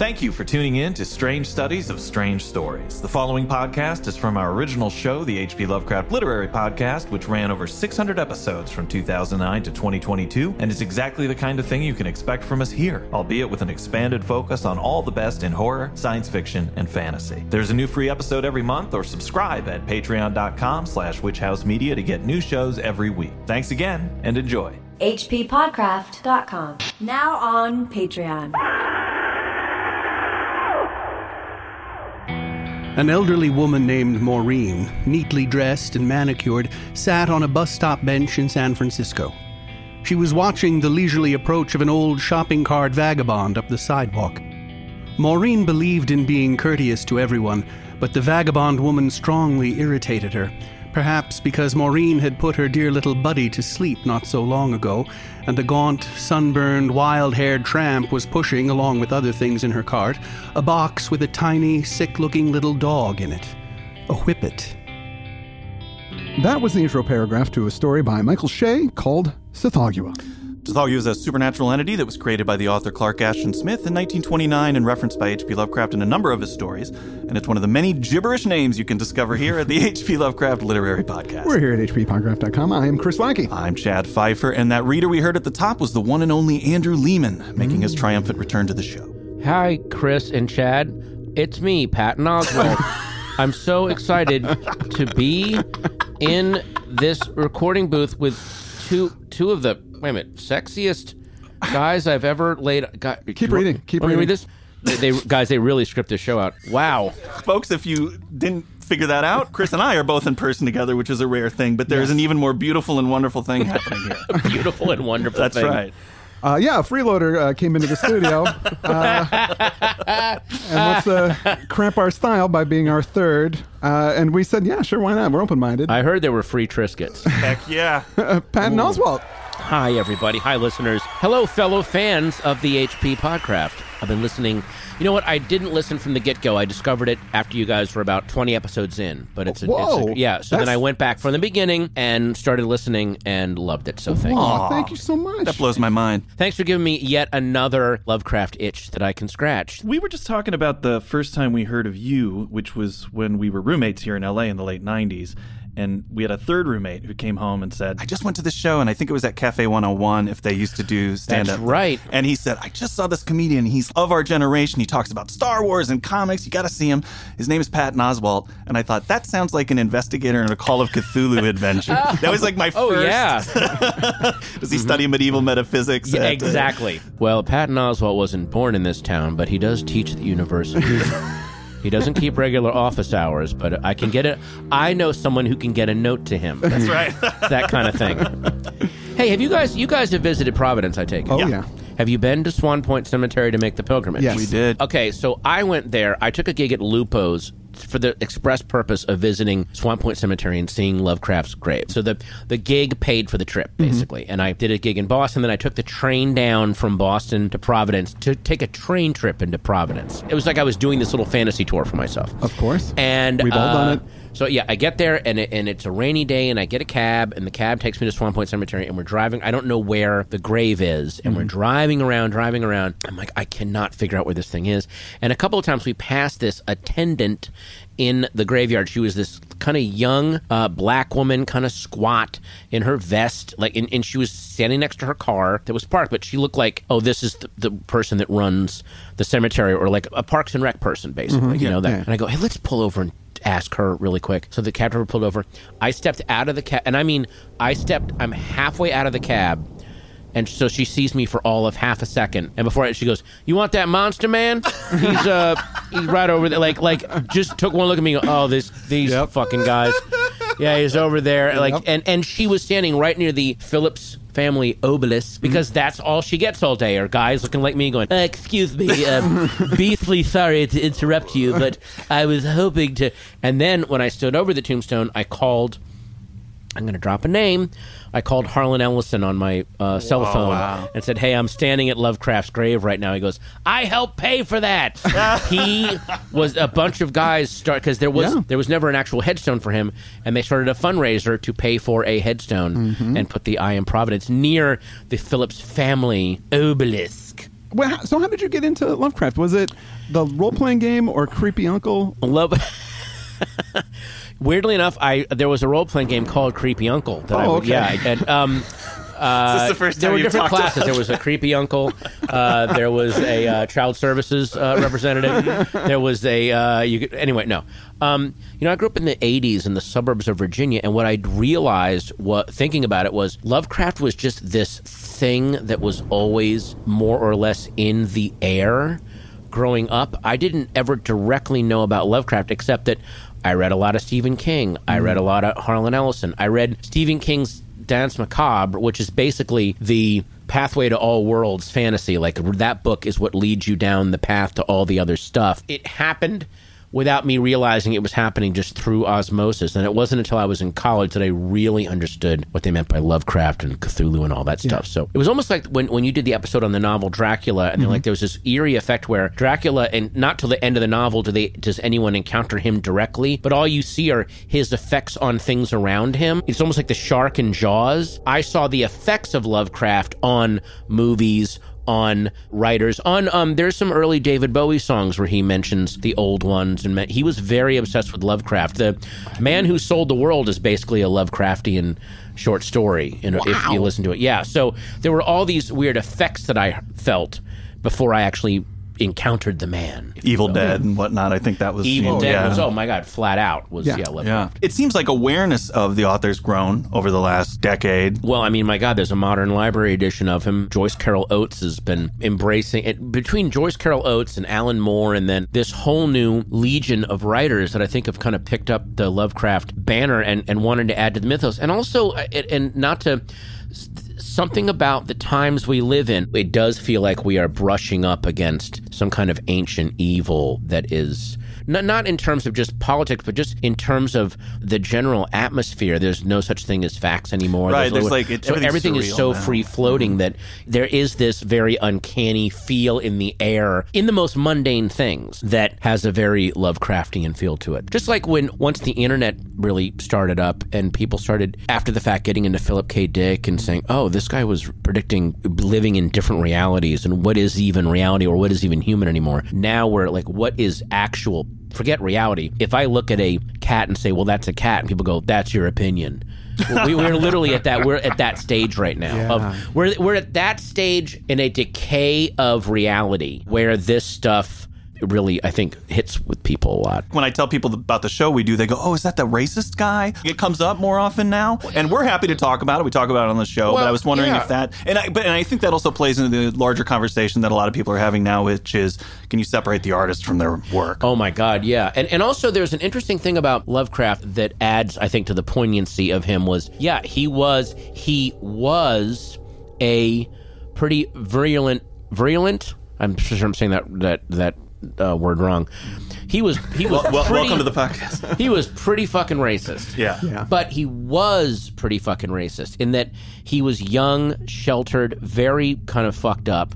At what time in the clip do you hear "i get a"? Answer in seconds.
216.58-216.84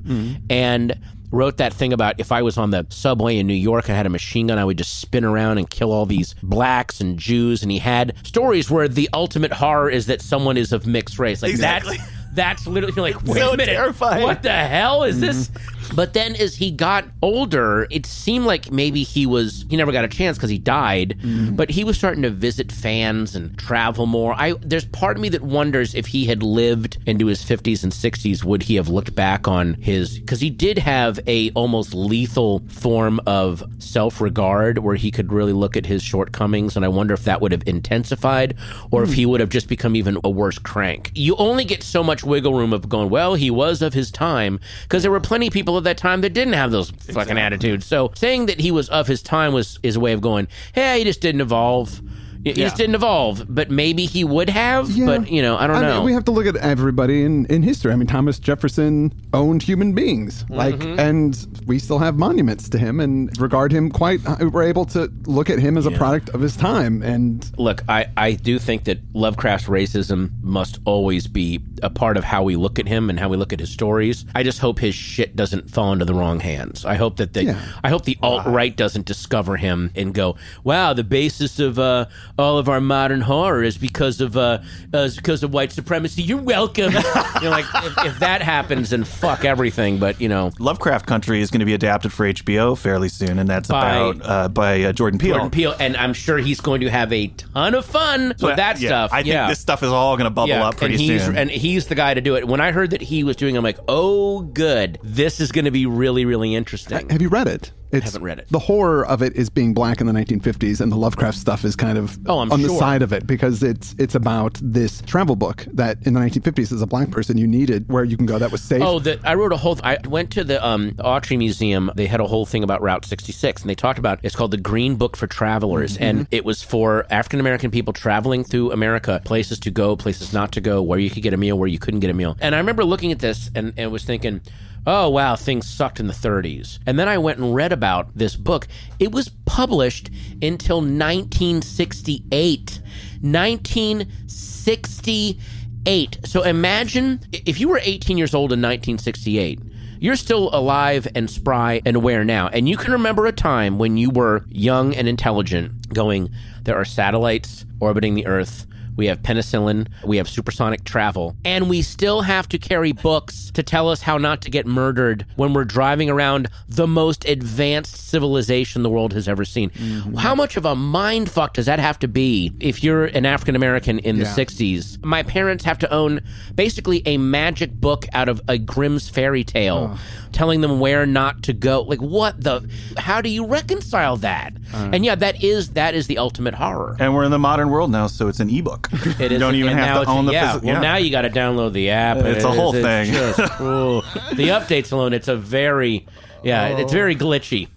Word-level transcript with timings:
and 0.51 0.99
wrote 1.31 1.57
that 1.57 1.73
thing 1.73 1.93
about 1.93 2.15
if 2.21 2.31
I 2.31 2.43
was 2.43 2.57
on 2.59 2.71
the 2.71 2.87
subway 2.91 3.39
in 3.39 3.47
New 3.49 3.55
York 3.55 3.87
and 3.87 3.95
I 3.95 3.97
had 3.97 4.07
a 4.07 4.11
machine 4.11 4.47
gun, 4.49 4.59
I 4.59 4.65
would 4.65 4.79
just 4.79 5.01
spin 5.01 5.25
around 5.25 5.59
and 5.59 5.69
kill 5.69 5.91
all 5.93 6.07
these 6.07 6.35
blacks 6.45 7.01
and 7.01 7.19
Jews. 7.19 7.63
And 7.63 7.73
he 7.73 7.79
had 7.79 8.15
stories 8.25 8.71
where 8.71 8.87
the 8.87 9.09
ultimate 9.13 9.53
horror 9.53 9.91
is 9.91 10.07
that 10.07 10.21
someone 10.23 10.57
is 10.57 10.73
of 10.73 10.87
mixed 10.87 11.19
race. 11.19 11.43
Like 11.43 11.51
Exactly. 11.51 11.97
that's 11.97 12.11
that's 12.35 12.67
literally 12.67 13.13
like, 13.13 13.23
wait 13.25 13.39
so 13.39 13.53
a 13.53 13.57
minute, 13.57 13.73
terrifying. 13.73 14.23
what 14.25 14.43
the 14.43 14.51
hell 14.53 15.05
is 15.05 15.21
this? 15.21 15.51
But 15.95 16.13
then 16.13 16.35
as 16.37 16.57
he 16.57 16.71
got 16.71 17.05
older, 17.23 17.87
it 17.91 18.07
seemed 18.07 18.47
like 18.47 18.71
maybe 18.71 19.03
he 19.03 19.27
was 19.27 19.65
he 19.69 19.77
never 19.77 19.93
got 19.93 20.05
a 20.05 20.09
chance 20.09 20.37
because 20.37 20.51
he 20.51 20.59
died. 20.59 21.19
Mm-hmm. 21.19 21.57
But 21.57 21.71
he 21.71 21.85
was 21.85 21.97
starting 21.97 22.23
to 22.23 22.31
visit 22.31 22.73
fans 22.73 23.35
and 23.35 23.57
travel 23.59 24.07
more. 24.07 24.35
I 24.35 24.55
there's 24.61 24.85
part 24.87 25.17
of 25.17 25.21
me 25.21 25.29
that 25.31 25.43
wonders 25.43 25.95
if 25.95 26.07
he 26.07 26.27
had 26.27 26.43
lived 26.43 26.99
into 27.07 27.27
his 27.27 27.45
50s 27.45 27.83
and 27.83 27.93
60s, 27.93 28.45
would 28.45 28.63
he 28.63 28.77
have 28.77 28.89
looked 28.89 29.15
back 29.15 29.49
on 29.49 29.75
his 29.75 30.19
because 30.19 30.41
he 30.41 30.51
did 30.51 30.79
have 30.79 31.21
a 31.27 31.51
almost 31.51 31.95
lethal 31.95 32.63
form 32.69 33.21
of 33.27 33.63
self 33.79 34.21
regard 34.21 34.79
where 34.79 34.97
he 34.97 35.11
could 35.11 35.33
really 35.33 35.53
look 35.53 35.77
at 35.77 35.87
his 35.87 36.03
shortcomings, 36.03 36.77
and 36.77 36.85
I 36.85 36.89
wonder 36.89 37.15
if 37.15 37.25
that 37.25 37.41
would 37.41 37.53
have 37.53 37.63
intensified 37.67 38.57
or 38.91 39.03
if 39.03 39.13
he 39.13 39.27
would 39.27 39.41
have 39.41 39.49
just 39.51 39.69
become 39.69 39.97
even 39.97 40.19
a 40.25 40.31
worse 40.31 40.59
crank. 40.59 41.11
You 41.15 41.37
only 41.37 41.65
get 41.65 41.83
so 41.83 42.03
much 42.03 42.25
wiggle 42.25 42.55
room 42.55 42.73
of 42.73 42.89
going, 42.89 43.11
well, 43.11 43.35
he 43.35 43.51
was 43.51 43.83
of 43.83 43.95
his 43.95 44.11
time 44.11 44.61
because 44.83 45.03
there 45.03 45.11
were 45.11 45.21
plenty 45.21 45.49
of 45.49 45.53
people 45.53 45.74
at 45.79 45.85
that 45.85 45.99
time 45.99 46.21
that 46.23 46.31
didn't 46.31 46.55
have 46.55 46.71
those 46.71 46.91
fucking 46.91 47.39
attitudes. 47.39 47.87
So 47.87 48.13
saying 48.15 48.47
that 48.47 48.61
he 48.61 48.71
was 48.71 48.89
of 48.89 49.07
his 49.07 49.23
time 49.23 49.53
was 49.53 49.79
is 49.83 49.97
a 49.97 50.01
way 50.01 50.13
of 50.13 50.21
going, 50.21 50.49
hey, 50.75 50.99
he 50.99 51.05
just 51.05 51.21
didn't 51.21 51.41
evolve. 51.41 52.01
He 52.45 52.51
he 52.53 52.61
just 52.61 52.77
didn't 52.77 52.95
evolve, 52.95 53.45
but 53.49 53.71
maybe 53.71 54.05
he 54.05 54.23
would 54.23 54.51
have. 54.51 54.91
Yeah. 54.91 55.07
But 55.07 55.31
you 55.31 55.41
know, 55.43 55.57
I 55.57 55.67
don't 55.67 55.77
I 55.77 55.81
know. 55.81 55.95
Mean, 55.97 56.05
we 56.05 56.13
have 56.13 56.25
to 56.27 56.31
look 56.31 56.47
at 56.47 56.57
everybody 56.57 57.23
in, 57.25 57.47
in 57.47 57.63
history. 57.63 57.91
I 57.93 57.97
mean, 57.97 58.07
Thomas 58.07 58.39
Jefferson 58.39 59.13
owned 59.33 59.63
human 59.63 59.95
beings, 59.95 60.45
like, 60.49 60.75
Mm-hmm. 60.77 60.99
and 61.01 61.63
we 61.67 61.79
still 61.79 61.99
have 61.99 62.19
monuments 62.19 62.69
to 62.71 62.79
him 62.79 63.01
and 63.01 63.37
regard 63.41 63.73
him 63.73 63.91
quite. 63.91 64.21
uh, 64.27 64.51
We're 64.51 64.65
able 64.65 64.85
to 64.87 65.11
look 65.27 65.49
at 65.51 65.59
him 65.59 65.79
as 65.79 65.87
a 65.87 65.91
product 65.91 66.29
of 66.31 66.41
his 66.41 66.57
time, 66.57 67.03
and 67.03 67.51
Look, 67.59 67.83
I, 67.89 68.07
I 68.17 68.33
do 68.33 68.59
think 68.59 68.85
that 68.85 68.99
Lovecraft's 69.15 69.69
racism 69.69 70.31
must 70.43 70.79
always 70.85 71.27
be 71.27 71.61
a 71.83 71.89
part 71.91 72.17
of 72.17 72.25
how 72.25 72.43
we 72.43 72.57
look 72.57 72.79
at 72.79 72.87
him 72.87 73.09
and 73.11 73.19
how 73.19 73.29
we 73.29 73.37
look 73.37 73.53
at 73.53 73.61
his 73.61 73.71
stories. 73.71 74.25
I 74.35 74.43
just 74.43 74.59
hope 74.59 74.79
his 74.79 74.95
shit 74.95 75.35
doesn't 75.37 75.71
fall 75.71 75.93
into 75.93 76.05
the 76.05 76.15
wrong 76.15 76.41
hands. 76.41 76.85
I 76.85 76.95
hope 76.97 77.17
that 77.17 77.33
the 77.33 77.45
Yeah. 77.45 77.65
I 77.83 77.89
hope 77.89 78.05
the 78.05 78.19
alt 78.23 78.47
right 78.47 78.75
doesn't 78.77 79.07
discover 79.07 79.57
him 79.57 79.91
and 79.95 80.13
go, 80.15 80.37
"Wow, 80.63 80.93
the 80.95 81.05
basis 81.05 81.59
of 81.59 81.79
uh 81.79 82.07
all 82.39 82.59
of 82.59 82.69
our 82.69 82.81
modern 82.81 83.21
horror 83.21 83.63
is 83.63 83.79
because 83.79 84.21
of 84.21 84.37
uh, 84.37 84.59
uh 84.93 84.99
is 84.99 85.17
because 85.17 85.43
of 85.43 85.53
white 85.53 85.73
supremacy. 85.73 86.23
You're 86.23 86.43
welcome. 86.43 86.93
you 86.93 87.01
know, 87.43 87.51
like 87.51 87.67
if, 87.75 88.07
if 88.07 88.19
that 88.21 88.43
happens, 88.43 88.91
then 88.91 89.05
fuck 89.05 89.45
everything. 89.45 89.99
But 89.99 90.21
you 90.21 90.29
know, 90.29 90.51
Lovecraft 90.59 91.07
Country 91.07 91.41
is 91.41 91.51
going 91.51 91.61
to 91.61 91.67
be 91.67 91.75
adapted 91.75 92.13
for 92.13 92.27
HBO 92.27 92.77
fairly 92.77 93.09
soon, 93.09 93.39
and 93.39 93.49
that's 93.49 93.69
By- 93.69 93.97
about 93.97 94.29
uh, 94.29 94.49
by 94.49 94.83
uh, 94.83 94.93
Jordan 94.93 95.19
Peele. 95.19 95.35
Jordan 95.35 95.51
Peele, 95.51 95.75
and 95.79 95.97
I'm 95.97 96.13
sure 96.13 96.39
he's 96.39 96.61
going 96.61 96.81
to 96.81 96.91
have 96.91 97.13
a 97.13 97.29
ton 97.29 97.75
of 97.75 97.85
fun 97.85 98.35
So 98.37 98.49
with 98.49 98.57
that 98.57 98.81
yeah, 98.81 98.89
stuff. 98.89 99.13
I 99.13 99.23
think 99.23 99.29
yeah. 99.29 99.49
this 99.49 99.61
stuff 99.61 99.83
is 99.83 99.91
all 99.91 100.17
going 100.17 100.27
to 100.27 100.31
bubble 100.31 100.55
up 100.55 100.77
pretty 100.77 100.95
and 100.95 101.01
he's, 101.01 101.25
soon. 101.25 101.37
And 101.37 101.51
he's 101.51 101.87
the 101.87 101.95
guy 101.95 102.15
to 102.15 102.21
do 102.21 102.37
it. 102.37 102.47
When 102.47 102.61
I 102.61 102.73
heard 102.73 102.91
that 102.91 103.01
he 103.01 103.25
was 103.25 103.37
doing, 103.37 103.55
it, 103.55 103.59
I'm 103.59 103.65
like, 103.65 103.79
oh, 103.89 104.43
good. 104.43 104.99
This 105.03 105.41
is 105.41 105.53
going 105.53 105.65
to 105.67 105.71
be 105.71 105.87
really, 105.87 106.25
really 106.25 106.55
interesting. 106.55 107.09
Have 107.11 107.23
you 107.23 107.29
read 107.29 107.49
it? 107.49 107.73
It's, 107.95 108.07
haven't 108.07 108.23
read 108.23 108.39
it. 108.39 108.49
The 108.51 108.59
horror 108.59 109.07
of 109.07 109.23
it 109.23 109.35
is 109.35 109.51
being 109.51 109.75
black 109.75 110.01
in 110.01 110.07
the 110.07 110.13
1950s, 110.13 110.81
and 110.81 110.91
the 110.91 110.97
Lovecraft 110.97 111.39
stuff 111.39 111.65
is 111.65 111.77
kind 111.77 111.99
of 111.99 112.19
Oh, 112.27 112.39
on 112.39 112.49
the 112.63 112.69
side 112.69 113.03
of 113.03 113.13
it 113.13 113.27
because 113.27 113.63
it's 113.63 113.95
it's 113.99 114.15
about 114.15 114.59
this 114.63 115.03
travel 115.03 115.37
book 115.37 115.67
that 115.73 115.99
in 116.07 116.15
the 116.15 116.21
1950s, 116.21 116.73
as 116.73 116.83
a 116.83 116.87
black 116.87 117.11
person, 117.11 117.39
you 117.39 117.47
needed 117.47 117.89
where 117.89 118.05
you 118.05 118.17
can 118.17 118.27
go 118.27 118.39
that 118.39 118.51
was 118.53 118.63
safe. 118.63 118.83
Oh, 118.83 118.99
the, 118.99 119.21
I 119.25 119.35
wrote 119.35 119.53
a 119.53 119.57
whole. 119.57 119.79
I 119.83 119.99
went 120.07 120.31
to 120.33 120.45
the 120.45 120.65
um, 120.67 120.93
Autry 120.93 121.39
Museum. 121.39 121.91
They 121.95 122.07
had 122.07 122.21
a 122.21 122.27
whole 122.27 122.47
thing 122.47 122.63
about 122.63 122.83
Route 122.83 123.05
66, 123.05 123.63
and 123.63 123.71
they 123.71 123.75
talked 123.75 123.99
about 123.99 124.21
it's 124.23 124.37
called 124.37 124.51
the 124.51 124.57
Green 124.57 124.97
Book 124.97 125.17
for 125.17 125.27
Travelers, 125.27 125.97
and 125.97 126.27
it 126.31 126.45
was 126.45 126.63
for 126.63 127.07
African 127.11 127.41
American 127.41 127.71
people 127.71 127.93
traveling 127.93 128.45
through 128.45 128.73
America, 128.73 129.21
places 129.25 129.59
to 129.61 129.71
go, 129.71 129.97
places 129.97 130.33
not 130.33 130.53
to 130.53 130.61
go, 130.61 130.83
where 130.83 130.99
you 130.99 131.11
could 131.11 131.23
get 131.23 131.33
a 131.33 131.37
meal, 131.37 131.59
where 131.59 131.69
you 131.69 131.79
couldn't 131.79 132.01
get 132.01 132.11
a 132.11 132.15
meal. 132.15 132.37
And 132.41 132.55
I 132.55 132.59
remember 132.59 132.85
looking 132.85 133.13
at 133.13 133.19
this 133.19 133.51
and, 133.55 133.73
and 133.77 133.91
was 133.93 134.05
thinking. 134.05 134.41
Oh 134.87 135.09
wow, 135.09 135.35
things 135.35 135.67
sucked 135.67 135.99
in 135.99 136.09
the 136.09 136.13
30s. 136.13 136.79
And 136.87 136.99
then 136.99 137.09
I 137.09 137.17
went 137.17 137.39
and 137.39 137.55
read 137.55 137.73
about 137.73 138.15
this 138.15 138.37
book. 138.37 138.69
It 138.99 139.13
was 139.13 139.31
published 139.47 140.11
until 140.43 140.77
1968. 140.79 142.81
1968. 143.21 146.19
So 146.25 146.43
imagine 146.43 147.21
if 147.33 147.59
you 147.61 147.69
were 147.69 147.81
18 147.83 148.19
years 148.19 148.35
old 148.35 148.53
in 148.53 148.61
1968. 148.61 149.59
You're 150.01 150.17
still 150.17 150.51
alive 150.53 151.09
and 151.15 151.31
spry 151.31 151.81
and 151.87 151.97
aware 151.97 152.27
now. 152.27 152.49
And 152.49 152.69
you 152.69 152.77
can 152.77 152.93
remember 152.93 153.25
a 153.25 153.33
time 153.33 153.79
when 153.79 153.97
you 153.97 154.11
were 154.11 154.45
young 154.51 154.95
and 154.95 155.09
intelligent 155.09 155.95
going, 155.95 156.29
there 156.65 156.77
are 156.77 156.85
satellites 156.85 157.65
orbiting 157.81 158.13
the 158.15 158.27
Earth. 158.27 158.67
We 158.97 159.07
have 159.07 159.23
penicillin. 159.23 159.89
We 160.05 160.17
have 160.19 160.29
supersonic 160.29 160.85
travel. 160.85 161.37
And 161.45 161.69
we 161.69 161.83
still 161.83 162.23
have 162.23 162.49
to 162.49 162.59
carry 162.59 162.93
books 162.93 163.51
to 163.55 163.63
tell 163.63 163.89
us 163.89 164.03
how 164.03 164.19
not 164.19 164.43
to 164.43 164.51
get 164.51 164.67
murdered 164.67 165.27
when 165.37 165.53
we're 165.53 165.65
driving 165.65 166.11
around 166.11 166.49
the 166.69 166.87
most 166.87 167.25
advanced 167.29 167.97
civilization 168.09 168.83
the 168.83 168.91
world 168.91 169.13
has 169.13 169.29
ever 169.29 169.45
seen. 169.45 169.71
Mm-hmm. 169.71 170.15
How 170.15 170.35
much 170.35 170.57
of 170.57 170.65
a 170.65 170.75
mind 170.75 171.31
fuck 171.31 171.55
does 171.55 171.67
that 171.67 171.79
have 171.79 171.99
to 172.01 172.09
be 172.09 172.53
if 172.61 172.83
you're 172.85 173.07
an 173.07 173.27
African 173.27 173.57
American 173.57 173.99
in 174.01 174.19
the 174.19 174.25
60s? 174.25 175.05
My 175.05 175.23
parents 175.23 175.65
have 175.65 175.79
to 175.81 175.93
own 175.93 176.21
basically 176.55 177.03
a 177.07 177.17
magic 177.19 177.73
book 177.73 178.07
out 178.13 178.29
of 178.29 178.41
a 178.49 178.59
Grimm's 178.59 179.09
fairy 179.09 179.45
tale 179.45 179.99
telling 180.35 180.61
them 180.61 180.81
where 180.81 181.07
not 181.07 181.43
to 181.45 181.53
go. 181.53 181.83
Like 181.83 182.03
what 182.03 182.43
the 182.43 182.69
how 182.99 183.23
do 183.23 183.31
you 183.31 183.47
reconcile 183.47 184.17
that? 184.19 184.53
Uh. 184.75 184.91
and 184.93 185.05
yeah, 185.05 185.15
that 185.15 185.43
is 185.43 185.71
that 185.71 185.95
is 185.95 186.07
the 186.09 186.19
ultimate 186.19 186.55
horror. 186.55 186.97
and 187.01 187.15
we're 187.15 187.25
in 187.25 187.31
the 187.31 187.39
modern 187.39 187.71
world 187.71 187.91
now, 187.91 188.07
so 188.07 188.29
it's 188.29 188.41
an 188.41 188.51
ebook. 188.51 188.91
It 189.21 189.31
you 189.33 189.39
don't 189.39 189.55
even 189.55 189.79
have 189.79 189.97
to 189.97 190.03
it's- 190.03 190.09
own 190.17 190.27
the 190.27 190.33
yeah. 190.33 190.53
physical. 190.53 190.73
Well, 190.73 190.83
now 190.83 190.97
you 190.97 191.11
got 191.11 191.23
to 191.23 191.31
download 191.31 191.73
the 191.73 191.91
app. 191.91 192.19
It's 192.19 192.45
a 192.45 192.49
it 192.49 192.57
whole 192.57 192.75
is- 192.75 192.83
thing. 192.83 193.15
It's 193.15 193.37
just, 193.37 193.59
the 194.37 194.49
updates 194.49 194.93
alone, 194.93 195.13
it's 195.13 195.29
a 195.29 195.37
very, 195.37 196.07
yeah, 196.43 196.79
it's 196.79 196.93
very 196.93 197.15
oh. 197.15 197.19
glitchy. 197.19 197.69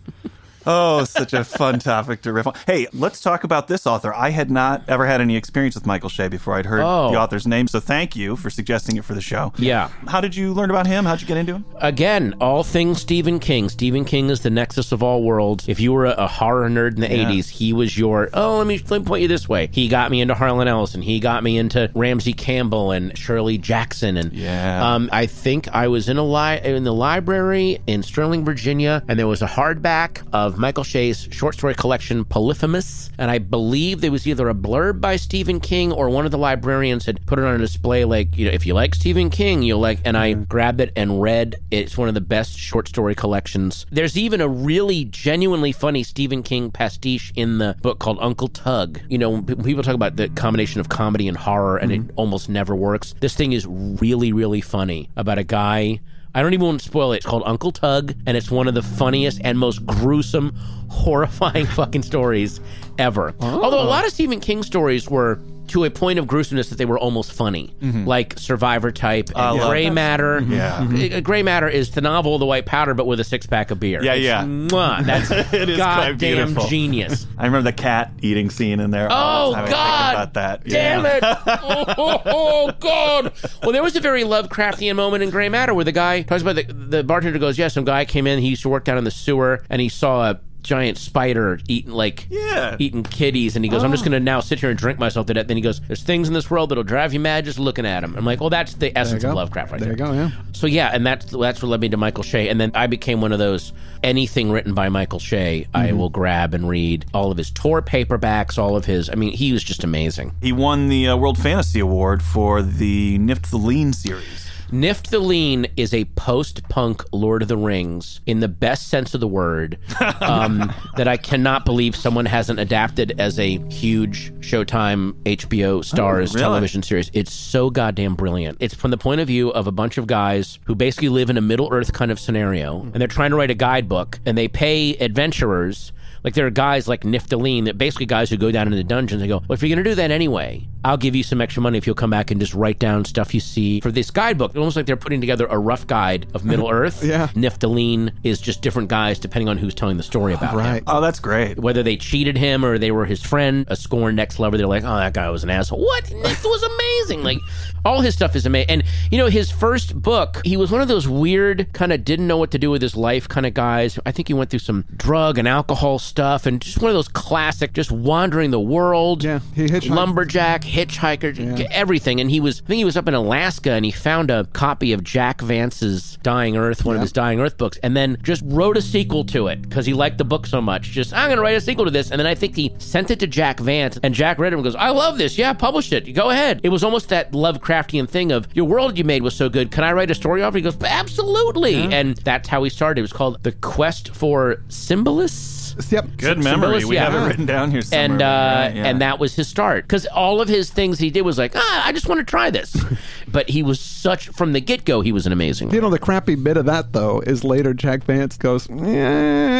Oh, 0.67 1.03
such 1.05 1.33
a 1.33 1.43
fun 1.43 1.79
topic 1.79 2.21
to 2.23 2.33
riff 2.33 2.45
on. 2.47 2.53
Hey, 2.65 2.87
let's 2.93 3.21
talk 3.21 3.43
about 3.43 3.67
this 3.67 3.87
author. 3.87 4.13
I 4.13 4.29
had 4.31 4.51
not 4.51 4.83
ever 4.87 5.05
had 5.05 5.21
any 5.21 5.35
experience 5.37 5.75
with 5.75 5.85
Michael 5.85 6.09
Shea 6.09 6.27
before 6.27 6.55
I'd 6.55 6.65
heard 6.65 6.81
Oh. 6.81 7.09
the 7.11 7.17
author's 7.19 7.47
name, 7.47 7.67
so 7.67 7.79
thank 7.79 8.15
you 8.15 8.35
for 8.35 8.49
suggesting 8.49 8.97
it 8.97 9.05
for 9.05 9.13
the 9.13 9.21
show. 9.21 9.53
Yeah. 9.57 9.89
How 10.07 10.19
did 10.21 10.35
you 10.35 10.53
learn 10.53 10.69
about 10.69 10.85
him? 10.87 11.05
How'd 11.05 11.21
you 11.21 11.27
get 11.27 11.37
into 11.37 11.53
him? 11.53 11.65
Again, 11.77 12.35
all 12.41 12.63
things 12.63 12.99
Stephen 13.01 13.39
King. 13.39 13.69
Stephen 13.69 14.03
King 14.05 14.29
is 14.29 14.41
the 14.41 14.49
nexus 14.49 14.91
of 14.91 15.01
all 15.01 15.23
worlds. 15.23 15.67
If 15.69 15.79
you 15.79 15.93
were 15.93 16.05
a, 16.05 16.11
a 16.11 16.27
horror 16.27 16.69
nerd 16.69 16.95
in 16.95 17.01
the 17.01 17.09
Yeah. 17.15 17.29
80s, 17.31 17.49
he 17.49 17.71
was 17.73 17.97
your, 17.97 18.29
oh, 18.33 18.57
let 18.57 18.67
me, 18.67 18.77
let 18.89 19.01
me 19.01 19.05
point 19.07 19.21
you 19.21 19.27
this 19.27 19.47
way. 19.47 19.69
He 19.71 19.87
got 19.87 20.11
me 20.11 20.21
into 20.21 20.35
Harlan 20.35 20.67
Ellison. 20.67 21.01
He 21.01 21.19
got 21.19 21.43
me 21.43 21.57
into 21.57 21.89
Ramsey 21.95 22.33
Campbell 22.33 22.91
and 22.91 23.17
Shirley 23.17 23.57
Jackson. 23.57 24.17
And 24.17 24.33
Yeah. 24.33 24.95
um, 24.95 25.09
I 25.13 25.25
think 25.27 25.67
I 25.69 25.87
was 25.87 26.09
in 26.09 26.17
a 26.17 26.23
li- 26.25 26.59
in 26.63 26.83
the 26.83 26.93
library 26.93 27.79
in 27.87 28.03
Sterling, 28.03 28.43
Virginia, 28.43 29.03
and 29.07 29.17
there 29.17 29.27
was 29.27 29.41
a 29.41 29.47
hardback 29.47 30.21
of 30.33 30.56
Michael 30.57 30.83
Shea's 30.83 31.27
short 31.31 31.55
story 31.55 31.73
collection, 31.73 32.25
Polyphemus. 32.25 33.09
And 33.17 33.31
I 33.31 33.39
believe 33.39 34.01
there 34.01 34.11
was 34.11 34.27
either 34.27 34.49
a 34.49 34.53
blurb 34.53 35.01
by 35.01 35.15
Stephen 35.15 35.59
King 35.59 35.91
or 35.91 36.09
one 36.09 36.25
of 36.25 36.31
the 36.31 36.37
librarians 36.37 37.05
had 37.05 37.25
put 37.25 37.39
it 37.39 37.45
on 37.45 37.55
a 37.55 37.57
display, 37.57 38.05
like, 38.05 38.37
you 38.37 38.45
know, 38.45 38.51
if 38.51 38.65
you 38.65 38.73
like 38.73 38.95
Stephen 38.95 39.29
King, 39.29 39.61
you'll 39.61 39.79
like. 39.79 39.99
And 40.05 40.17
I 40.17 40.33
mm-hmm. 40.33 40.43
grabbed 40.43 40.81
it 40.81 40.91
and 40.95 41.21
read. 41.21 41.55
It's 41.71 41.97
one 41.97 42.07
of 42.07 42.13
the 42.13 42.21
best 42.21 42.57
short 42.57 42.87
story 42.87 43.15
collections. 43.15 43.85
There's 43.91 44.17
even 44.17 44.41
a 44.41 44.47
really 44.47 45.05
genuinely 45.05 45.71
funny 45.71 46.03
Stephen 46.03 46.43
King 46.43 46.71
pastiche 46.71 47.31
in 47.35 47.57
the 47.57 47.75
book 47.81 47.99
called 47.99 48.17
Uncle 48.21 48.47
Tug. 48.47 48.99
You 49.09 49.17
know, 49.17 49.29
when 49.29 49.63
people 49.63 49.83
talk 49.83 49.95
about 49.95 50.15
the 50.15 50.29
combination 50.29 50.79
of 50.79 50.89
comedy 50.89 51.27
and 51.27 51.37
horror, 51.37 51.77
and 51.77 51.91
it 51.91 52.01
mm-hmm. 52.01 52.17
almost 52.17 52.49
never 52.49 52.75
works. 52.75 53.13
This 53.19 53.35
thing 53.35 53.53
is 53.53 53.65
really, 53.67 54.33
really 54.33 54.61
funny 54.61 55.09
about 55.15 55.37
a 55.37 55.43
guy. 55.43 55.99
I 56.35 56.41
don't 56.41 56.53
even 56.53 56.65
want 56.67 56.79
to 56.81 56.85
spoil 56.85 57.13
it. 57.13 57.17
It's 57.17 57.25
called 57.25 57.43
Uncle 57.45 57.71
Tug, 57.71 58.13
and 58.25 58.37
it's 58.37 58.51
one 58.51 58.67
of 58.67 58.73
the 58.73 58.81
funniest 58.81 59.41
and 59.43 59.57
most 59.57 59.85
gruesome, 59.85 60.53
horrifying 60.89 61.65
fucking 61.65 62.03
stories 62.03 62.59
ever. 62.99 63.33
Although 63.39 63.79
a 63.79 63.83
oh. 63.83 63.87
lot 63.87 64.05
of 64.05 64.11
Stephen 64.11 64.39
King 64.39 64.63
stories 64.63 65.09
were 65.09 65.39
to 65.69 65.83
a 65.83 65.89
point 65.89 66.19
of 66.19 66.27
gruesomeness 66.27 66.69
that 66.69 66.77
they 66.77 66.85
were 66.85 66.99
almost 66.99 67.33
funny, 67.33 67.73
mm-hmm. 67.81 68.05
like 68.05 68.37
Survivor 68.37 68.91
Type 68.91 69.29
and 69.35 69.59
Gray. 69.59 69.89
Matter. 69.89 70.41
Mm-hmm. 70.41 70.53
Yeah. 70.53 70.77
Mm-hmm. 70.77 71.17
Uh, 71.17 71.19
Gray 71.21 71.43
Matter 71.43 71.67
is 71.67 71.91
the 71.91 72.01
novel 72.01 72.37
The 72.39 72.45
White 72.45 72.65
Powder, 72.65 72.93
but 72.93 73.07
with 73.07 73.19
a 73.19 73.23
six 73.23 73.45
pack 73.45 73.71
of 73.71 73.79
beer. 73.79 74.03
Yeah, 74.03 74.13
It's 74.13 74.23
yeah. 74.25 74.43
mwah. 74.43 75.05
That's 75.05 75.31
It 75.53 75.69
is 75.69 75.77
quite 75.77 76.17
goddamn 76.17 76.55
genius. 76.67 77.25
I 77.37 77.45
remember 77.45 77.69
the 77.69 77.73
cat 77.73 78.11
eating 78.21 78.49
scene 78.49 78.79
in 78.79 78.91
there. 78.91 79.07
Oh 79.09 79.49
the 79.49 79.55
time. 79.55 79.63
I 79.63 79.67
think 79.67 79.75
God! 79.75 80.13
about 80.13 80.33
that. 80.35 80.63
Damn 80.65 81.03
Yeah. 81.03 81.17
it! 81.17 81.23
Oh, 81.47 81.85
oh, 81.97 82.21
oh, 82.25 82.71
God! 82.79 83.33
Well, 83.63 83.71
there 83.71 83.83
was 83.83 83.95
a 83.95 84.01
very 84.01 84.23
Lovecraftian 84.23 84.95
moment 84.95 85.23
in 85.23 85.29
Gray 85.29 85.49
Matter 85.49 85.73
where 85.73 85.85
the 85.85 85.91
guy 85.91 86.21
talks 86.21 86.41
about 86.41 86.55
the 86.55 86.63
the 86.63 87.03
bartender 87.03 87.39
goes, 87.39 87.57
"Yeah, 87.57 87.67
some 87.67 87.85
guy 87.85 88.05
came 88.05 88.27
in. 88.27 88.39
He 88.39 88.49
used 88.49 88.61
to 88.63 88.69
work 88.69 88.83
down 88.83 88.97
in 88.97 89.03
the 89.03 89.11
sewer, 89.11 89.63
and 89.69 89.81
he 89.81 89.89
saw 89.89 90.29
a 90.29 90.39
giant 90.63 90.97
spider 90.97 91.59
eating 91.67 91.91
like 91.91 92.27
Yeah. 92.29 92.75
eating 92.79 93.03
kitties, 93.03 93.55
and 93.55 93.63
he 93.63 93.69
goes, 93.69 93.83
"I'm 93.83 93.91
just 93.91 94.03
gonna 94.03 94.19
now 94.19 94.39
sit 94.41 94.59
here 94.59 94.69
and 94.69 94.77
drink 94.77 94.99
myself 94.99 95.25
to 95.27 95.33
death." 95.33 95.47
Then 95.47 95.57
he 95.57 95.61
goes, 95.61 95.79
"There's 95.87 96.03
things 96.03 96.27
in 96.27 96.33
this 96.33 96.49
world 96.49 96.69
that'll 96.69 96.83
drive 96.83 97.13
you 97.13 97.19
mad 97.19 97.45
just 97.45 97.59
looking 97.59 97.85
at 97.85 98.01
them." 98.01 98.15
I'm 98.17 98.25
like, 98.25 98.41
"Well, 98.41 98.49
that's 98.49 98.73
the 98.73 98.97
essence 98.97 99.23
of 99.23 99.33
Lovecraft, 99.33 99.71
right 99.71 99.79
there 99.79 99.95
there." 99.95 100.07
you 100.07 100.13
go. 100.13 100.19
Yeah. 100.19 100.31
So 100.51 100.67
yeah, 100.67 100.91
and 100.93 101.05
that's 101.05 101.25
that's 101.25 101.61
what 101.61 101.69
led 101.69 101.81
me 101.81 101.89
to 101.89 101.97
Michael 101.97 102.23
Shea, 102.23 102.49
and 102.49 102.59
then 102.59 102.71
I 102.75 102.87
became 102.87 103.21
one 103.21 103.31
of 103.31 103.39
those 103.39 103.71
anything 104.03 104.51
written 104.51 104.73
by 104.73 104.89
Michael 104.89 105.19
Shea, 105.19 105.67
I 105.73 105.91
will 105.91 106.09
grab 106.09 106.53
and 106.53 106.69
read 106.69 107.05
all 107.13 107.31
of 107.31 107.37
his 107.37 107.49
tour 107.49 107.81
paperbacks, 107.81 108.57
all 108.57 108.75
of 108.75 108.85
his. 108.85 109.09
I 109.09 109.15
mean, 109.15 109.33
he 109.33 109.51
was 109.53 109.63
just 109.63 109.83
amazing. 109.83 110.33
He 110.41 110.51
won 110.51 110.87
the 110.89 111.07
uh, 111.09 111.17
World 111.17 111.37
Fantasy 111.37 111.79
Award 111.79 112.21
for 112.21 112.61
the 112.61 113.17
Nifft 113.19 113.49
the 113.49 113.57
Lean 113.57 113.93
series. 113.93 114.46
Nifft 114.71 115.11
the 115.11 115.19
Lean 115.19 115.65
is 115.77 115.93
a 115.93 116.03
post-punk 116.05 117.01
Lord 117.13 117.41
of 117.41 117.47
the 117.47 117.55
Rings 117.55 118.19
in 118.25 118.41
the 118.41 118.49
best 118.49 118.89
sense 118.89 119.13
of 119.13 119.21
the 119.21 119.27
word 119.27 119.79
um, 120.21 120.73
that 120.97 121.07
I 121.07 121.15
cannot 121.15 121.63
believe 121.63 121.95
someone 121.95 122.25
hasn't 122.25 122.59
adapted 122.59 123.19
as 123.19 123.39
a 123.39 123.59
huge 123.69 124.33
Showtime 124.41 125.13
HBO 125.23 125.85
Stars 125.85 126.33
really? 126.33 126.41
television 126.41 126.83
series. 126.83 127.09
It's 127.13 127.31
so 127.31 127.69
goddamn 127.69 128.15
brilliant. 128.15 128.57
It's 128.59 128.73
from 128.73 128.91
the 128.91 128.97
point 128.97 129.21
of 129.21 129.27
view 129.27 129.49
of 129.51 129.67
a 129.67 129.71
bunch 129.71 129.97
of 129.97 130.05
guys 130.05 130.59
who 130.65 130.75
basically 130.75 131.09
live 131.09 131.29
in 131.29 131.37
a 131.37 131.41
Middle 131.41 131.69
Earth 131.71 131.93
kind 131.93 132.11
of 132.11 132.19
scenario, 132.19 132.81
and 132.81 132.95
they're 132.95 133.07
trying 133.07 133.29
to 133.29 133.37
write 133.37 133.51
a 133.51 133.55
guidebook, 133.55 134.19
and 134.25 134.37
they 134.37 134.49
pay 134.49 134.97
adventurers. 134.97 135.93
Like 136.23 136.33
there 136.33 136.45
are 136.45 136.51
guys 136.51 136.89
like 136.89 137.03
Nifft 137.03 137.27
the 137.27 137.37
Lean 137.37 137.65
that 137.65 137.77
basically 137.77 138.05
guys 138.05 138.29
who 138.29 138.35
go 138.35 138.51
down 138.51 138.67
into 138.67 138.75
the 138.75 138.83
dungeons 138.83 139.21
and 139.21 139.29
go, 139.29 139.37
well, 139.47 139.53
if 139.53 139.61
you're 139.61 139.73
going 139.73 139.83
to 139.83 139.89
do 139.89 139.95
that 139.95 140.11
anyway, 140.11 140.67
I'll 140.87 140.97
give 140.97 141.15
you 141.15 141.23
some 141.23 141.41
extra 141.41 141.61
money 141.61 141.77
if 141.77 141.85
you'll 141.85 141.95
come 141.95 142.09
back 142.09 142.31
and 142.31 142.39
just 142.39 142.53
write 142.53 142.79
down 142.79 143.03
stuff 143.03 143.33
you 143.33 143.39
see 143.41 143.81
for 143.81 143.91
this 143.91 144.09
guidebook. 144.09 144.51
It's 144.51 144.57
Almost 144.57 144.77
like 144.77 144.85
they're 144.85 144.95
putting 144.95 145.19
together 145.19 145.45
a 145.49 145.57
rough 145.57 145.85
guide 145.85 146.27
of 146.33 146.45
Middle 146.45 146.69
Earth. 146.71 147.03
Yeah. 147.03 147.27
Nifft 147.35 147.59
the 147.59 147.67
Lean 147.67 148.13
is 148.23 148.39
just 148.39 148.61
different 148.61 148.87
guys 148.87 149.19
depending 149.19 149.49
on 149.49 149.57
who's 149.57 149.73
telling 149.75 149.97
the 149.97 150.03
story 150.03 150.33
about 150.33 150.53
him. 150.53 150.59
Right. 150.59 150.83
Oh, 150.87 151.01
that's 151.01 151.19
great. 151.19 151.59
Whether 151.59 151.83
they 151.83 151.97
cheated 151.97 152.37
him 152.37 152.63
or 152.63 152.77
they 152.77 152.91
were 152.91 153.05
his 153.05 153.21
friend, 153.21 153.65
a 153.67 153.75
scorned 153.75 154.19
ex 154.19 154.39
lover, 154.39 154.57
they're 154.57 154.65
like, 154.65 154.83
oh, 154.85 154.95
that 154.97 155.13
guy 155.13 155.29
was 155.29 155.43
an 155.43 155.49
asshole. 155.49 155.79
What? 155.83 156.05
Nifft 156.05 156.45
was 156.45 156.63
amazing. 156.63 157.23
Like, 157.23 157.39
all 157.83 158.01
his 158.01 158.13
stuff 158.13 158.35
is 158.35 158.45
amazing. 158.45 158.69
And, 158.69 158.83
you 159.11 159.17
know, 159.17 159.27
his 159.27 159.51
first 159.51 160.01
book, 160.01 160.41
he 160.45 160.57
was 160.57 160.71
one 160.71 160.81
of 160.81 160.87
those 160.87 161.07
weird, 161.07 161.71
kind 161.73 161.91
of 161.91 162.05
didn't 162.05 162.27
know 162.27 162.37
what 162.37 162.51
to 162.51 162.57
do 162.59 162.71
with 162.71 162.81
his 162.81 162.95
life 162.95 163.27
kind 163.27 163.45
of 163.45 163.53
guys. 163.53 163.99
I 164.05 164.11
think 164.11 164.27
he 164.29 164.33
went 164.33 164.49
through 164.49 164.59
some 164.59 164.85
drug 164.95 165.37
and 165.37 165.47
alcohol 165.47 165.99
stuff 165.99 166.45
and 166.45 166.61
just 166.61 166.81
one 166.81 166.89
of 166.89 166.95
those 166.95 167.07
classic, 167.09 167.73
just 167.73 167.91
wandering 167.91 168.51
the 168.51 168.59
world. 168.59 169.23
Yeah, 169.23 169.39
he 169.53 169.65
hitchhiked. 169.67 169.89
Lumberjack, 169.89 170.63
hitchhiker, 170.77 171.67
everything. 171.71 172.21
And 172.21 172.29
he 172.29 172.39
was, 172.39 172.61
I 172.61 172.67
think 172.67 172.77
he 172.77 172.85
was 172.85 172.97
up 172.97 173.07
in 173.07 173.13
Alaska 173.13 173.71
and 173.71 173.83
he 173.83 173.91
found 173.91 174.29
a 174.29 174.45
copy 174.53 174.93
of 174.93 175.03
Jack 175.03 175.41
Vance's 175.41 176.17
Dying 176.21 176.55
Earth, 176.57 176.85
one 176.85 176.95
of 176.95 177.01
his 177.01 177.11
Dying 177.11 177.39
Earth 177.39 177.57
books, 177.57 177.77
and 177.83 177.95
then 177.95 178.17
just 178.21 178.43
wrote 178.45 178.77
a 178.77 178.81
sequel 178.81 179.23
to 179.25 179.47
it 179.47 179.61
because 179.61 179.85
he 179.85 179.93
liked 179.93 180.17
the 180.17 180.25
book 180.25 180.45
so 180.45 180.61
much. 180.61 180.83
Just, 180.91 181.13
I'm 181.13 181.27
going 181.27 181.37
to 181.37 181.41
write 181.41 181.57
a 181.57 181.61
sequel 181.61 181.85
to 181.85 181.91
this. 181.91 182.11
And 182.11 182.19
then 182.19 182.27
I 182.27 182.35
think 182.35 182.55
he 182.55 182.73
sent 182.77 183.11
it 183.11 183.19
to 183.19 183.27
Jack 183.27 183.59
Vance, 183.59 183.99
and 184.03 184.13
Jack 184.13 184.39
read 184.39 184.53
it 184.53 184.55
and 184.55 184.63
goes, 184.63 184.75
I 184.75 184.89
love 184.89 185.17
this. 185.17 185.37
Yeah, 185.37 185.53
publish 185.53 185.91
it. 185.91 186.13
Go 186.13 186.29
ahead. 186.29 186.61
It 186.63 186.69
was 186.69 186.83
almost 186.83 187.09
that 187.09 187.31
Lovecraftian 187.31 188.07
thing 188.07 188.31
of, 188.31 188.47
your 188.53 188.65
world 188.65 188.97
you 188.97 189.03
made 189.03 189.23
was 189.23 189.35
so 189.35 189.49
good. 189.49 189.71
Can 189.71 189.83
I 189.83 189.93
write 189.93 190.11
a 190.11 190.15
story 190.15 190.43
off? 190.43 190.53
He 190.53 190.61
goes, 190.61 190.77
absolutely. 190.81 191.75
And 191.75 192.17
that's 192.17 192.47
how 192.47 192.63
he 192.63 192.69
started. 192.69 192.99
It 192.99 193.03
was 193.03 193.13
called 193.13 193.43
The 193.43 193.51
Quest 193.51 194.09
for 194.15 194.63
Simbilis. 194.67 195.66
Yep. 195.91 196.05
Good 196.17 196.35
Sym- 196.37 196.43
memory. 196.43 196.81
Simbilis, 196.81 196.85
We 196.85 196.95
yeah. 196.95 197.09
have 197.09 197.21
it 197.21 197.25
written 197.27 197.45
down 197.45 197.71
here 197.71 197.81
somewhere. 197.81 198.05
and 198.05 198.21
uh, 198.21 198.25
right? 198.25 198.75
Yeah. 198.75 198.85
and 198.87 199.01
that 199.01 199.19
was 199.19 199.35
his 199.35 199.47
start 199.47 199.83
because 199.85 200.05
all 200.07 200.41
of 200.41 200.47
his 200.49 200.69
things 200.69 200.99
he 200.99 201.09
did 201.09 201.21
was 201.21 201.37
like 201.37 201.53
ah 201.55 201.83
I 201.85 201.91
just 201.91 202.07
want 202.07 202.19
to 202.19 202.25
try 202.25 202.49
this, 202.49 202.75
but 203.27 203.49
he 203.49 203.63
was 203.63 203.79
such 203.79 204.29
from 204.29 204.53
the 204.53 204.59
get 204.61 204.85
go 204.85 205.01
he 205.01 205.11
was 205.11 205.25
an 205.25 205.31
amazing. 205.33 205.71
You 205.71 205.81
know 205.81 205.89
the 205.89 205.99
crappy 205.99 206.35
bit 206.35 206.57
of 206.57 206.65
that 206.65 206.93
though 206.93 207.19
is 207.21 207.43
later 207.43 207.73
Jack 207.73 208.03
Vance 208.03 208.37
goes, 208.37 208.69
eh, 208.69 208.73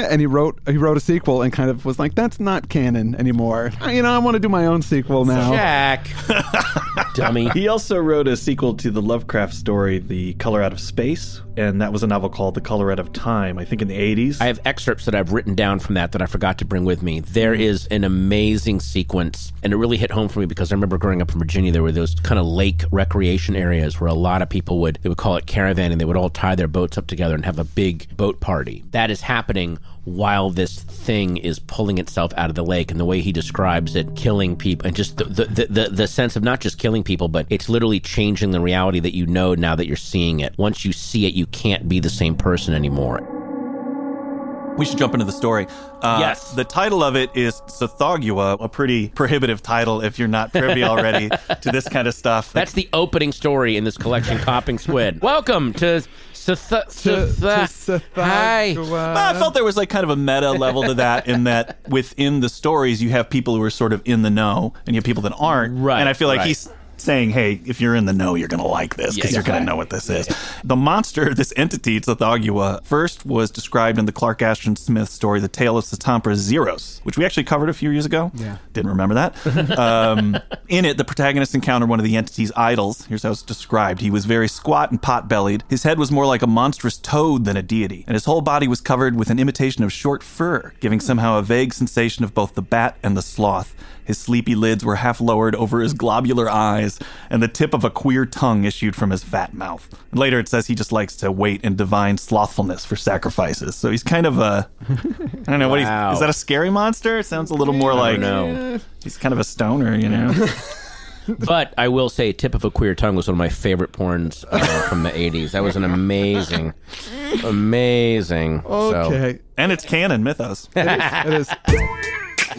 and 0.09 0.19
he 0.21 0.27
wrote 0.27 0.59
he 0.67 0.77
wrote 0.77 0.97
a 0.97 1.01
sequel 1.01 1.41
and 1.41 1.51
kind 1.53 1.69
of 1.69 1.85
was 1.85 1.99
like, 1.99 2.15
that's 2.15 2.39
not 2.39 2.69
canon 2.69 3.15
anymore. 3.15 3.71
You 3.87 4.01
know, 4.03 4.11
I 4.11 4.17
want 4.17 4.35
to 4.35 4.39
do 4.39 4.49
my 4.49 4.65
own 4.65 4.81
sequel 4.81 5.25
now. 5.25 5.51
Jack, 5.51 6.09
dummy. 7.15 7.49
He 7.49 7.67
also 7.67 7.97
wrote 7.97 8.27
a 8.27 8.35
sequel 8.37 8.75
to 8.75 8.91
the 8.91 9.01
Lovecraft 9.01 9.53
story, 9.53 9.99
The 9.99 10.33
Color 10.35 10.61
Out 10.61 10.73
of 10.73 10.79
Space, 10.79 11.41
and 11.55 11.81
that 11.81 11.91
was 11.91 12.03
a 12.03 12.07
novel 12.07 12.29
called 12.29 12.53
The 12.55 12.61
Color 12.61 12.91
Out 12.91 12.99
of 12.99 13.11
Time, 13.13 13.57
I 13.57 13.65
think 13.65 13.81
in 13.81 13.87
the 13.87 13.97
80s. 13.97 14.41
I 14.41 14.45
have 14.45 14.59
excerpts 14.65 15.05
that 15.05 15.15
I've 15.15 15.31
written 15.33 15.55
down 15.55 15.79
from 15.79 15.95
that 15.95 16.06
that 16.11 16.21
I 16.21 16.25
forgot 16.25 16.57
to 16.59 16.65
bring 16.65 16.85
with 16.85 17.01
me. 17.01 17.19
There 17.19 17.53
mm-hmm. 17.53 17.61
is 17.61 17.87
an 17.87 18.03
amazing 18.03 18.79
sequence, 18.79 19.51
and 19.63 19.73
it 19.73 19.75
really 19.75 19.97
hit 19.97 20.11
home 20.11 20.29
for 20.29 20.39
me 20.39 20.45
because 20.45 20.71
I 20.71 20.75
remember 20.75 20.97
growing 20.97 21.21
up 21.21 21.31
in 21.31 21.39
Virginia. 21.39 21.71
There 21.71 21.83
were 21.83 21.91
those 21.91 22.15
kind 22.15 22.39
of 22.39 22.45
lake 22.45 22.83
recreation 22.91 23.55
areas 23.55 23.99
where 23.99 24.09
a 24.09 24.13
lot 24.13 24.41
of 24.41 24.49
people 24.49 24.79
would 24.81 24.99
they 25.01 25.09
would 25.09 25.17
call 25.17 25.35
it 25.35 25.45
caravan, 25.45 25.91
and 25.91 25.99
they 25.99 26.05
would 26.05 26.17
all 26.17 26.29
tie 26.29 26.55
their 26.55 26.67
boats 26.67 26.97
up 26.97 27.07
together 27.07 27.35
and 27.35 27.45
have 27.45 27.59
a 27.59 27.63
big 27.63 28.15
boat 28.15 28.39
party. 28.39 28.83
That 28.91 29.11
is 29.11 29.21
happening 29.21 29.79
while 30.05 30.49
this 30.49 30.79
thing 30.79 31.35
is 31.35 31.59
pulling 31.59 31.97
itself 31.97 32.31
out 32.37 32.49
of 32.49 32.55
the 32.55 32.63
lake, 32.63 32.91
and 32.91 32.99
the 32.99 33.05
way 33.05 33.21
he 33.21 33.31
describes 33.31 33.95
it, 33.95 34.15
killing 34.15 34.55
people, 34.55 34.87
and 34.87 34.95
just 34.95 35.17
the 35.17 35.25
the, 35.25 35.45
the, 35.45 35.65
the, 35.65 35.89
the 35.89 36.07
sense 36.07 36.35
of 36.35 36.43
not 36.43 36.61
just 36.61 36.77
killing 36.77 37.03
people, 37.03 37.27
but 37.27 37.45
it's 37.49 37.69
literally 37.69 37.99
changing 37.99 38.51
the 38.51 38.61
reality 38.61 38.99
that 38.99 39.15
you 39.15 39.25
know 39.25 39.53
now 39.53 39.75
that 39.75 39.87
you're 39.87 39.95
seeing 39.95 40.39
it. 40.39 40.57
Once 40.57 40.85
you 40.85 40.93
see 40.93 41.25
it, 41.25 41.33
you 41.33 41.45
can't 41.47 41.87
be 41.89 41.99
the 41.99 42.09
same 42.09 42.35
person 42.35 42.73
anymore. 42.73 43.36
We 44.77 44.85
should 44.85 44.99
jump 44.99 45.13
into 45.13 45.25
the 45.25 45.31
story. 45.31 45.65
Uh, 46.01 46.17
Yes. 46.19 46.51
The 46.51 46.63
title 46.63 47.03
of 47.03 47.15
it 47.15 47.35
is 47.35 47.61
Tsathoggua, 47.61 48.57
a 48.61 48.69
pretty 48.69 49.09
prohibitive 49.09 49.63
title 49.63 50.01
if 50.01 50.19
you're 50.19 50.27
not 50.27 50.51
privy 50.51 50.83
already 50.83 51.29
to 51.61 51.71
this 51.71 51.89
kind 51.89 52.07
of 52.07 52.13
stuff. 52.13 52.53
That's 52.53 52.73
the 52.73 52.87
opening 52.93 53.31
story 53.31 53.75
in 53.75 53.83
this 53.83 53.97
collection, 53.97 54.37
Copping 54.37 54.77
Squid. 54.77 55.21
Welcome 55.23 55.73
to 55.73 56.03
Satha. 56.33 56.85
Satha. 56.89 58.01
Hi. 58.15 58.75
But 58.75 59.17
I 59.17 59.33
felt 59.33 59.55
there 59.55 59.63
was 59.63 59.77
like 59.77 59.89
kind 59.89 60.03
of 60.03 60.11
a 60.11 60.15
meta 60.15 60.51
level 60.51 60.83
to 60.83 60.93
that 60.95 61.27
in 61.27 61.45
that 61.45 61.79
within 61.89 62.39
the 62.41 62.49
stories 62.49 63.01
you 63.01 63.09
have 63.09 63.29
people 63.29 63.55
who 63.55 63.63
are 63.63 63.71
sort 63.71 63.93
of 63.93 64.01
in 64.05 64.21
the 64.21 64.29
know 64.29 64.73
and 64.85 64.95
you 64.95 64.99
have 64.99 65.05
people 65.05 65.23
that 65.23 65.33
aren't. 65.39 65.77
Right, 65.79 65.99
And 65.99 66.07
I 66.07 66.13
feel 66.13 66.27
like 66.27 66.39
right. 66.39 66.47
he's 66.47 66.69
saying, 67.01 67.31
hey, 67.31 67.61
if 67.65 67.79
you're 67.81 67.95
in 67.95 68.05
the 68.05 68.13
know, 68.13 68.35
you're 68.35 68.47
going 68.47 68.61
to 68.61 68.67
like 68.67 68.95
this 68.95 69.15
because 69.15 69.31
Yeah, 69.31 69.37
you're 69.37 69.43
going 69.43 69.59
to 69.59 69.65
know 69.65 69.75
what 69.75 69.89
this 69.89 70.09
is. 70.09 70.27
The 70.63 70.75
monster, 70.75 71.33
this 71.35 71.53
entity, 71.55 71.99
Tsathoggua, 71.99 72.83
first 72.85 73.25
was 73.25 73.51
described 73.51 73.99
in 73.99 74.05
the 74.05 74.11
Clark 74.11 74.41
Ashton 74.41 74.75
Smith 74.75 75.09
story, 75.09 75.39
The 75.39 75.47
Tale 75.47 75.77
of 75.77 75.85
Satampra 75.85 76.35
Zeiros, 76.35 76.99
which 77.03 77.17
we 77.17 77.25
actually 77.25 77.43
covered 77.43 77.69
a 77.69 77.73
few 77.73 77.89
years 77.89 78.05
ago. 78.05 78.31
Yeah. 78.35 78.57
Didn't 78.73 78.89
remember 78.89 79.15
that. 79.15 79.77
um, 79.79 80.37
in 80.67 80.85
it, 80.85 80.97
the 80.97 81.05
protagonist 81.05 81.55
encountered 81.55 81.89
one 81.89 81.99
of 81.99 82.05
the 82.05 82.15
entity's 82.15 82.51
idols. 82.55 83.05
Here's 83.05 83.23
how 83.23 83.31
it's 83.31 83.41
described. 83.41 84.01
He 84.01 84.09
was 84.09 84.25
very 84.25 84.47
squat 84.47 84.91
and 84.91 85.01
pot 85.01 85.27
bellied. 85.27 85.63
His 85.69 85.83
head 85.83 85.99
was 85.99 86.11
more 86.11 86.25
like 86.25 86.41
a 86.41 86.47
monstrous 86.47 86.97
toad 86.97 87.45
than 87.45 87.57
a 87.57 87.61
deity, 87.61 88.03
and 88.07 88.15
his 88.15 88.25
whole 88.25 88.41
body 88.41 88.67
was 88.67 88.81
covered 88.81 89.15
with 89.15 89.29
an 89.29 89.39
imitation 89.39 89.83
of 89.83 89.91
short 89.91 90.23
fur, 90.23 90.73
giving 90.79 90.99
somehow 90.99 91.37
a 91.37 91.41
vague 91.41 91.73
sensation 91.73 92.23
of 92.23 92.33
both 92.33 92.53
the 92.55 92.61
bat 92.61 92.97
and 93.03 93.15
the 93.15 93.21
sloth. 93.21 93.75
His 94.07 94.17
sleepy 94.17 94.55
lids 94.55 94.85
were 94.85 94.95
half 94.95 95.19
lowered 95.19 95.53
over 95.55 95.81
his 95.81 95.93
globular 95.93 96.49
eyes, 96.49 96.97
and 97.29 97.43
the 97.43 97.47
tip 97.49 97.73
of 97.73 97.83
a 97.83 97.89
queer 97.89 98.25
tongue 98.25 98.63
issued 98.63 98.95
from 98.95 99.09
his 99.11 99.21
fat 99.21 99.53
mouth. 99.53 99.87
Later, 100.13 100.39
it 100.39 100.47
says 100.47 100.65
he 100.67 100.75
just 100.75 100.93
likes 100.93 101.15
to 101.17 101.29
wait 101.31 101.61
in 101.63 101.75
divine 101.75 102.17
slothfulness 102.17 102.85
for 102.85 102.95
sacrifices. 102.95 103.75
So 103.75 103.91
he's 103.91 104.03
kind 104.03 104.25
of 104.25 104.39
a. 104.39 104.69
I 104.89 104.95
don't 105.43 105.59
know 105.59 105.67
what 105.69 105.79
he's. 105.79 105.87
Is 105.89 106.19
that 106.21 106.29
a 106.29 106.33
scary 106.33 106.69
monster? 106.69 107.19
It 107.19 107.25
sounds 107.25 107.51
a 107.51 107.53
little 107.53 107.73
more 107.73 107.93
like. 107.93 108.17
know. 108.19 108.79
He's 109.03 109.17
kind 109.17 109.33
of 109.33 109.39
a 109.39 109.43
stoner, 109.43 109.93
you 109.95 110.07
know? 110.09 110.33
But 111.39 111.73
I 111.77 111.89
will 111.89 112.07
say, 112.07 112.31
Tip 112.31 112.55
of 112.55 112.63
a 112.63 112.71
Queer 112.71 112.95
Tongue 112.95 113.17
was 113.17 113.27
one 113.27 113.33
of 113.33 113.37
my 113.37 113.49
favorite 113.49 113.91
porns 113.91 114.45
uh, 114.49 114.59
from 114.87 115.03
the 115.03 115.09
80s. 115.09 115.51
That 115.51 115.61
was 115.61 115.75
an 115.75 115.83
amazing, 115.83 116.73
amazing. 117.43 118.61
So, 118.61 118.69
Okay. 118.69 119.39
and 119.57 119.73
it's 119.73 119.83
canon 119.83 120.23
mythos. 120.23 120.69
It 120.75 121.33
is. 121.33 121.49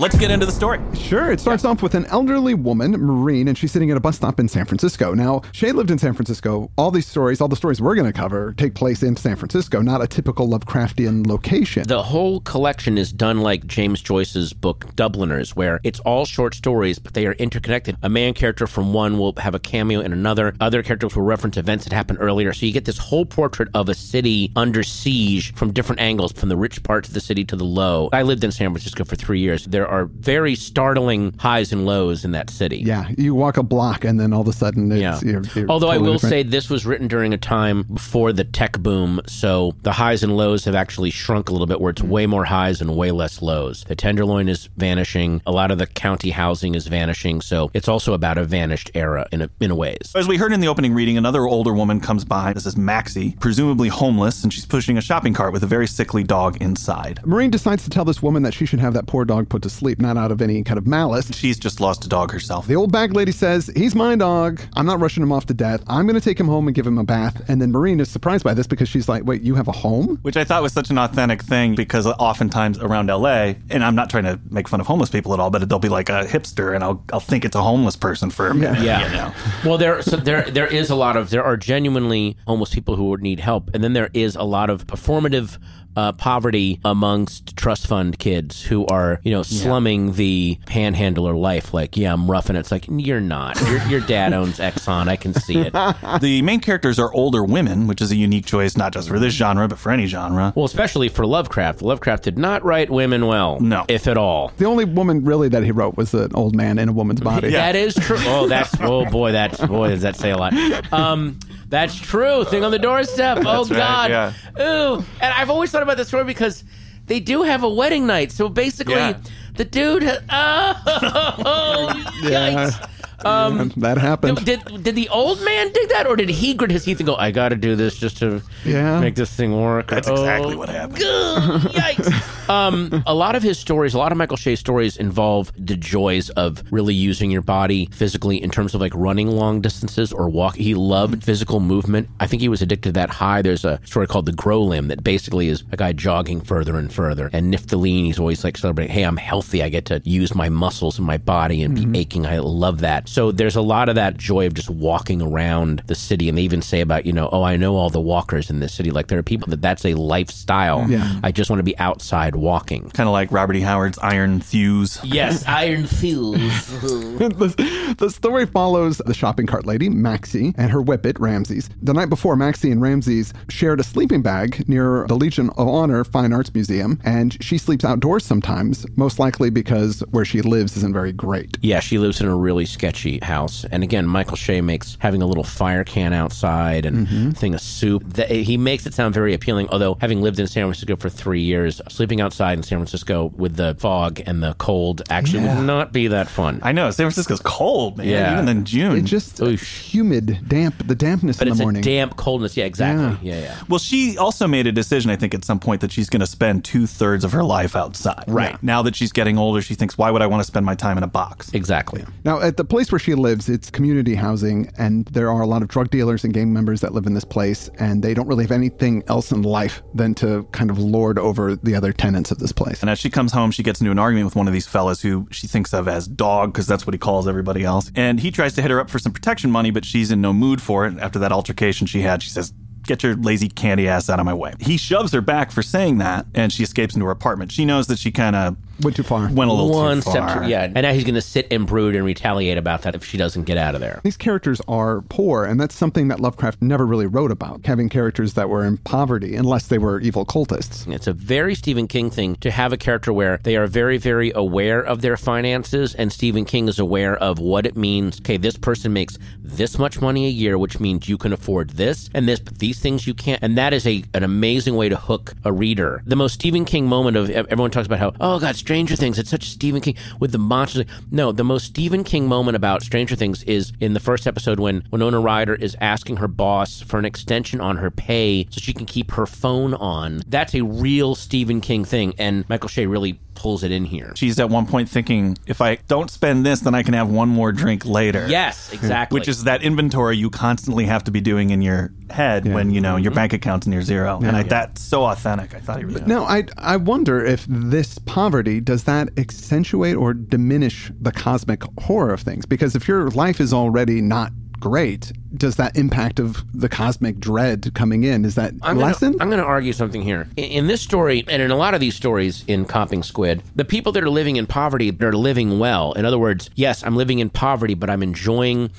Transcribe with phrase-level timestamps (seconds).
[0.00, 0.78] Let's get into the story.
[0.94, 1.32] Sure.
[1.32, 4.38] It starts off with an elderly woman, Maureen, and she's sitting at a bus stop
[4.38, 5.12] in San Francisco.
[5.12, 6.70] Now, Shea lived in San Francisco.
[6.78, 9.82] All these stories, all the stories we're going to cover, take place in San Francisco,
[9.82, 11.82] not a typical Lovecraftian location.
[11.88, 17.00] the whole collection is done like James Joyce's book Dubliners, where it's all short stories,
[17.00, 17.96] but they are interconnected.
[18.04, 20.54] A man character from one will have a cameo in another.
[20.60, 22.52] Other characters will reference events that happened earlier.
[22.52, 26.50] So you get this whole portrait of a city under siege from different angles, from
[26.50, 28.10] the rich parts of the city to the low.
[28.12, 29.64] I lived in San Francisco for three years.
[29.64, 32.78] There are very startling highs and lows in that city.
[32.78, 35.00] yeah, you walk a block and then all of a sudden it's.
[35.00, 35.18] Yeah.
[35.22, 36.30] You're, you're Although I will different.
[36.30, 40.36] say this was written during a time before the tech boom, so the highs and
[40.36, 42.08] lows have actually shrunk a little bit where it's mm.
[42.08, 43.84] way more highs and way less lows.
[43.84, 48.12] The Tenderloin is vanishing, a lot of the county housing is vanishing, so it's also
[48.12, 50.12] about a vanished era in a, in a ways.
[50.14, 52.52] As we heard in the opening reading, another older woman comes by.
[52.52, 56.22] This is Maxie, presumably homeless, and she's pushing a shopping cart with a very sickly
[56.22, 57.20] dog inside.
[57.24, 59.67] Maureen decides to tell this woman that she should have that poor dog put to
[59.68, 61.30] sleep, not out of any kind of malice.
[61.34, 62.66] She's just lost a dog herself.
[62.66, 64.60] The old bag lady says, He's my dog.
[64.74, 65.82] I'm not rushing him off to death.
[65.86, 67.42] I'm going to take him home and give him a bath.
[67.48, 70.18] And then Maureen is surprised by this because she's like, Wait, you have a home?
[70.22, 74.10] which I thought was such an authentic thing because oftentimes around LA, and I'm not
[74.10, 76.74] trying to make fun of homeless people at all, but they'll be like a hipster,
[76.74, 78.82] and I'll I'll think it's a homeless person for a minute.
[78.82, 79.06] Yeah.
[79.06, 79.34] you know?
[79.64, 83.04] Well, there so there there is a lot of there are genuinely homeless people who
[83.10, 85.58] would need help, and then there is a lot of performative
[85.98, 91.74] uh, poverty amongst trust fund kids who are you know slumming the panhandler life.
[91.74, 93.60] Like, yeah, I'm rough, and it's like you're not.
[93.62, 95.08] Your, your dad owns Exxon.
[95.08, 95.74] I can see it.
[96.20, 99.34] The main characters are older women, which is a unique choice not just for this
[99.34, 100.52] genre but for any genre.
[100.54, 101.82] Well, especially for Lovecraft.
[101.82, 103.84] Lovecraft did not write women well, No.
[103.88, 104.52] if at all.
[104.58, 107.50] The only woman really that he wrote was an old man in a woman's body.
[107.50, 108.16] That is true.
[108.20, 110.52] Oh, that's oh boy, that's boy, does that say a lot.
[110.92, 112.44] Um, that's true.
[112.44, 113.38] Thing on the doorstep.
[113.46, 114.10] Oh right, God.
[114.10, 114.32] yeah.
[114.60, 114.96] Ooh.
[115.20, 116.64] And I've always thought about this story because
[117.06, 118.32] they do have a wedding night.
[118.32, 119.18] So basically, Yeah.
[119.54, 120.02] the dude.
[120.02, 121.88] Ha- uh, oh,
[122.22, 122.88] yikes.
[123.24, 124.44] Um, that happened.
[124.44, 127.16] did did the old man dig that, or did he grit his teeth and go,
[127.16, 129.00] "I got to do this just to Yeah.
[129.00, 129.88] make this thing work"?
[129.88, 131.02] That's Oh, exactly what happened.
[131.04, 132.48] Ugh, yikes.
[132.48, 136.30] Um, a lot of his stories, a lot of Michael Shea stories involve the joys
[136.30, 140.56] of really using your body physically in terms of like running long distances or walk.
[140.56, 142.08] He loved physical movement.
[142.20, 143.42] I think he was addicted to that high.
[143.42, 147.28] There's a story called The Growlimb that basically is a guy jogging further and further.
[147.32, 149.62] And Nifft the Lean, he's always like celebrating, hey, I'm healthy.
[149.62, 152.24] I get to use my muscles and my body and be aching.
[152.24, 153.07] I love that.
[153.08, 156.28] So there's a lot of that joy of just walking around the city.
[156.28, 158.74] And they even say about, you know, oh, I know all the walkers in this
[158.74, 158.90] city.
[158.90, 160.88] Like there are people that that's a lifestyle.
[160.88, 161.18] Yeah.
[161.22, 162.90] I just want to be outside walking.
[162.90, 163.60] Kind of like Robert E.
[163.60, 165.00] Howard's Iron Thews.
[165.02, 166.66] Yes, Iron Fuse.
[166.80, 171.70] the, the story follows the shopping cart lady, Maxie, and her whippet, Ramses.
[171.82, 176.04] The night before, Maxie and Ramses shared a sleeping bag near the Legion of Honor
[176.04, 180.92] Fine Arts Museum, and she sleeps outdoors sometimes, most likely because where she lives isn't
[180.92, 181.56] very great.
[181.62, 183.64] Yeah, she lives in a really sketchy house.
[183.70, 187.30] And again, Michael Shea makes having a little fire can outside and mm-hmm.
[187.30, 188.04] thing of soup.
[188.14, 189.68] That, he makes it sound very appealing.
[189.68, 193.56] Although, having lived in San Francisco for three years, sleeping outside in San Francisco with
[193.56, 196.60] the fog and the cold actually would not be that fun.
[196.62, 198.06] I know San Francisco's cold, man.
[198.06, 198.34] Yeah.
[198.34, 198.96] Even in June.
[198.96, 201.80] It's just humid, damp, the dampness but in it's the morning.
[201.80, 202.56] a damp coldness.
[202.56, 203.28] Yeah, exactly.
[203.28, 203.62] Yeah, yeah.
[203.68, 206.26] Well, she also made a decision, I think, at some point that she's going to
[206.26, 208.24] spend two thirds of her life outside.
[208.26, 208.60] Right.
[208.62, 210.96] Now that she's getting older, she thinks, why would I want to spend my time
[210.96, 211.52] in a box?
[211.54, 212.04] Exactly.
[212.24, 215.62] Now, at the place where she lives, it's community housing, and there are a lot
[215.62, 218.44] of drug dealers and gang members that live in this place, and they don't really
[218.44, 222.38] have anything else in life than to kind of lord over the other tenants of
[222.38, 222.80] this place.
[222.80, 225.02] And as she comes home, she gets into an argument with one of these fellas
[225.02, 227.90] who she thinks of as dog, because that's what he calls everybody else.
[227.94, 230.32] And he tries to hit her up for some protection money, but she's in no
[230.32, 230.98] mood for it.
[230.98, 232.52] After that altercation she had, she says,
[232.84, 234.54] Get your lazy candy ass out of my way.
[234.60, 237.52] He shoves her back for saying that, and she escapes into her apartment.
[237.52, 239.28] She knows that she kind of Went too far.
[239.32, 240.42] went a little One too step far.
[240.44, 240.62] too, yeah.
[240.64, 243.42] And now he's going to sit and brood and retaliate about that if she doesn't
[243.44, 244.00] get out of there.
[244.04, 248.34] These characters are poor, and that's something that Lovecraft never really wrote about, having characters
[248.34, 250.86] that were in poverty, unless they were evil cultists.
[250.92, 254.32] It's a very Stephen King thing to have a character where they are very, very
[254.34, 258.20] aware of their finances, and Stephen King is aware of what it means.
[258.20, 262.10] Okay, this person makes this much money a year, which means you can afford this
[262.14, 263.42] and this, but these things you can't.
[263.42, 266.02] And that is a an amazing way to hook a reader.
[266.06, 269.30] The most Stephen King moment of everyone talks about how, oh God, Stranger Things, it's
[269.30, 270.84] such a Stephen King with the monsters.
[271.10, 274.86] No, the most Stephen King moment about Stranger Things is in the first episode when
[274.90, 278.84] Winona Ryder is asking her boss for an extension on her pay so she can
[278.84, 280.22] keep her phone on.
[280.26, 284.12] That's a real Stephen King thing, and Michael Shea really pulls it in here.
[284.16, 287.28] She's at one point thinking, if I don't spend this, then I can have one
[287.28, 288.26] more drink later.
[288.28, 289.18] Yes, exactly.
[289.18, 292.80] Which is that inventory you constantly have to be doing in your head when you
[292.80, 293.16] know your mm-hmm.
[293.16, 295.54] bank account's near zero, and I, that's so authentic.
[295.54, 296.02] I thought he really.
[296.02, 302.12] Now, I, I wonder if this poverty does that accentuate or diminish the cosmic horror
[302.12, 302.44] of things?
[302.44, 307.72] Because if your life is already not great, does that impact of the cosmic dread
[307.74, 308.24] coming in?
[308.24, 308.94] Is that I'm gonna.
[309.20, 310.28] I'm going to argue something here.
[310.36, 313.64] In, in this story, and in a lot of these stories in Copping Squid, the
[313.64, 315.92] people that are living in poverty are living well.
[315.92, 318.70] In other words, yes, I'm living in poverty, but I'm enjoying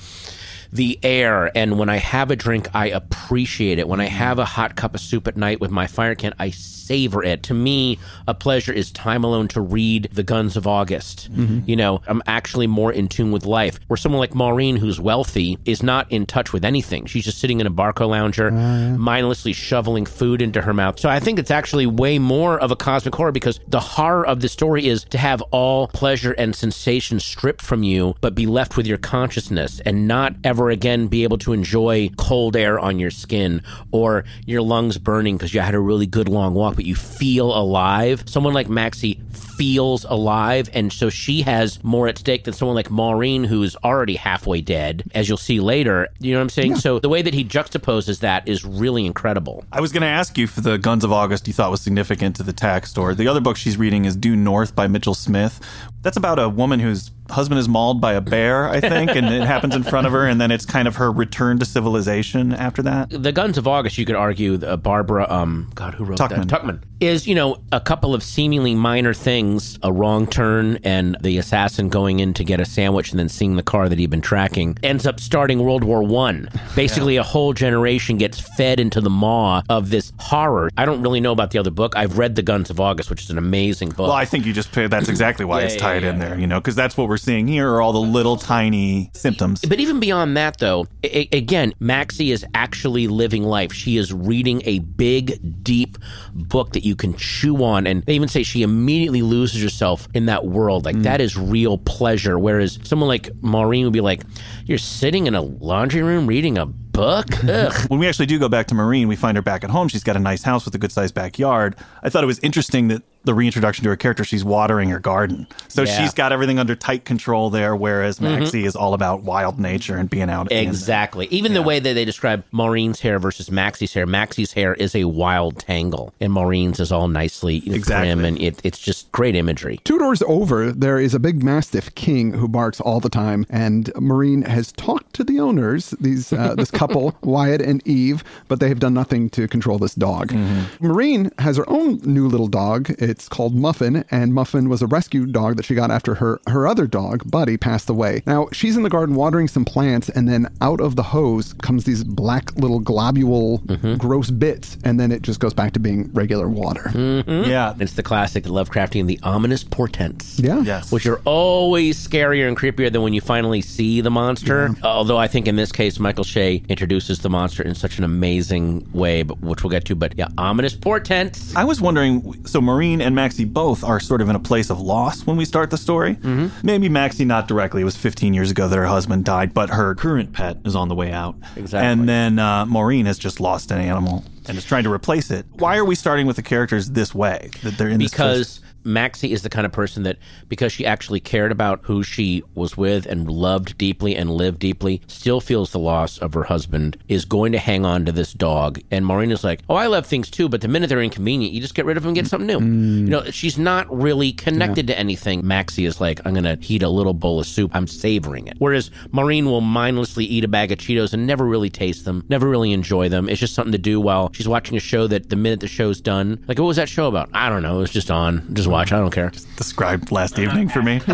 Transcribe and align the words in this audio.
the 0.72 0.98
air. 1.02 1.50
And 1.56 1.78
when 1.78 1.88
I 1.88 1.96
have 1.96 2.30
a 2.30 2.36
drink, 2.36 2.68
I 2.74 2.88
appreciate 2.88 3.78
it. 3.78 3.88
When 3.88 4.00
I 4.00 4.06
have 4.06 4.38
a 4.38 4.44
hot 4.44 4.76
cup 4.76 4.94
of 4.94 5.00
soup 5.00 5.26
at 5.28 5.36
night 5.36 5.60
with 5.60 5.70
my 5.70 5.86
fire 5.86 6.14
can, 6.14 6.34
I 6.38 6.50
savor 6.50 7.22
it. 7.22 7.44
To 7.44 7.54
me, 7.54 8.00
a 8.26 8.34
pleasure 8.34 8.72
is 8.72 8.90
time 8.90 9.22
alone 9.22 9.46
to 9.48 9.60
read 9.60 10.08
The 10.12 10.24
Guns 10.24 10.56
of 10.56 10.66
August. 10.66 11.32
Mm-hmm. 11.32 11.60
You 11.70 11.76
know, 11.76 12.02
I'm 12.08 12.20
actually 12.26 12.66
more 12.66 12.92
in 12.92 13.06
tune 13.06 13.30
with 13.30 13.44
life. 13.44 13.78
Where 13.86 13.96
someone 13.96 14.18
like 14.18 14.34
Maureen, 14.34 14.74
who's 14.74 15.00
wealthy, 15.00 15.56
is 15.64 15.84
not 15.84 16.10
in 16.10 16.26
touch 16.26 16.52
with 16.52 16.64
anything. 16.64 17.06
She's 17.06 17.24
just 17.24 17.38
sitting 17.38 17.60
in 17.60 17.66
a 17.68 17.70
Barco 17.70 18.08
lounger, 18.08 18.50
oh, 18.52 18.98
mindlessly 18.98 19.52
shoveling 19.52 20.04
food 20.04 20.42
into 20.42 20.60
her 20.62 20.74
mouth. 20.74 20.98
So 20.98 21.08
I 21.08 21.20
think 21.20 21.38
it's 21.38 21.52
actually 21.52 21.86
way 21.86 22.18
more 22.18 22.58
of 22.58 22.72
a 22.72 22.76
cosmic 22.76 23.14
horror 23.14 23.30
because 23.30 23.60
the 23.68 23.78
horror 23.78 24.26
of 24.26 24.40
the 24.40 24.48
story 24.48 24.88
is 24.88 25.04
to 25.04 25.18
have 25.18 25.42
all 25.52 25.86
pleasure 25.86 26.32
and 26.32 26.56
sensation 26.56 27.20
stripped 27.20 27.62
from 27.62 27.84
you, 27.84 28.16
but 28.20 28.34
be 28.34 28.46
left 28.46 28.76
with 28.76 28.88
your 28.88 28.98
consciousness 28.98 29.78
and 29.86 30.08
not 30.08 30.34
ever 30.42 30.59
again 30.68 31.06
be 31.06 31.22
able 31.22 31.38
to 31.38 31.54
enjoy 31.54 32.10
cold 32.18 32.56
air 32.56 32.78
on 32.78 32.98
your 32.98 33.10
skin 33.10 33.62
or 33.90 34.24
your 34.44 34.60
lungs 34.60 34.98
burning 34.98 35.38
because 35.38 35.54
you 35.54 35.60
had 35.60 35.74
a 35.74 35.80
really 35.80 36.06
good 36.06 36.28
long 36.28 36.52
walk, 36.52 36.76
but 36.76 36.84
you 36.84 36.94
feel 36.94 37.56
alive. 37.56 38.22
Someone 38.26 38.52
like 38.52 38.68
Maxie 38.68 39.18
feels 39.60 40.04
alive, 40.04 40.70
and 40.72 40.90
so 40.90 41.10
she 41.10 41.42
has 41.42 41.84
more 41.84 42.08
at 42.08 42.16
stake 42.16 42.44
than 42.44 42.54
someone 42.54 42.74
like 42.74 42.90
Maureen, 42.90 43.44
who's 43.44 43.76
already 43.84 44.16
halfway 44.16 44.62
dead, 44.62 45.02
as 45.14 45.28
you'll 45.28 45.36
see 45.36 45.60
later. 45.60 46.08
You 46.18 46.32
know 46.32 46.38
what 46.38 46.44
I'm 46.44 46.48
saying? 46.48 46.76
So 46.76 46.98
the 46.98 47.10
way 47.10 47.20
that 47.20 47.34
he 47.34 47.44
juxtaposes 47.44 48.20
that 48.20 48.48
is 48.48 48.64
really 48.64 49.04
incredible. 49.04 49.62
I 49.70 49.82
was 49.82 49.92
going 49.92 50.00
to 50.00 50.06
ask 50.06 50.38
you 50.38 50.46
for 50.46 50.62
the 50.62 50.78
Guns 50.78 51.04
of 51.04 51.12
August 51.12 51.46
you 51.46 51.52
thought 51.52 51.70
was 51.70 51.82
significant 51.82 52.36
to 52.36 52.42
the 52.42 52.54
text, 52.54 52.96
or 52.96 53.14
the 53.14 53.28
other 53.28 53.42
book 53.42 53.58
she's 53.58 53.76
reading 53.76 54.06
is 54.06 54.16
Due 54.16 54.34
North 54.34 54.74
by 54.74 54.88
Mitchell 54.88 55.12
Smith. 55.12 55.60
That's 56.00 56.16
about 56.16 56.38
a 56.38 56.48
woman 56.48 56.80
whose 56.80 57.10
husband 57.28 57.58
is 57.58 57.68
mauled 57.68 58.00
by 58.00 58.14
a 58.14 58.22
bear, 58.22 58.66
I 58.66 58.80
think, 58.80 59.10
and 59.10 59.26
it 59.26 59.42
happens 59.42 59.74
in 59.74 59.82
front 59.82 60.06
of 60.06 60.14
her, 60.14 60.26
and 60.26 60.40
then 60.40 60.50
it's 60.50 60.64
kind 60.64 60.88
of 60.88 60.96
her 60.96 61.12
return 61.12 61.58
to 61.58 61.66
civilization 61.66 62.54
after 62.54 62.80
that. 62.84 63.10
The 63.10 63.30
Guns 63.30 63.58
of 63.58 63.68
August, 63.68 63.98
you 63.98 64.06
could 64.06 64.16
argue, 64.16 64.54
uh, 64.54 64.78
Barbara, 64.78 65.30
um, 65.30 65.70
God, 65.74 65.92
who 65.92 66.04
wrote 66.04 66.18
Tuchman. 66.18 66.48
that? 66.48 66.62
Tuchman 66.62 66.82
is, 67.00 67.26
you 67.26 67.34
know, 67.34 67.56
a 67.72 67.80
couple 67.80 68.14
of 68.14 68.22
seemingly 68.22 68.74
minor 68.74 69.14
things, 69.14 69.78
a 69.82 69.92
wrong 69.92 70.26
turn, 70.26 70.78
and 70.84 71.16
the 71.20 71.38
assassin 71.38 71.88
going 71.88 72.20
in 72.20 72.34
to 72.34 72.44
get 72.44 72.60
a 72.60 72.64
sandwich 72.64 73.10
and 73.10 73.18
then 73.18 73.28
seeing 73.28 73.56
the 73.56 73.62
car 73.62 73.88
that 73.88 73.98
he'd 73.98 74.10
been 74.10 74.20
tracking 74.20 74.76
ends 74.82 75.06
up 75.06 75.18
starting 75.20 75.62
World 75.62 75.84
War 75.84 76.02
One. 76.02 76.48
Basically, 76.76 77.16
a 77.16 77.22
whole 77.22 77.52
generation 77.52 78.18
gets 78.18 78.38
fed 78.40 78.80
into 78.80 79.00
the 79.00 79.10
maw 79.10 79.62
of 79.68 79.90
this 79.90 80.12
horror. 80.18 80.70
I 80.76 80.84
don't 80.84 81.02
really 81.02 81.20
know 81.20 81.32
about 81.32 81.50
the 81.50 81.58
other 81.58 81.70
book. 81.70 81.94
I've 81.96 82.18
read 82.18 82.36
The 82.36 82.42
Guns 82.42 82.70
of 82.70 82.80
August, 82.80 83.10
which 83.10 83.22
is 83.22 83.30
an 83.30 83.38
amazing 83.38 83.90
book. 83.90 84.00
Well, 84.08 84.12
I 84.12 84.24
think 84.24 84.46
you 84.46 84.52
just 84.52 84.72
that's 84.72 85.08
exactly 85.08 85.44
why 85.44 85.60
Yeah, 85.60 85.66
it's 85.66 85.76
tied 85.76 86.02
yeah, 86.02 86.10
in 86.10 86.18
there, 86.18 86.38
you 86.38 86.46
know, 86.46 86.60
because 86.60 86.74
that's 86.74 86.96
what 86.96 87.08
we're 87.08 87.16
seeing 87.16 87.46
here 87.46 87.68
are 87.70 87.82
all 87.82 87.92
the 87.92 88.00
little 88.00 88.36
tiny 88.36 89.10
symptoms. 89.14 89.60
But 89.62 89.80
even 89.80 90.00
beyond 90.00 90.36
that, 90.36 90.58
though, 90.58 90.86
a- 91.02 91.28
again, 91.32 91.74
Maxie 91.80 92.30
is 92.30 92.44
actually 92.54 93.06
living 93.08 93.42
life. 93.42 93.72
She 93.72 93.96
is 93.96 94.12
reading 94.12 94.62
a 94.64 94.78
big, 94.80 95.62
deep 95.62 95.98
book 96.32 96.72
that 96.72 96.84
you 96.84 96.89
can 96.96 97.14
chew 97.14 97.62
on. 97.62 97.86
And 97.86 98.02
they 98.04 98.14
even 98.14 98.28
say 98.28 98.42
she 98.42 98.62
immediately 98.62 99.22
loses 99.22 99.62
herself 99.62 100.08
in 100.14 100.26
that 100.26 100.46
world. 100.46 100.84
Like, 100.84 100.96
mm. 100.96 101.02
that 101.04 101.20
is 101.20 101.36
real 101.36 101.78
pleasure. 101.78 102.38
Whereas 102.38 102.78
someone 102.82 103.08
like 103.08 103.30
Maureen 103.40 103.84
would 103.84 103.92
be 103.92 104.00
like, 104.00 104.22
You're 104.64 104.78
sitting 104.78 105.26
in 105.26 105.34
a 105.34 105.42
laundry 105.42 106.02
room 106.02 106.26
reading 106.26 106.58
a 106.58 106.66
book? 106.66 107.26
When 107.88 107.98
we 107.98 108.08
actually 108.08 108.26
do 108.26 108.38
go 108.38 108.48
back 108.48 108.66
to 108.68 108.74
Maureen, 108.74 109.08
we 109.08 109.16
find 109.16 109.36
her 109.36 109.42
back 109.42 109.64
at 109.64 109.70
home. 109.70 109.88
She's 109.88 110.04
got 110.04 110.16
a 110.16 110.20
nice 110.20 110.42
house 110.42 110.64
with 110.64 110.74
a 110.74 110.78
good 110.78 110.92
sized 110.92 111.14
backyard. 111.14 111.76
I 112.02 112.10
thought 112.10 112.22
it 112.22 112.26
was 112.26 112.38
interesting 112.40 112.88
that 112.88 113.02
the 113.24 113.34
reintroduction 113.34 113.84
to 113.84 113.90
her 113.90 113.96
character, 113.96 114.24
she's 114.24 114.44
watering 114.44 114.88
her 114.88 114.98
garden. 114.98 115.46
So 115.68 115.82
Yeah. 115.82 116.00
she's 116.00 116.14
got 116.14 116.32
everything 116.32 116.58
under 116.58 116.74
tight 116.74 117.04
control 117.04 117.50
there, 117.50 117.76
whereas 117.76 118.20
Maxie 118.20 118.64
is 118.64 118.74
all 118.74 118.94
about 118.94 119.22
wild 119.22 119.58
nature 119.60 119.96
and 119.96 120.08
being 120.08 120.30
out. 120.30 120.50
in- 120.50 120.66
Exactly. 120.66 121.28
Even 121.30 121.52
the 121.54 121.62
way 121.62 121.78
that 121.80 121.94
they 121.94 122.04
describe 122.04 122.44
Maureen's 122.50 123.00
hair 123.00 123.18
versus 123.18 123.50
Maxie's 123.50 123.92
hair. 123.92 124.06
Maxie's 124.06 124.52
hair 124.52 124.74
is 124.74 124.94
a 124.94 125.04
wild 125.04 125.58
tangle, 125.58 126.12
and 126.20 126.32
Maureen's 126.32 126.80
is 126.80 126.90
all 126.90 127.08
nicely 127.08 127.58
Exactly. 127.66 128.08
trim, 128.08 128.24
and 128.24 128.40
it, 128.40 128.58
it's 128.64 128.78
just 128.78 129.10
great 129.12 129.36
imagery. 129.36 129.80
Two 129.84 129.98
doors 129.98 130.22
over, 130.26 130.72
there 130.72 130.98
is 130.98 131.12
a 131.14 131.18
big 131.18 131.42
mastiff 131.42 131.94
king 131.94 132.32
who 132.32 132.48
barks 132.48 132.80
all 132.80 133.00
the 133.00 133.08
time, 133.10 133.44
and 133.50 133.90
Maureen 133.98 134.42
has 134.42 134.72
talked 134.72 135.12
to 135.14 135.24
the 135.24 135.38
owners, 135.40 135.90
these 136.00 136.32
uh, 136.32 136.54
this 136.56 136.70
couple, 136.70 137.14
Wyatt 137.22 137.60
and 137.60 137.86
Eve, 137.86 138.24
but 138.48 138.60
they 138.60 138.68
have 138.68 138.78
done 138.80 138.94
nothing 138.94 139.28
to 139.30 139.46
control 139.46 139.78
this 139.78 139.94
dog. 139.94 140.32
Maureen 140.80 141.30
has 141.38 141.56
her 141.56 141.68
own 141.68 142.00
new 142.04 142.26
little 142.28 142.48
dog. 142.48 142.90
It's 143.10 143.28
called 143.28 143.54
Muffin, 143.56 144.04
and 144.12 144.32
Muffin 144.32 144.68
was 144.68 144.82
a 144.82 144.86
rescue 144.86 145.26
dog 145.26 145.56
that 145.56 145.64
she 145.64 145.74
got 145.74 145.90
after 145.90 146.14
her 146.14 146.40
her 146.46 146.68
other 146.68 146.86
dog, 146.86 147.28
Buddy, 147.28 147.56
passed 147.56 147.90
away. 147.90 148.22
Now 148.24 148.48
she's 148.52 148.76
in 148.76 148.84
the 148.84 148.88
garden 148.88 149.16
watering 149.16 149.48
some 149.48 149.64
plants, 149.64 150.08
and 150.08 150.28
then 150.28 150.46
out 150.60 150.80
of 150.80 150.94
the 150.94 151.02
hose 151.02 151.52
comes 151.54 151.84
these 151.84 152.04
black 152.04 152.54
little 152.56 152.78
globule, 152.78 153.58
mm-hmm. 153.60 153.96
gross 153.96 154.30
bits, 154.30 154.78
and 154.84 155.00
then 155.00 155.10
it 155.10 155.22
just 155.22 155.40
goes 155.40 155.52
back 155.52 155.72
to 155.72 155.80
being 155.80 156.12
regular 156.12 156.48
water. 156.48 156.84
Mm-hmm. 156.84 157.50
Yeah. 157.50 157.74
It's 157.80 157.94
the 157.94 158.02
classic 158.02 158.44
Lovecraftian, 158.44 159.06
the 159.06 159.18
ominous 159.22 159.64
portents. 159.64 160.38
Yeah. 160.38 160.60
Yes. 160.60 160.92
Which 160.92 161.06
are 161.06 161.20
always 161.24 161.98
scarier 161.98 162.46
and 162.46 162.56
creepier 162.56 162.92
than 162.92 163.02
when 163.02 163.12
you 163.12 163.20
finally 163.20 163.60
see 163.60 164.00
the 164.00 164.10
monster. 164.10 164.74
Although 164.84 165.18
I 165.18 165.26
think 165.26 165.48
in 165.48 165.56
this 165.56 165.72
case, 165.72 165.98
Michael 165.98 166.24
Shea 166.24 166.62
introduces 166.68 167.18
the 167.20 167.30
monster 167.30 167.62
in 167.62 167.74
such 167.74 167.98
an 167.98 168.04
amazing 168.04 168.88
way, 168.92 169.22
but 169.22 169.40
which 169.40 169.64
we'll 169.64 169.70
get 169.70 169.84
to. 169.86 169.94
But 169.94 170.16
yeah, 170.16 170.28
ominous 170.38 170.74
portents. 170.74 171.56
I 171.56 171.64
was 171.64 171.80
wondering, 171.80 172.46
so 172.46 172.60
Maureen 172.60 172.99
and 173.00 173.14
Maxie 173.14 173.44
both 173.44 173.84
are 173.84 174.00
sort 174.00 174.20
of 174.20 174.28
in 174.28 174.36
a 174.36 174.40
place 174.40 174.70
of 174.70 174.80
loss 174.80 175.26
when 175.26 175.36
we 175.36 175.44
start 175.44 175.70
the 175.70 175.78
story. 175.78 176.16
Mm-hmm. 176.16 176.66
Maybe 176.66 176.88
Maxie 176.88 177.24
not 177.24 177.48
directly. 177.48 177.82
It 177.82 177.84
was 177.84 177.96
15 177.96 178.34
years 178.34 178.50
ago 178.50 178.68
that 178.68 178.76
her 178.76 178.86
husband 178.86 179.24
died, 179.24 179.54
but 179.54 179.70
her 179.70 179.94
Current 179.94 180.32
pet 180.32 180.58
is 180.64 180.76
on 180.76 180.88
the 180.88 180.94
way 180.94 181.12
out. 181.12 181.36
Exactly. 181.56 181.86
And 181.86 182.08
then 182.08 182.38
uh, 182.38 182.66
Maureen 182.66 183.06
has 183.06 183.18
just 183.18 183.40
lost 183.40 183.70
an 183.70 183.80
animal 183.80 184.24
and 184.46 184.56
is 184.56 184.64
trying 184.64 184.84
to 184.84 184.92
replace 184.92 185.30
it. 185.30 185.46
Why 185.52 185.76
are 185.76 185.84
we 185.84 185.94
starting 185.94 186.26
with 186.26 186.36
the 186.36 186.42
characters 186.42 186.90
this 186.90 187.14
way? 187.14 187.50
That 187.62 187.78
they're 187.78 187.88
in 187.88 188.00
this 188.00 188.10
because 188.10 188.60
Maxie 188.84 189.32
is 189.32 189.42
the 189.42 189.50
kind 189.50 189.66
of 189.66 189.72
person 189.72 190.02
that, 190.04 190.18
because 190.48 190.72
she 190.72 190.86
actually 190.86 191.20
cared 191.20 191.52
about 191.52 191.80
who 191.84 192.02
she 192.02 192.42
was 192.54 192.76
with 192.76 193.06
and 193.06 193.30
loved 193.30 193.76
deeply 193.78 194.16
and 194.16 194.30
lived 194.30 194.58
deeply, 194.58 195.02
still 195.06 195.40
feels 195.40 195.70
the 195.70 195.78
loss 195.78 196.18
of 196.18 196.34
her 196.34 196.44
husband, 196.44 196.96
is 197.08 197.24
going 197.24 197.52
to 197.52 197.58
hang 197.58 197.84
on 197.84 198.04
to 198.06 198.12
this 198.12 198.32
dog. 198.32 198.80
And 198.90 199.04
Maureen 199.04 199.30
is 199.30 199.44
like, 199.44 199.60
Oh, 199.68 199.74
I 199.76 199.86
love 199.86 200.06
things 200.06 200.30
too, 200.30 200.48
but 200.48 200.60
the 200.60 200.68
minute 200.68 200.88
they're 200.88 201.02
inconvenient, 201.02 201.52
you 201.52 201.60
just 201.60 201.74
get 201.74 201.84
rid 201.84 201.96
of 201.96 202.02
them 202.02 202.10
and 202.10 202.16
get 202.16 202.26
something 202.26 202.46
new. 202.46 202.60
Mm. 202.60 203.00
You 203.00 203.10
know, 203.10 203.24
she's 203.30 203.58
not 203.58 203.94
really 203.94 204.32
connected 204.32 204.86
to 204.88 204.98
anything. 204.98 205.46
Maxie 205.46 205.84
is 205.84 206.00
like, 206.00 206.20
I'm 206.24 206.34
going 206.34 206.44
to 206.44 206.56
heat 206.64 206.82
a 206.82 206.88
little 206.88 207.14
bowl 207.14 207.40
of 207.40 207.46
soup. 207.46 207.70
I'm 207.74 207.86
savoring 207.86 208.46
it. 208.46 208.56
Whereas 208.58 208.90
Maureen 209.12 209.46
will 209.46 209.60
mindlessly 209.60 210.24
eat 210.24 210.44
a 210.44 210.48
bag 210.48 210.72
of 210.72 210.78
Cheetos 210.78 211.12
and 211.12 211.26
never 211.26 211.44
really 211.44 211.70
taste 211.70 212.04
them, 212.04 212.24
never 212.28 212.48
really 212.48 212.72
enjoy 212.72 213.08
them. 213.08 213.28
It's 213.28 213.40
just 213.40 213.54
something 213.54 213.72
to 213.72 213.78
do 213.78 214.00
while 214.00 214.30
she's 214.32 214.48
watching 214.48 214.76
a 214.76 214.80
show 214.80 215.06
that 215.06 215.28
the 215.28 215.36
minute 215.36 215.60
the 215.60 215.68
show's 215.68 216.00
done, 216.00 216.42
like, 216.48 216.58
what 216.58 216.66
was 216.66 216.76
that 216.76 216.88
show 216.88 217.08
about? 217.08 217.30
I 217.32 217.48
don't 217.48 217.62
know. 217.62 217.78
It 217.78 217.82
was 217.82 217.90
just 217.90 218.10
on. 218.10 218.54
Just 218.54 218.68
watch. 218.70 218.92
I 218.92 218.98
don't 218.98 219.10
care. 219.10 219.30
Just 219.30 219.54
described 219.56 220.10
last 220.12 220.38
evening 220.38 220.68
for 220.68 220.82
me. 220.82 220.98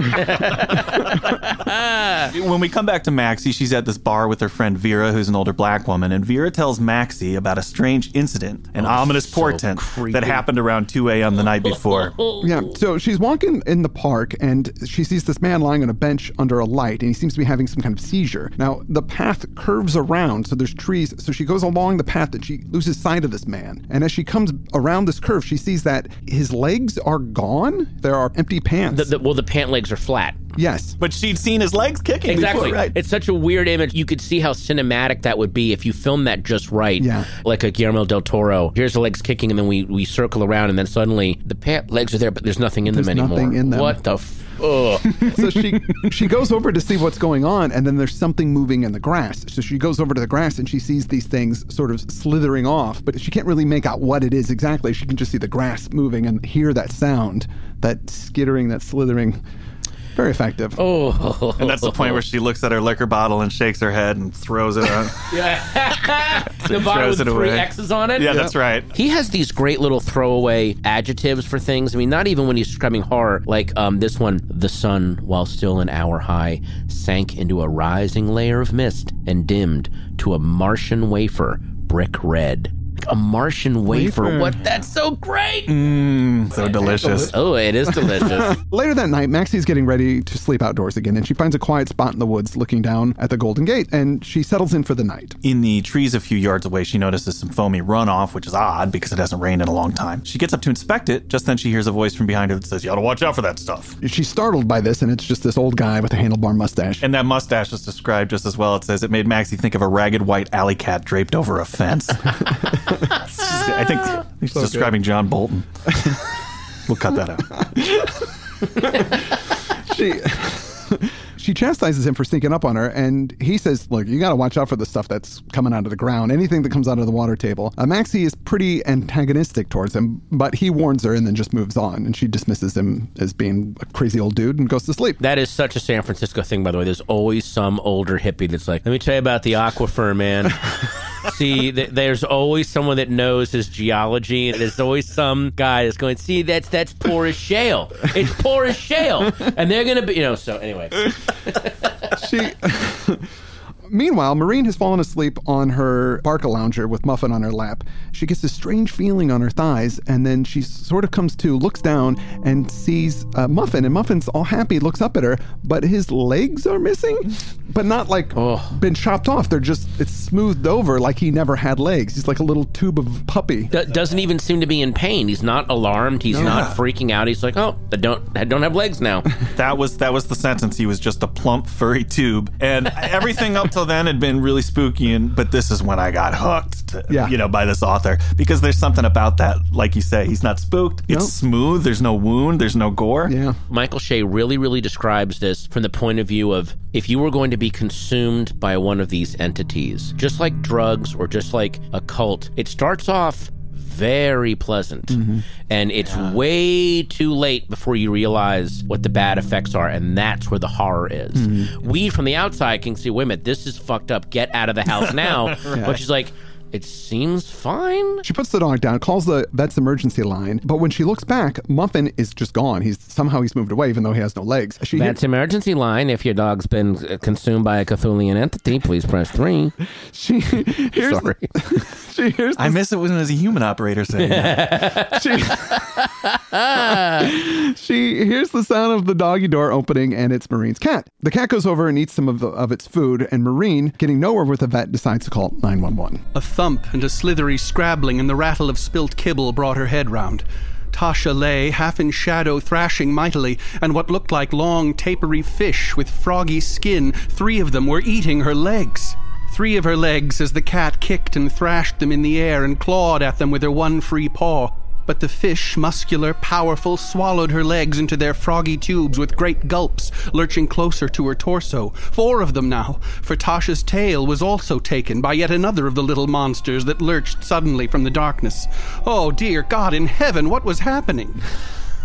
when 2.48 2.60
we 2.60 2.68
come 2.68 2.86
back 2.86 3.04
to 3.04 3.10
Maxie, 3.10 3.52
she's 3.52 3.72
at 3.72 3.84
this 3.84 3.98
bar 3.98 4.28
with 4.28 4.40
her 4.40 4.48
friend 4.48 4.76
Vera, 4.78 5.12
who's 5.12 5.28
an 5.28 5.36
older 5.36 5.52
black 5.52 5.88
woman, 5.88 6.12
and 6.12 6.24
Vera 6.24 6.50
tells 6.50 6.78
Maxie 6.80 7.34
about 7.34 7.58
a 7.58 7.62
strange 7.62 8.14
incident, 8.14 8.68
an 8.74 8.86
oh, 8.86 8.90
ominous 8.90 9.28
portent 9.28 9.78
creepy. 9.78 10.12
that 10.12 10.24
happened 10.24 10.58
around 10.58 10.88
2 10.88 11.10
a.m. 11.10 11.36
the 11.36 11.42
night 11.42 11.62
before. 11.62 12.12
Yeah, 12.44 12.60
so 12.76 12.98
she's 12.98 13.18
walking 13.18 13.62
in 13.66 13.82
the 13.82 13.88
park 13.88 14.34
and 14.40 14.70
she 14.86 15.04
sees 15.04 15.24
this 15.24 15.40
man 15.40 15.60
lying 15.60 15.82
on 15.82 15.90
a 15.90 15.94
bench 15.94 16.30
under 16.38 16.58
a 16.58 16.64
light 16.64 17.00
and 17.00 17.08
he 17.08 17.14
seems 17.14 17.32
to 17.34 17.38
be 17.38 17.44
having 17.44 17.66
some 17.66 17.82
kind 17.82 17.96
of 17.98 18.04
seizure. 18.04 18.50
Now, 18.58 18.82
the 18.88 19.02
path 19.02 19.46
curves 19.54 19.96
around, 19.96 20.46
so 20.46 20.54
there's 20.54 20.74
trees. 20.74 21.14
So 21.22 21.32
she 21.32 21.44
goes 21.44 21.62
along 21.62 21.96
the 21.96 22.04
path 22.04 22.34
and 22.34 22.44
she 22.44 22.58
loses 22.68 22.98
sight 22.98 23.24
of 23.24 23.30
this 23.30 23.46
man. 23.46 23.86
And 23.90 24.04
as 24.04 24.12
she 24.12 24.22
comes 24.22 24.52
around 24.74 25.06
this 25.06 25.18
curve, 25.18 25.44
she 25.44 25.56
sees 25.56 25.82
that 25.84 26.08
his 26.26 26.52
legs 26.52 26.98
are 26.98 27.18
gone. 27.18 27.45
There 28.00 28.14
are 28.14 28.32
empty 28.36 28.60
pants. 28.60 28.98
The, 28.98 29.04
the, 29.04 29.18
well, 29.18 29.34
the 29.34 29.42
pant 29.42 29.70
legs 29.70 29.90
are 29.92 29.96
flat. 29.96 30.34
yes. 30.56 30.94
But 30.98 31.12
she'd 31.12 31.38
seen 31.38 31.60
his 31.60 31.74
legs 31.74 32.00
kicking 32.00 32.30
Exactly. 32.30 32.64
before, 32.70 32.74
right? 32.78 32.92
It's 32.94 33.08
such 33.08 33.28
a 33.28 33.34
weird 33.34 33.68
image. 33.68 33.94
You 33.94 34.04
could 34.04 34.20
see 34.20 34.40
how 34.40 34.52
cinematic 34.52 35.22
that 35.22 35.38
would 35.38 35.52
be 35.54 35.72
if 35.72 35.84
you 35.86 35.92
filmed 35.92 36.26
that 36.26 36.42
just 36.42 36.70
right. 36.70 37.02
Yeah. 37.02 37.24
Like 37.44 37.62
a 37.62 37.70
Guillermo 37.70 38.04
del 38.04 38.22
Toro. 38.22 38.72
Here's 38.74 38.92
the 38.94 39.00
legs 39.00 39.22
kicking, 39.22 39.50
and 39.50 39.58
then 39.58 39.66
we, 39.66 39.84
we 39.84 40.04
circle 40.04 40.42
around, 40.44 40.70
and 40.70 40.78
then 40.78 40.86
suddenly 40.86 41.38
the 41.44 41.54
pant 41.54 41.90
legs 41.90 42.14
are 42.14 42.18
there, 42.18 42.30
but 42.30 42.42
there's 42.42 42.58
nothing 42.58 42.86
in 42.86 42.94
them 42.94 43.08
anymore. 43.08 43.28
nothing 43.38 43.54
in 43.54 43.70
them. 43.70 43.80
What 43.80 44.04
the 44.04 44.14
f- 44.14 44.42
Ugh. 44.62 45.00
so 45.36 45.50
she 45.50 45.80
she 46.10 46.26
goes 46.26 46.50
over 46.50 46.72
to 46.72 46.80
see 46.80 46.96
what's 46.96 47.18
going 47.18 47.44
on 47.44 47.70
and 47.72 47.86
then 47.86 47.96
there's 47.96 48.14
something 48.14 48.52
moving 48.52 48.84
in 48.84 48.92
the 48.92 49.00
grass 49.00 49.44
so 49.48 49.60
she 49.60 49.78
goes 49.78 50.00
over 50.00 50.14
to 50.14 50.20
the 50.20 50.26
grass 50.26 50.58
and 50.58 50.68
she 50.68 50.78
sees 50.78 51.06
these 51.08 51.26
things 51.26 51.64
sort 51.74 51.90
of 51.90 52.00
slithering 52.10 52.66
off 52.66 53.04
but 53.04 53.20
she 53.20 53.30
can't 53.30 53.46
really 53.46 53.64
make 53.64 53.86
out 53.86 54.00
what 54.00 54.24
it 54.24 54.32
is 54.32 54.50
exactly 54.50 54.92
she 54.92 55.06
can 55.06 55.16
just 55.16 55.30
see 55.30 55.38
the 55.38 55.48
grass 55.48 55.90
moving 55.92 56.26
and 56.26 56.44
hear 56.44 56.72
that 56.72 56.90
sound 56.90 57.46
that 57.80 58.08
skittering 58.08 58.68
that 58.68 58.82
slithering 58.82 59.44
very 60.16 60.30
effective 60.30 60.74
oh. 60.78 61.54
And 61.60 61.68
that's 61.68 61.82
the 61.82 61.92
point 61.92 62.14
where 62.14 62.22
she 62.22 62.38
looks 62.38 62.64
at 62.64 62.72
her 62.72 62.80
liquor 62.80 63.04
bottle 63.06 63.42
and 63.42 63.52
shakes 63.52 63.80
her 63.80 63.92
head 63.92 64.16
and 64.16 64.34
throws 64.34 64.76
it 64.76 64.88
out. 64.88 65.10
Yeah. 65.32 66.48
The 66.66 66.80
bottle 66.80 67.02
throws 67.02 67.18
with 67.20 67.28
it 67.28 67.30
three 67.30 67.48
away. 67.50 67.60
X's 67.60 67.92
on 67.92 68.10
it? 68.10 68.20
yeah, 68.20 68.32
that's 68.32 68.56
right. 68.56 68.82
He 68.96 69.08
has 69.10 69.30
these 69.30 69.52
great 69.52 69.78
little 69.78 70.00
throwaway 70.00 70.74
adjectives 70.84 71.46
for 71.46 71.60
things. 71.60 71.94
I 71.94 71.98
mean, 71.98 72.10
not 72.10 72.26
even 72.26 72.48
when 72.48 72.56
he's 72.56 72.66
describing 72.66 73.02
horror, 73.02 73.42
like 73.46 73.76
um, 73.76 74.00
this 74.00 74.18
one 74.18 74.40
the 74.50 74.68
sun, 74.68 75.20
while 75.22 75.46
still 75.46 75.78
an 75.78 75.88
hour 75.88 76.18
high, 76.18 76.60
sank 76.88 77.36
into 77.36 77.62
a 77.62 77.68
rising 77.68 78.28
layer 78.28 78.60
of 78.60 78.72
mist 78.72 79.12
and 79.28 79.46
dimmed 79.46 79.88
to 80.18 80.34
a 80.34 80.38
Martian 80.40 81.08
wafer, 81.08 81.60
brick 81.60 82.16
red. 82.24 82.72
Like 83.06 83.12
a 83.12 83.16
Martian 83.16 83.84
wafer. 83.84 84.24
Wafer. 84.24 84.38
What? 84.40 84.64
That's 84.64 84.88
so 84.88 85.12
great. 85.12 85.66
Mmm, 85.66 86.52
so 86.52 86.68
delicious. 86.68 87.30
Oh, 87.34 87.54
it 87.54 87.74
is 87.74 87.88
delicious. 87.88 88.56
Later 88.72 88.94
that 88.94 89.08
night, 89.08 89.28
Maxie's 89.28 89.64
getting 89.64 89.86
ready 89.86 90.22
to 90.22 90.38
sleep 90.38 90.60
outdoors 90.62 90.96
again, 90.96 91.16
and 91.16 91.26
she 91.26 91.34
finds 91.34 91.54
a 91.54 91.58
quiet 91.58 91.88
spot 91.88 92.12
in 92.14 92.18
the 92.18 92.26
woods 92.26 92.56
looking 92.56 92.82
down 92.82 93.14
at 93.18 93.30
the 93.30 93.36
Golden 93.36 93.64
Gate, 93.64 93.88
and 93.92 94.24
she 94.24 94.42
settles 94.42 94.74
in 94.74 94.82
for 94.82 94.94
the 94.94 95.04
night. 95.04 95.34
In 95.44 95.60
the 95.60 95.82
trees 95.82 96.14
a 96.14 96.20
few 96.20 96.36
yards 96.36 96.66
away, 96.66 96.82
she 96.84 96.98
notices 96.98 97.38
some 97.38 97.48
foamy 97.48 97.80
runoff, 97.80 98.34
which 98.34 98.46
is 98.46 98.54
odd 98.54 98.90
because 98.90 99.12
it 99.12 99.18
hasn't 99.18 99.40
rained 99.40 99.62
in 99.62 99.68
a 99.68 99.72
long 99.72 99.92
time. 99.92 100.24
She 100.24 100.38
gets 100.38 100.52
up 100.52 100.62
to 100.62 100.70
inspect 100.70 101.08
it. 101.08 101.28
Just 101.28 101.46
then, 101.46 101.56
she 101.56 101.70
hears 101.70 101.86
a 101.86 101.92
voice 101.92 102.14
from 102.14 102.26
behind 102.26 102.50
her 102.50 102.58
that 102.58 102.66
says, 102.66 102.84
You 102.84 102.90
ought 102.90 102.96
to 102.96 103.00
watch 103.00 103.22
out 103.22 103.36
for 103.36 103.42
that 103.42 103.58
stuff. 103.58 103.94
She's 104.06 104.28
startled 104.28 104.66
by 104.66 104.80
this, 104.80 105.02
and 105.02 105.12
it's 105.12 105.24
just 105.24 105.42
this 105.44 105.56
old 105.56 105.76
guy 105.76 106.00
with 106.00 106.12
a 106.12 106.16
handlebar 106.16 106.56
mustache. 106.56 107.02
And 107.02 107.14
that 107.14 107.24
mustache 107.26 107.72
is 107.72 107.84
described 107.84 108.30
just 108.30 108.46
as 108.46 108.56
well. 108.58 108.74
It 108.76 108.84
says 108.84 109.02
it 109.02 109.10
made 109.10 109.26
Maxie 109.28 109.56
think 109.56 109.74
of 109.74 109.82
a 109.82 109.88
ragged 109.88 110.22
white 110.22 110.52
alley 110.52 110.74
cat 110.74 111.04
draped 111.04 111.34
over 111.34 111.60
a 111.60 111.64
fence. 111.64 112.10
I 113.02 113.84
think 113.84 114.00
he's 114.40 114.52
describing 114.52 115.02
John 115.02 115.28
Bolton. 115.28 115.62
we'll 116.88 116.96
cut 116.96 117.14
that 117.16 117.30
out. 117.30 117.40
she 119.96 120.12
she 121.46 121.54
chastises 121.54 122.04
him 122.06 122.14
for 122.14 122.24
sneaking 122.24 122.52
up 122.52 122.64
on 122.64 122.74
her, 122.74 122.88
and 122.88 123.34
he 123.40 123.56
says, 123.56 123.88
"Look, 123.90 124.08
you 124.08 124.18
got 124.18 124.30
to 124.30 124.36
watch 124.36 124.56
out 124.56 124.68
for 124.68 124.76
the 124.76 124.86
stuff 124.86 125.06
that's 125.06 125.42
coming 125.52 125.72
out 125.72 125.84
of 125.84 125.90
the 125.90 125.96
ground. 125.96 126.32
Anything 126.32 126.62
that 126.62 126.72
comes 126.72 126.88
out 126.88 126.98
of 126.98 127.06
the 127.06 127.12
water 127.12 127.36
table." 127.36 127.72
Uh, 127.78 127.86
Maxie 127.86 128.24
is 128.24 128.34
pretty 128.34 128.84
antagonistic 128.86 129.68
towards 129.68 129.94
him, 129.94 130.20
but 130.32 130.54
he 130.54 130.70
warns 130.70 131.04
her 131.04 131.14
and 131.14 131.26
then 131.26 131.34
just 131.34 131.52
moves 131.52 131.76
on, 131.76 132.04
and 132.06 132.16
she 132.16 132.26
dismisses 132.26 132.76
him 132.76 133.08
as 133.18 133.32
being 133.32 133.76
a 133.80 133.86
crazy 133.86 134.18
old 134.18 134.34
dude 134.34 134.58
and 134.58 134.68
goes 134.68 134.84
to 134.84 134.92
sleep. 134.92 135.18
That 135.20 135.38
is 135.38 135.48
such 135.48 135.76
a 135.76 135.80
San 135.80 136.02
Francisco 136.02 136.42
thing, 136.42 136.64
by 136.64 136.72
the 136.72 136.78
way. 136.78 136.84
There's 136.84 137.02
always 137.02 137.44
some 137.44 137.78
older 137.80 138.18
hippie 138.18 138.50
that's 138.50 138.66
like, 138.66 138.84
let 138.84 138.92
me 138.92 138.98
tell 138.98 139.14
you 139.14 139.20
about 139.20 139.42
the 139.44 139.52
aquifer, 139.52 140.16
man. 140.16 140.46
see, 141.34 141.72
th- 141.72 141.90
there's 141.90 142.24
always 142.24 142.68
someone 142.68 142.96
that 142.98 143.10
knows 143.10 143.52
his 143.52 143.68
geology. 143.68 144.50
and 144.50 144.60
There's 144.60 144.80
always 144.80 145.08
some 145.08 145.52
guy 145.54 145.84
that's 145.84 145.96
going, 145.96 146.16
see, 146.16 146.42
that's 146.42 146.68
that's 146.68 146.92
porous 146.92 147.36
shale. 147.36 147.92
It's 148.14 148.32
porous 148.42 148.76
shale. 148.76 149.32
And 149.56 149.70
they're 149.70 149.84
to 149.96 150.06
be, 150.06 150.14
you 150.14 150.22
know, 150.22 150.34
so 150.34 150.58
anyway. 150.58 150.90
she. 152.28 152.52
Meanwhile, 153.90 154.34
Maureen 154.34 154.64
has 154.64 154.76
fallen 154.76 155.00
asleep 155.00 155.38
on 155.46 155.68
her 155.70 156.20
Barca 156.22 156.48
lounger 156.48 156.88
with 156.88 157.04
Muffin 157.06 157.32
on 157.32 157.42
her 157.42 157.52
lap. 157.52 157.84
She 158.12 158.26
gets 158.26 158.40
this 158.40 158.52
strange 158.52 158.90
feeling 158.90 159.30
on 159.30 159.40
her 159.40 159.50
thighs, 159.50 159.98
and 160.06 160.24
then 160.26 160.44
she 160.44 160.62
sort 160.62 161.04
of 161.04 161.10
comes 161.10 161.36
to, 161.36 161.58
looks 161.58 161.80
down, 161.80 162.18
and 162.44 162.70
sees 162.70 163.24
uh, 163.34 163.48
Muffin. 163.48 163.84
And 163.84 163.92
Muffin's 163.94 164.28
all 164.28 164.44
happy, 164.44 164.78
looks 164.78 165.00
up 165.00 165.16
at 165.16 165.22
her, 165.24 165.38
but 165.64 165.82
his 165.82 166.10
legs 166.10 166.66
are 166.66 166.78
missing, 166.78 167.16
but 167.70 167.84
not 167.84 168.08
like 168.08 168.34
been 168.80 168.94
chopped 168.94 169.28
off. 169.28 169.48
They're 169.48 169.60
just, 169.60 169.88
it's 170.00 170.12
smoothed 170.12 170.66
over 170.66 170.98
like 170.98 171.18
he 171.18 171.30
never 171.30 171.56
had 171.56 171.78
legs. 171.78 172.14
He's 172.14 172.28
like 172.28 172.38
a 172.38 172.44
little 172.44 172.64
tube 172.64 172.98
of 172.98 173.26
puppy. 173.26 173.64
D- 173.68 173.84
doesn't 173.86 174.18
even 174.18 174.38
seem 174.38 174.60
to 174.60 174.66
be 174.66 174.80
in 174.80 174.92
pain. 174.92 175.28
He's 175.28 175.42
not 175.42 175.70
alarmed. 175.70 176.22
He's 176.22 176.40
not 176.40 176.76
freaking 176.76 177.10
out. 177.10 177.28
He's 177.28 177.42
like, 177.42 177.56
oh, 177.56 177.78
I 177.92 177.96
don't, 177.96 178.36
I 178.36 178.44
don't 178.44 178.62
have 178.62 178.74
legs 178.74 179.00
now. 179.00 179.22
That 179.56 179.78
was 179.78 179.96
that 179.98 180.12
was 180.12 180.26
the 180.26 180.34
sentence. 180.34 180.76
He 180.76 180.84
was 180.84 181.00
just 181.00 181.22
a 181.22 181.26
plump, 181.26 181.66
furry 181.66 182.04
tube, 182.04 182.52
and 182.60 182.88
everything 182.88 183.56
up 183.56 183.70
till 183.76 183.84
then 183.84 184.06
had 184.06 184.18
been 184.18 184.40
really 184.40 184.62
spooky, 184.62 185.12
and 185.12 185.36
but 185.36 185.52
this 185.52 185.70
is 185.70 185.82
when 185.82 185.98
I 185.98 186.10
got 186.10 186.34
hooked. 186.34 186.88
To, 186.88 187.04
Yeah. 187.10 187.28
you 187.28 187.36
know, 187.36 187.46
by 187.48 187.64
this 187.66 187.82
author 187.82 188.16
because 188.36 188.60
there's 188.62 188.78
something 188.78 189.04
about 189.04 189.36
that. 189.36 189.56
Like 189.70 189.94
you 189.94 190.00
say, 190.00 190.24
he's 190.24 190.42
not 190.42 190.58
spooked. 190.58 191.02
It's 191.08 191.24
Nope. 191.24 191.28
smooth. 191.30 191.84
There's 191.84 192.00
no 192.00 192.14
wound. 192.14 192.58
There's 192.60 192.76
no 192.76 192.90
gore. 192.90 193.28
Yeah. 193.30 193.52
Michael 193.68 193.98
Shea 193.98 194.22
really, 194.22 194.56
really 194.56 194.80
describes 194.80 195.40
this 195.40 195.66
from 195.66 195.82
the 195.82 195.90
point 195.90 196.18
of 196.20 196.26
view 196.26 196.52
of 196.52 196.74
if 196.94 197.08
you 197.10 197.18
were 197.18 197.30
going 197.30 197.50
to 197.50 197.56
be 197.58 197.68
consumed 197.68 198.58
by 198.58 198.78
one 198.78 198.98
of 199.00 199.10
these 199.10 199.38
entities, 199.38 200.14
just 200.16 200.40
like 200.40 200.62
drugs 200.62 201.14
or 201.14 201.26
just 201.26 201.52
like 201.52 201.78
a 201.92 202.00
cult, 202.00 202.48
it 202.56 202.68
starts 202.68 203.08
off 203.10 203.50
very 203.96 204.54
pleasant. 204.54 205.06
Mm-hmm. 205.06 205.38
And 205.70 205.90
it's 205.90 206.14
way 206.16 207.02
too 207.02 207.32
late 207.34 207.68
before 207.68 207.96
you 207.96 208.10
realize 208.10 208.84
what 208.84 209.02
the 209.02 209.08
bad 209.08 209.38
effects 209.38 209.74
are. 209.74 209.88
And 209.88 210.16
that's 210.16 210.50
where 210.50 210.60
the 210.60 210.68
horror 210.68 211.08
is. 211.10 211.32
Mm-hmm. 211.32 211.88
We 211.88 212.10
from 212.10 212.24
the 212.24 212.36
outside 212.36 212.82
can 212.82 212.94
see, 212.96 213.10
wait 213.10 213.24
a 213.24 213.26
minute, 213.26 213.44
this 213.44 213.66
is 213.66 213.78
fucked 213.78 214.10
up. 214.10 214.30
Get 214.30 214.54
out 214.54 214.68
of 214.68 214.74
the 214.74 214.82
house 214.84 215.12
now. 215.26 215.56
But 215.64 215.98
she's 215.98 216.10
like, 216.10 216.30
it 216.76 216.84
seems 216.84 217.50
fine. 217.50 218.22
She 218.22 218.34
puts 218.34 218.50
the 218.50 218.60
dog 218.60 218.82
down, 218.82 218.98
calls 218.98 219.24
the 219.24 219.48
vet's 219.52 219.78
emergency 219.78 220.22
line, 220.22 220.60
but 220.62 220.76
when 220.76 220.90
she 220.90 221.04
looks 221.04 221.24
back, 221.24 221.66
Muffin 221.70 222.12
is 222.18 222.34
just 222.34 222.52
gone. 222.52 222.82
He's 222.82 223.00
somehow 223.00 223.40
he's 223.40 223.56
moved 223.56 223.72
away, 223.72 223.88
even 223.88 224.02
though 224.02 224.12
he 224.12 224.20
has 224.20 224.36
no 224.36 224.42
legs. 224.42 224.78
She 224.82 224.98
That's 224.98 225.22
emergency 225.22 225.72
line. 225.72 226.10
If 226.10 226.26
your 226.26 226.34
dog's 226.34 226.66
been 226.66 226.96
uh, 227.06 227.16
consumed 227.22 227.64
by 227.64 227.78
a 227.78 227.86
Cthulian 227.86 228.36
entity, 228.36 228.78
please 228.78 229.06
press 229.06 229.30
three. 229.30 229.72
she 230.12 230.40
hears 230.40 231.18
Sorry. 231.18 231.34
she 232.12 232.28
hears 232.28 232.56
I 232.58 232.68
miss 232.68 232.92
it 232.92 232.96
when 232.96 233.10
it 233.10 233.16
was 233.16 233.30
a 233.30 233.34
human 233.34 233.62
operator 233.62 234.04
saying 234.04 234.28
that. 234.28 235.22
she, 235.22 235.38
she 237.76 238.24
hears 238.26 238.50
the 238.50 238.62
sound 238.64 238.92
of 238.92 239.06
the 239.06 239.14
doggy 239.14 239.48
door 239.48 239.72
opening 239.72 240.14
and 240.14 240.30
it's 240.30 240.50
Maureen's 240.50 240.78
cat. 240.78 241.08
The 241.22 241.30
cat 241.30 241.48
goes 241.48 241.64
over 241.64 241.88
and 241.88 241.98
eats 241.98 242.12
some 242.12 242.28
of, 242.28 242.40
the, 242.40 242.48
of 242.48 242.70
its 242.70 242.86
food, 242.86 243.26
and 243.32 243.42
Marine, 243.42 243.94
getting 243.96 244.20
nowhere 244.20 244.44
with 244.44 244.60
the 244.60 244.66
vet, 244.66 244.92
decides 244.92 245.24
to 245.24 245.30
call 245.30 245.54
911. 245.62 246.22
A 246.34 246.40
thump 246.66 246.92
and 246.92 247.04
a 247.04 247.08
slithery 247.08 247.56
scrabbling 247.56 248.18
and 248.18 248.28
the 248.28 248.34
rattle 248.34 248.68
of 248.68 248.76
spilt 248.76 249.16
kibble 249.16 249.52
brought 249.52 249.76
her 249.76 249.86
head 249.86 250.10
round. 250.10 250.42
Tasha 250.90 251.32
lay, 251.32 251.70
half 251.70 252.00
in 252.00 252.10
shadow, 252.10 252.58
thrashing 252.58 253.14
mightily, 253.14 253.56
and 253.80 253.94
what 253.94 254.10
looked 254.10 254.32
like 254.32 254.52
long, 254.52 254.92
tapery 254.92 255.42
fish 255.42 255.96
with 255.96 256.10
froggy 256.10 256.58
skin, 256.58 257.12
three 257.12 257.60
of 257.60 257.70
them 257.70 257.86
were 257.86 258.02
eating 258.04 258.40
her 258.40 258.52
legs. 258.52 259.14
Three 259.52 259.76
of 259.76 259.84
her 259.84 259.96
legs 259.96 260.40
as 260.40 260.54
the 260.54 260.60
cat 260.60 260.98
kicked 260.98 261.36
and 261.36 261.52
thrashed 261.52 262.00
them 262.00 262.10
in 262.10 262.22
the 262.22 262.40
air 262.40 262.64
and 262.64 262.80
clawed 262.80 263.22
at 263.22 263.38
them 263.38 263.52
with 263.52 263.62
her 263.62 263.70
one 263.70 264.00
free 264.00 264.28
paw. 264.28 264.70
But 265.06 265.20
the 265.20 265.28
fish, 265.28 265.76
muscular, 265.76 266.34
powerful, 266.34 266.96
swallowed 266.96 267.52
her 267.52 267.64
legs 267.64 267.98
into 267.98 268.16
their 268.16 268.34
froggy 268.34 268.76
tubes 268.76 269.18
with 269.18 269.36
great 269.36 269.68
gulps, 269.68 270.10
lurching 270.34 270.66
closer 270.66 271.08
to 271.08 271.26
her 271.28 271.34
torso. 271.34 271.90
Four 271.90 272.42
of 272.42 272.54
them 272.54 272.68
now, 272.68 272.98
for 273.22 273.36
Tasha's 273.36 273.82
tail 273.82 274.26
was 274.26 274.42
also 274.42 274.78
taken 274.78 275.20
by 275.20 275.34
yet 275.34 275.50
another 275.50 275.86
of 275.86 275.94
the 275.94 276.02
little 276.02 276.26
monsters 276.26 276.84
that 276.86 277.00
lurched 277.00 277.44
suddenly 277.44 277.86
from 277.86 278.04
the 278.04 278.10
darkness. 278.10 278.66
Oh, 279.06 279.30
dear 279.30 279.62
God 279.62 279.94
in 279.94 280.06
heaven, 280.06 280.50
what 280.50 280.64
was 280.64 280.80
happening? 280.80 281.40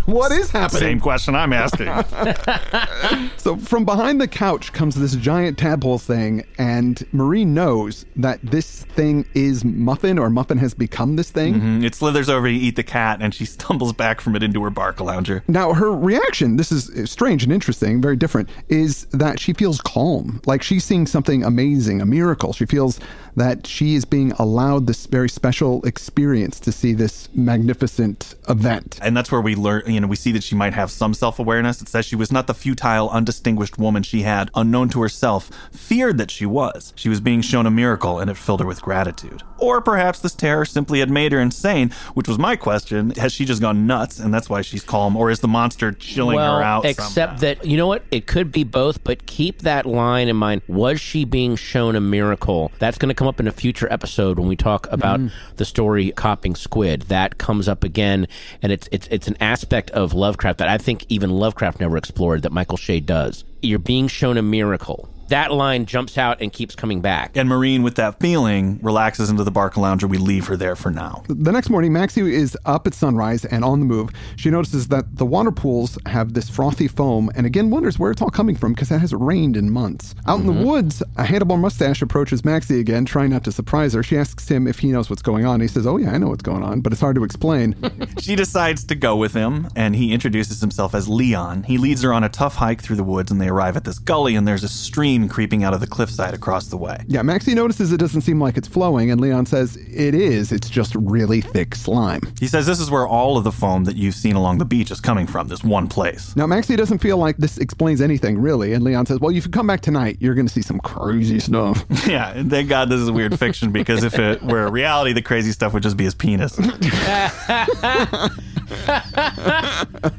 What 0.06 0.32
is 0.32 0.52
happening? 0.52 0.82
Same 0.82 1.00
question 1.00 1.36
I'm 1.36 1.54
asking. 1.54 1.88
So 3.42 3.58
from 3.58 3.86
behind 3.86 4.22
the 4.22 4.28
couch 4.28 4.72
comes 4.72 4.94
this 4.94 5.16
giant 5.16 5.58
tadpole 5.58 5.98
thing, 5.98 6.46
and 6.60 7.04
Maureen 7.12 7.56
knows 7.56 8.06
that 8.18 8.40
this 8.44 8.84
thing 8.84 9.26
is 9.34 9.66
Muffin, 9.66 10.20
or 10.20 10.30
Muffin 10.30 10.60
has 10.60 10.76
become 10.76 11.16
this 11.16 11.32
thing. 11.32 11.56
Mm, 11.56 11.84
it 11.84 11.96
slithers 11.96 12.30
over 12.30 12.48
to 12.48 12.54
eat 12.54 12.76
the 12.76 12.84
cat, 12.84 13.18
and 13.20 13.34
she 13.34 13.46
stumbles 13.58 13.94
back 13.94 14.22
from 14.22 14.36
it 14.36 14.44
into 14.44 14.64
her 14.64 14.70
Barca 14.70 15.04
lounger. 15.04 15.44
Now, 15.48 15.74
her 15.74 15.92
reaction, 15.92 16.58
this 16.58 16.72
is 16.72 17.10
strange 17.10 17.44
and 17.44 17.52
interesting, 17.52 18.00
very 18.00 18.16
different, 18.16 18.48
is 18.70 19.06
that 19.06 19.40
she 19.40 19.54
feels 19.54 19.82
calm. 19.82 20.40
Like 20.46 20.62
she's 20.62 20.84
seeing 20.86 21.08
something 21.08 21.44
amazing, 21.44 22.00
a 22.00 22.06
miracle. 22.06 22.54
She 22.54 22.68
feels 22.68 23.00
that 23.36 23.66
she 23.66 23.96
is 23.96 24.06
being 24.06 24.34
allowed 24.34 24.86
this 24.86 25.08
very 25.08 25.30
special 25.30 25.84
experience 25.84 26.60
to 26.60 26.72
see 26.72 26.94
this 26.94 27.28
magnificent 27.34 28.36
event. 28.50 29.00
And 29.02 29.18
that's 29.18 29.32
where 29.32 29.42
we 29.42 29.56
learn, 29.56 29.82
you 29.93 29.99
know, 29.99 30.08
we 30.08 30.15
see 30.15 30.32
that 30.34 30.43
she 30.43 30.56
might 30.56 30.73
have 30.73 30.91
some 30.91 31.13
self 31.13 31.39
awareness. 31.39 31.82
It 31.82 31.89
says 31.89 32.06
she 32.06 32.15
was 32.15 32.32
not 32.32 32.47
the 32.47 32.54
futile, 32.54 33.10
undistinguished 33.10 33.77
woman 33.77 34.04
she 34.04 34.21
had, 34.23 34.49
unknown 34.56 34.89
to 34.89 35.01
herself, 35.01 35.49
feared 35.71 36.17
that 36.17 36.32
she 36.32 36.45
was. 36.45 36.93
She 36.95 37.10
was 37.10 37.19
being 37.21 37.41
shown 37.41 37.65
a 37.65 37.71
miracle, 37.71 38.19
and 38.19 38.30
it 38.30 38.38
filled 38.38 38.60
her 38.62 38.65
with 38.65 38.82
gratitude. 38.82 39.43
Or 39.58 39.80
perhaps 39.82 40.19
this 40.19 40.34
terror 40.34 40.65
simply 40.65 40.99
had 40.99 41.10
made 41.10 41.32
her 41.32 41.39
insane, 41.39 41.91
which 42.15 42.27
was 42.27 42.39
my 42.39 42.56
question. 42.56 43.12
Has 43.12 43.32
she 43.32 43.45
just 43.45 43.62
gone 43.62 43.86
nuts, 43.86 44.19
and 44.19 44.34
that's 44.34 44.49
why 44.49 44.62
she's 44.62 44.84
calm? 44.84 45.15
Or 45.15 45.30
is 45.30 45.39
the 45.39 45.47
monster 45.47 45.91
chilling 45.91 46.36
well, 46.38 46.58
her 46.58 46.63
out? 46.63 46.86
except 46.86 47.12
somehow? 47.12 47.38
that 47.38 47.65
you 47.65 47.77
know 47.77 47.88
what? 47.88 48.04
It 48.12 48.25
could 48.27 48.51
be 48.51 48.63
both, 48.63 49.04
but 49.04 49.25
keep 49.25 49.60
that 49.60 49.86
line 49.86 50.27
in 50.27 50.36
mind. 50.36 50.62
Was 50.67 50.99
she 50.99 51.25
being 51.25 51.56
shown 51.56 51.95
a 51.95 52.01
miracle? 52.01 52.71
That's 52.80 52.97
going 52.97 53.10
to 53.10 53.15
come 53.15 53.27
up 53.27 53.39
in 53.39 53.47
a 53.47 53.51
future 53.51 53.91
episode 53.91 54.39
when 54.39 54.47
we 54.47 54.56
talk 54.56 54.88
about 54.91 55.19
Mm-hmm. 55.19 55.56
the 55.58 55.65
story 55.65 56.12
"Copping 56.12 56.56
Squid." 56.56 57.04
That 57.04 57.38
comes 57.38 57.67
up 57.67 57.84
again, 57.84 58.27
and 58.62 58.71
it's 58.71 58.88
it's 58.91 59.08
it's 59.12 59.27
an 59.27 59.36
aspect 59.39 59.81
of 59.89 60.13
Lovecraft 60.13 60.60
that 60.60 60.70
I 60.70 60.78
think 60.78 61.06
even 61.10 61.32
Lovecraft 61.32 61.80
never 61.80 61.98
explored 61.98 62.44
that 62.44 62.52
Michael 62.52 62.78
Shea 62.78 63.00
does. 63.00 63.44
You're 63.62 63.80
being 63.80 64.08
shown 64.08 64.38
a 64.38 64.44
miracle. 64.44 65.10
That 65.32 65.54
line 65.54 65.86
jumps 65.86 66.17
out 66.17 66.41
and 66.41 66.52
keeps 66.52 66.76
coming 66.76 67.00
back. 67.00 67.38
And 67.38 67.48
Maureen, 67.48 67.84
with 67.84 67.96
that 67.96 68.20
feeling, 68.20 68.80
relaxes 68.82 69.30
into 69.30 69.46
the 69.46 69.52
Barca 69.52 69.80
lounger. 69.80 70.06
We 70.06 70.17
leave 70.17 70.46
her 70.48 70.58
there 70.58 70.76
for 70.76 70.91
now. 70.91 71.24
The 71.30 71.54
next 71.54 71.70
morning, 71.70 71.94
Maxie 71.94 72.36
is 72.36 72.58
up 72.65 72.86
at 72.86 72.94
sunrise 72.94 73.46
and 73.46 73.63
on 73.63 73.80
the 73.80 73.86
move. 73.86 74.10
She 74.36 74.50
notices 74.50 74.89
that 74.89 75.15
the 75.15 75.26
water 75.26 75.54
pools 75.54 75.98
have 76.06 76.34
this 76.34 76.50
frothy 76.50 76.89
foam 76.89 77.32
and 77.34 77.46
again 77.46 77.70
wonders 77.70 77.98
where 77.98 78.12
it's 78.12 78.22
all 78.22 78.30
coming 78.30 78.58
from 78.58 78.74
because 78.74 78.91
it 78.91 79.00
hasn't 79.00 79.22
rained 79.22 79.56
in 79.56 79.72
months. 79.72 80.15
Out 80.28 80.41
in 80.41 80.48
the 80.48 80.52
mm-hmm. 80.52 80.65
woods, 80.65 81.02
a 81.15 81.24
Hannibal 81.24 81.56
mustache 81.56 82.02
approaches 82.02 82.44
Maxie 82.44 82.82
again, 82.82 83.06
trying 83.06 83.30
not 83.30 83.46
to 83.46 83.54
surprise 83.54 83.94
her. 83.94 84.04
She 84.04 84.17
asks 84.17 84.50
him 84.50 84.67
if 84.67 84.80
he 84.80 84.91
knows 84.91 85.10
what's 85.10 85.22
going 85.22 85.46
on. 85.46 85.62
He 85.62 85.70
says, 85.70 85.88
Oh, 85.88 85.96
yeah, 85.96 86.12
I 86.12 86.17
know 86.17 86.28
what's 86.28 86.44
going 86.44 86.62
on, 86.62 86.82
but 86.82 86.91
it's 86.91 87.02
hard 87.02 87.15
to 87.15 87.24
explain. 87.24 87.74
She 88.20 88.36
decides 88.36 88.84
to 88.86 88.96
go 88.96 89.15
with 89.15 89.34
him, 89.34 89.67
and 89.76 89.96
he 89.96 90.13
introduces 90.13 90.62
himself 90.62 90.94
as 90.94 91.08
Leon. 91.08 91.63
He 91.63 91.78
leads 91.78 92.04
her 92.04 92.13
on 92.13 92.24
a 92.24 92.30
tough 92.30 92.56
hike 92.56 92.82
through 92.82 92.98
the 92.98 93.04
woods, 93.04 93.32
and 93.32 93.39
they 93.39 93.48
arrive 93.48 93.78
at 93.78 93.84
this 93.84 93.98
gully, 93.98 94.36
and 94.36 94.48
there's 94.48 94.63
a 94.63 94.70
stream 94.70 95.21
creeping 95.30 95.64
out 95.64 95.74
of 95.74 95.80
the 95.80 95.88
cliffside 95.88 96.34
across 96.34 96.68
the 96.68 96.78
way. 96.78 97.04
yeah, 97.08 97.22
Maxie 97.22 97.54
notices 97.56 97.92
it 97.92 97.98
doesn't 97.98 98.22
seem 98.22 98.40
like 98.40 98.58
it's 98.58 98.68
flowing, 98.68 99.12
and 99.12 99.20
Leon 99.22 99.46
says, 99.46 99.76
It 99.78 100.14
is. 100.16 100.52
It's 100.52 100.70
just 100.70 100.96
really 100.96 101.42
thick 101.42 101.76
slime. 101.76 102.22
He 102.40 102.48
says 102.48 102.66
this 102.66 102.80
is 102.80 102.90
where 102.92 103.08
all 103.08 103.38
of 103.38 103.44
the 103.44 103.52
foam 103.52 103.84
that 103.86 103.96
you've 103.96 104.16
seen 104.16 104.36
along 104.36 104.58
the 104.58 104.66
beach 104.66 104.92
is 104.92 105.00
coming 105.00 105.28
from, 105.28 105.48
this 105.48 105.64
one 105.64 105.88
place. 105.88 106.36
Now, 106.36 106.48
Maxie 106.48 106.76
doesn't 106.76 107.00
feel 107.00 107.18
like 107.18 107.38
this 107.38 107.58
explains 107.58 108.02
anything, 108.02 108.38
really. 108.40 108.74
And 108.74 108.84
Leon 108.84 109.06
says, 109.06 109.20
Well, 109.20 109.36
if 109.36 109.46
you 109.46 109.52
come 109.52 109.68
back 109.68 109.82
tonight, 109.82 110.18
you're 110.20 110.36
going 110.36 110.48
to 110.48 110.54
see 110.54 110.62
some 110.62 110.80
crazy 110.80 111.40
stuff. 111.40 111.86
yeah, 112.08 112.32
and 112.34 112.50
thank 112.50 112.70
God 112.70 112.90
this 112.90 113.00
is 113.00 113.10
weird 113.12 113.38
fiction 113.38 113.72
because 113.72 114.04
if 114.04 114.18
it 114.18 114.42
were 114.44 114.66
a 114.66 114.72
reality, 114.72 115.14
the 115.14 115.22
crazy 115.22 115.52
stuff 115.52 115.74
would 115.74 115.84
just 115.84 115.98
be 115.98 116.04
his 116.06 116.16
penis. 116.16 116.58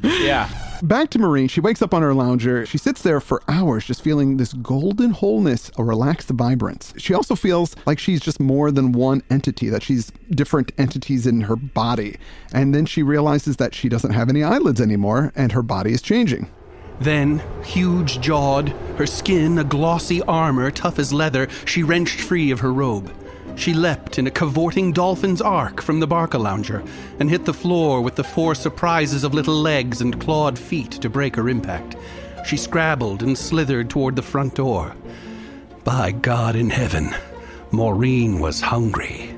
Yeah. 0.03 0.47
Back 0.83 1.11
to 1.11 1.19
Maureen, 1.19 1.47
she 1.47 1.61
wakes 1.61 1.81
up 1.81 1.93
on 1.93 2.01
her 2.01 2.13
lounger. 2.13 2.65
She 2.65 2.77
sits 2.77 3.03
there 3.03 3.21
for 3.21 3.41
hours 3.47 3.85
just 3.85 4.01
feeling 4.01 4.35
this 4.35 4.51
golden 4.51 5.11
wholeness, 5.11 5.71
a 5.77 5.83
relaxed 5.83 6.27
vibrance. 6.27 6.93
She 6.97 7.13
also 7.13 7.35
feels 7.35 7.73
like 7.85 7.99
she's 7.99 8.19
just 8.19 8.37
more 8.37 8.69
than 8.69 8.91
one 8.91 9.23
entity, 9.29 9.69
that 9.69 9.81
she's 9.81 10.11
different 10.31 10.73
entities 10.77 11.25
in 11.25 11.39
her 11.39 11.55
body. 11.55 12.17
And 12.51 12.75
then 12.75 12.85
she 12.85 13.01
realizes 13.01 13.55
that 13.57 13.73
she 13.73 13.87
doesn't 13.87 14.11
have 14.11 14.27
any 14.27 14.43
eyelids 14.43 14.81
anymore 14.81 15.31
and 15.37 15.53
her 15.53 15.63
body 15.63 15.93
is 15.93 16.01
changing. 16.01 16.51
Then, 16.99 17.41
huge 17.63 18.19
jawed, 18.19 18.67
her 18.97 19.07
skin 19.07 19.59
a 19.59 19.63
glossy 19.63 20.21
armor 20.23 20.69
tough 20.69 20.99
as 20.99 21.13
leather, 21.13 21.47
she 21.63 21.83
wrenched 21.83 22.19
free 22.19 22.51
of 22.51 22.59
her 22.59 22.73
robe. 22.73 23.09
She 23.55 23.73
leapt 23.73 24.17
in 24.17 24.27
a 24.27 24.31
cavorting 24.31 24.91
dolphin's 24.91 25.41
arc 25.41 25.81
from 25.81 25.99
the 25.99 26.07
Barca 26.07 26.37
lounger 26.37 26.83
and 27.19 27.29
hit 27.29 27.45
the 27.45 27.53
floor 27.53 28.01
with 28.01 28.15
the 28.15 28.23
four 28.23 28.55
surprises 28.55 29.23
of 29.23 29.33
little 29.33 29.55
legs 29.55 30.01
and 30.01 30.19
clawed 30.19 30.57
feet 30.57 30.91
to 30.91 31.09
break 31.09 31.35
her 31.35 31.49
impact. 31.49 31.95
She 32.45 32.57
scrabbled 32.57 33.23
and 33.23 33.37
slithered 33.37 33.89
toward 33.89 34.15
the 34.15 34.21
front 34.21 34.55
door. 34.55 34.95
By 35.83 36.11
God 36.11 36.55
in 36.55 36.69
heaven, 36.69 37.13
Maureen 37.71 38.39
was 38.39 38.61
hungry. 38.61 39.35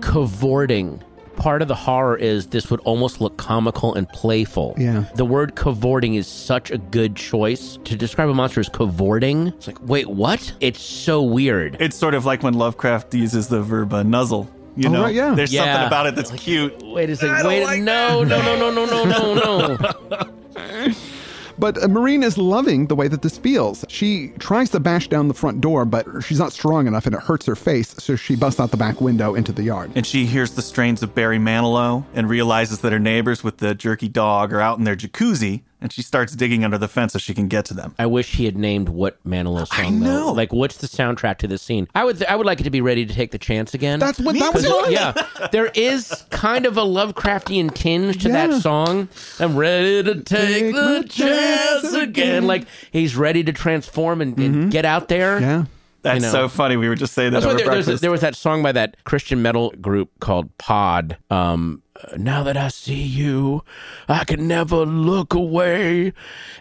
cavorting 0.00 1.02
part 1.36 1.62
of 1.62 1.68
the 1.68 1.74
horror 1.74 2.16
is 2.16 2.48
this 2.48 2.70
would 2.70 2.80
almost 2.80 3.20
look 3.20 3.36
comical 3.36 3.94
and 3.94 4.08
playful. 4.08 4.74
Yeah. 4.76 5.04
The 5.14 5.24
word 5.24 5.54
cavorting 5.54 6.14
is 6.14 6.26
such 6.26 6.70
a 6.70 6.78
good 6.78 7.16
choice 7.16 7.78
to 7.84 7.96
describe 7.96 8.28
a 8.28 8.34
monster 8.34 8.60
as 8.60 8.68
cavorting. 8.68 9.48
It's 9.48 9.66
like, 9.66 9.80
wait, 9.82 10.08
what? 10.08 10.52
It's 10.60 10.80
so 10.80 11.22
weird. 11.22 11.76
It's 11.80 11.96
sort 11.96 12.14
of 12.14 12.24
like 12.24 12.42
when 12.42 12.54
Lovecraft 12.54 13.14
uses 13.14 13.48
the 13.48 13.62
verb 13.62 13.92
uh, 13.92 14.02
nuzzle. 14.02 14.50
You 14.76 14.94
oh, 14.94 15.02
right, 15.04 15.14
yeah. 15.14 15.34
there's 15.34 15.52
yeah. 15.52 15.64
something 15.64 15.86
about 15.86 16.06
it 16.06 16.16
that's 16.16 16.30
like, 16.30 16.40
cute. 16.40 16.82
Wait 16.82 17.08
a 17.08 17.16
second. 17.16 17.46
Wait, 17.46 17.64
like 17.64 17.80
no, 17.80 18.22
no, 18.24 18.42
no, 18.42 18.70
no, 18.70 18.84
no, 18.84 19.04
no, 19.04 19.34
no, 19.34 19.76
no. 19.76 20.92
But 21.58 21.82
uh, 21.82 21.88
Maureen 21.88 22.22
is 22.22 22.36
loving 22.36 22.86
the 22.86 22.94
way 22.94 23.08
that 23.08 23.22
this 23.22 23.38
feels. 23.38 23.84
She 23.88 24.28
tries 24.38 24.70
to 24.70 24.80
bash 24.80 25.08
down 25.08 25.28
the 25.28 25.34
front 25.34 25.60
door, 25.60 25.84
but 25.84 26.06
she's 26.22 26.38
not 26.38 26.52
strong 26.52 26.86
enough 26.86 27.06
and 27.06 27.14
it 27.14 27.22
hurts 27.22 27.46
her 27.46 27.56
face, 27.56 27.94
so 27.98 28.16
she 28.16 28.36
busts 28.36 28.60
out 28.60 28.70
the 28.70 28.76
back 28.76 29.00
window 29.00 29.34
into 29.34 29.52
the 29.52 29.62
yard. 29.62 29.90
And 29.94 30.06
she 30.06 30.26
hears 30.26 30.52
the 30.52 30.62
strains 30.62 31.02
of 31.02 31.14
Barry 31.14 31.38
Manilow 31.38 32.04
and 32.14 32.28
realizes 32.28 32.80
that 32.80 32.92
her 32.92 32.98
neighbors 32.98 33.42
with 33.42 33.58
the 33.58 33.74
jerky 33.74 34.08
dog 34.08 34.52
are 34.52 34.60
out 34.60 34.78
in 34.78 34.84
their 34.84 34.96
jacuzzi. 34.96 35.62
And 35.80 35.92
she 35.92 36.02
starts 36.02 36.34
digging 36.34 36.64
under 36.64 36.78
the 36.78 36.88
fence 36.88 37.12
so 37.12 37.18
she 37.18 37.34
can 37.34 37.48
get 37.48 37.64
to 37.66 37.74
them. 37.74 37.94
I 37.98 38.06
wish 38.06 38.34
he 38.36 38.44
had 38.46 38.56
named 38.56 38.88
what 38.88 39.22
Manilow 39.26 39.66
song. 39.68 39.84
I 39.86 39.88
know. 39.90 40.26
Though. 40.26 40.32
Like, 40.32 40.52
what's 40.52 40.78
the 40.78 40.86
soundtrack 40.86 41.38
to 41.38 41.48
this 41.48 41.62
scene? 41.62 41.86
I 41.94 42.04
would, 42.04 42.24
I 42.24 42.34
would 42.36 42.46
like 42.46 42.60
it 42.60 42.64
to 42.64 42.70
be 42.70 42.80
ready 42.80 43.04
to 43.06 43.12
take 43.14 43.30
the 43.30 43.38
chance 43.38 43.74
again. 43.74 43.98
That's 43.98 44.18
what 44.18 44.38
that 44.38 44.54
was. 44.54 44.64
'Cause, 44.66 44.82
mine. 44.82 44.92
yeah, 44.92 45.48
there 45.52 45.66
is 45.74 46.24
kind 46.30 46.66
of 46.66 46.76
a 46.76 46.82
Lovecraftian 46.82 47.74
tinge 47.74 48.22
to 48.22 48.28
Yeah. 48.28 48.46
that 48.48 48.62
song. 48.62 49.08
I'm 49.38 49.56
ready 49.56 50.02
to 50.02 50.14
take 50.22 50.46
Take 50.46 50.74
the 50.74 51.04
chance 51.08 51.82
chance 51.82 51.92
again. 51.94 52.02
again. 52.08 52.46
Like 52.46 52.66
he's 52.90 53.16
ready 53.16 53.42
to 53.44 53.52
transform 53.52 54.20
and, 54.20 54.38
and 54.38 54.70
get 54.70 54.84
out 54.84 55.08
there. 55.08 55.40
Yeah. 55.40 55.64
That's 56.02 56.22
know. 56.22 56.30
so 56.30 56.48
funny. 56.48 56.76
We 56.76 56.88
were 56.88 56.94
just 56.94 57.14
saying 57.14 57.32
that 57.32 57.38
over 57.44 57.54
there, 57.56 57.66
there's 57.66 57.66
a- 57.66 57.70
breakfast. 57.90 58.02
there 58.02 58.10
was 58.12 58.20
that 58.20 58.36
song 58.36 58.62
by 58.62 58.70
that 58.72 59.02
Christian 59.04 59.42
metal 59.42 59.70
group 59.80 60.10
called 60.20 60.56
Pod. 60.56 61.16
Um, 61.30 61.82
now 62.16 62.42
that 62.44 62.56
I 62.56 62.68
see 62.68 63.02
you, 63.02 63.62
I 64.08 64.24
can 64.24 64.46
never 64.48 64.84
look 64.86 65.34
away. 65.34 66.12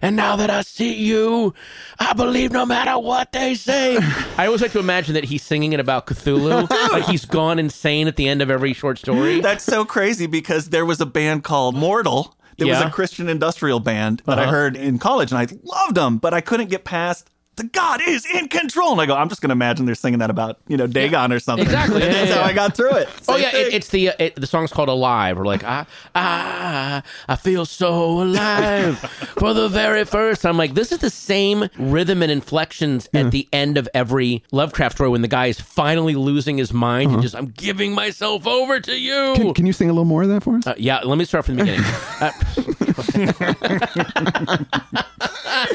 And 0.02 0.16
now 0.16 0.36
that 0.36 0.50
I 0.50 0.62
see 0.62 0.94
you, 0.94 1.54
I 2.00 2.14
believe 2.14 2.52
no 2.52 2.66
matter 2.66 2.98
what 3.00 3.32
they 3.32 3.56
say. 3.56 3.98
I 4.38 4.46
always 4.48 4.62
like 4.62 4.72
to 4.74 4.80
imagine 4.80 5.14
that 5.16 5.26
he's 5.26 5.44
singing 5.44 5.74
it 5.74 5.80
about 5.80 6.08
Cthulhu, 6.08 6.70
like 6.92 7.06
he's 7.06 7.26
gone 7.26 7.60
insane 7.60 8.08
at 8.08 8.16
the 8.16 8.28
end 8.28 8.42
of 8.42 8.50
every 8.50 8.74
short 8.74 8.98
story. 8.98 9.42
That's 9.42 9.64
so 9.64 9.86
crazy 9.86 10.28
because 10.28 10.70
there 10.70 10.86
was 10.86 11.02
a 11.02 11.06
band 11.06 11.44
called 11.44 11.76
Mortal. 11.76 12.36
There 12.58 12.68
was 12.68 12.80
a 12.80 12.90
Christian 12.90 13.28
industrial 13.28 13.80
band 13.82 14.22
that 14.26 14.40
I 14.40 14.44
Uh-huh. 14.44 14.52
heard 14.52 14.76
in 14.78 14.98
college, 14.98 15.32
and 15.32 15.40
I 15.40 15.48
loved 15.64 15.96
them, 15.96 16.18
but 16.20 16.34
I 16.34 16.40
couldn't 16.40 16.70
get 16.70 16.86
past. 16.86 17.30
The 17.56 17.64
God 17.64 18.02
is 18.06 18.26
in 18.26 18.50
control, 18.50 18.92
and 18.92 19.02
I 19.02 19.06
go. 19.06 19.16
I'm 19.16 19.30
just 19.30 19.42
going 19.42 19.50
to 19.50 19.54
imagine 19.54 19.86
they're 19.86 19.96
singing 19.96 20.20
that 20.20 20.30
about 20.30 20.60
you 20.68 20.78
know 20.78 20.88
Dagon 20.88 21.32
or 21.32 21.40
something. 21.40 21.66
Exactly. 21.66 22.02
Yeah, 22.02 22.10
that's 22.12 22.30
yeah, 22.30 22.36
how 22.36 22.42
yeah. 22.42 22.48
I 22.48 22.54
got 22.54 22.76
through 22.76 22.96
it. 22.96 23.10
Oh 23.28 23.38
yeah, 23.38 23.56
it, 23.56 23.74
it's 23.74 23.90
the 23.90 24.10
uh, 24.10 24.14
it, 24.20 24.36
the 24.36 24.48
song's 24.48 24.72
called 24.72 24.90
"Alive." 24.90 25.38
We're 25.38 25.46
like, 25.46 25.64
I, 25.64 25.86
I, 26.14 27.02
I 27.30 27.36
feel 27.36 27.66
so 27.66 28.22
alive 28.22 29.00
for 29.40 29.54
the 29.54 29.70
very 29.70 30.06
first. 30.06 30.46
I'm 30.46 30.58
like, 30.58 30.74
this 30.74 30.92
is 30.92 31.00
the 31.00 31.10
same 31.10 31.70
rhythm 31.78 32.22
and 32.22 32.32
inflections 32.32 33.08
at 33.14 33.32
the 33.32 33.48
end 33.54 33.78
of 33.78 33.88
every 33.94 34.44
Lovecraft 34.52 34.96
story 34.96 35.10
when 35.10 35.22
the 35.22 35.28
guy 35.28 35.48
is 35.48 35.60
finally 35.60 36.16
losing 36.16 36.58
his 36.58 36.74
mind 36.74 37.12
and 37.12 37.22
just, 37.22 37.36
I'm 37.36 37.48
giving 37.48 37.94
myself 37.94 38.46
over 38.46 38.80
to 38.80 38.98
you. 38.98 39.34
Can, 39.36 39.54
can 39.54 39.66
you 39.66 39.74
sing 39.74 39.90
a 39.90 39.94
little 39.94 40.06
more 40.06 40.24
of 40.24 40.30
that 40.30 40.44
for 40.44 40.58
us? 40.58 40.68
Uh, 40.68 40.74
yeah, 40.78 41.00
let 41.00 41.18
me 41.18 41.26
start 41.26 41.46
from 41.46 41.56
the 41.56 41.64
beginning. 41.64 41.86
Uh, 45.48 45.66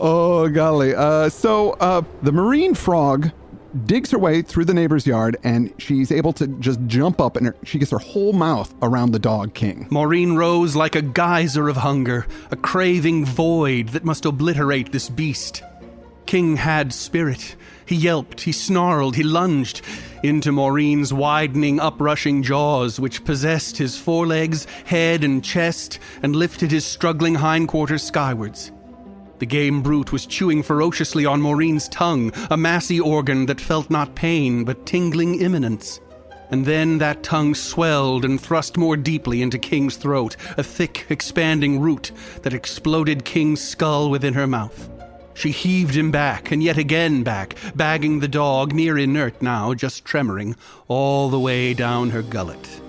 Oh, 0.00 0.48
golly. 0.48 0.94
Uh, 0.94 1.28
so 1.28 1.72
uh, 1.72 2.02
the 2.22 2.32
Maureen 2.32 2.74
frog 2.74 3.30
digs 3.84 4.10
her 4.10 4.18
way 4.18 4.42
through 4.42 4.64
the 4.64 4.74
neighbor's 4.74 5.06
yard 5.06 5.36
and 5.44 5.72
she's 5.78 6.10
able 6.10 6.32
to 6.32 6.46
just 6.58 6.80
jump 6.86 7.20
up 7.20 7.36
and 7.36 7.46
her, 7.46 7.56
she 7.62 7.78
gets 7.78 7.90
her 7.90 7.98
whole 7.98 8.32
mouth 8.32 8.74
around 8.82 9.12
the 9.12 9.18
dog 9.18 9.54
king. 9.54 9.86
Maureen 9.90 10.36
rose 10.36 10.74
like 10.74 10.96
a 10.96 11.02
geyser 11.02 11.68
of 11.68 11.76
hunger, 11.76 12.26
a 12.50 12.56
craving 12.56 13.24
void 13.26 13.90
that 13.90 14.04
must 14.04 14.24
obliterate 14.24 14.90
this 14.90 15.08
beast. 15.08 15.62
King 16.26 16.56
had 16.56 16.92
spirit. 16.92 17.56
He 17.86 17.96
yelped, 17.96 18.40
he 18.40 18.52
snarled, 18.52 19.16
he 19.16 19.22
lunged 19.22 19.82
into 20.22 20.52
Maureen's 20.52 21.12
widening, 21.12 21.78
uprushing 21.78 22.42
jaws, 22.42 23.00
which 23.00 23.24
possessed 23.24 23.76
his 23.76 23.98
forelegs, 23.98 24.64
head, 24.84 25.24
and 25.24 25.42
chest, 25.44 25.98
and 26.22 26.36
lifted 26.36 26.70
his 26.70 26.84
struggling 26.84 27.34
hindquarters 27.34 28.02
skywards. 28.02 28.70
The 29.40 29.46
game 29.46 29.80
brute 29.80 30.12
was 30.12 30.26
chewing 30.26 30.62
ferociously 30.62 31.24
on 31.24 31.40
Maureen's 31.40 31.88
tongue, 31.88 32.30
a 32.50 32.58
massy 32.58 33.00
organ 33.00 33.46
that 33.46 33.58
felt 33.58 33.88
not 33.88 34.14
pain 34.14 34.64
but 34.64 34.84
tingling 34.84 35.40
imminence. 35.40 35.98
And 36.50 36.66
then 36.66 36.98
that 36.98 37.22
tongue 37.22 37.54
swelled 37.54 38.26
and 38.26 38.38
thrust 38.38 38.76
more 38.76 38.98
deeply 38.98 39.40
into 39.40 39.58
King's 39.58 39.96
throat, 39.96 40.36
a 40.58 40.62
thick, 40.62 41.06
expanding 41.08 41.80
root 41.80 42.12
that 42.42 42.52
exploded 42.52 43.24
King's 43.24 43.62
skull 43.62 44.10
within 44.10 44.34
her 44.34 44.46
mouth. 44.46 44.90
She 45.32 45.52
heaved 45.52 45.94
him 45.94 46.10
back, 46.10 46.50
and 46.50 46.62
yet 46.62 46.76
again 46.76 47.22
back, 47.22 47.54
bagging 47.74 48.20
the 48.20 48.28
dog, 48.28 48.74
near 48.74 48.98
inert 48.98 49.40
now, 49.40 49.72
just 49.72 50.04
tremoring, 50.04 50.54
all 50.86 51.30
the 51.30 51.40
way 51.40 51.72
down 51.72 52.10
her 52.10 52.20
gullet. 52.20 52.80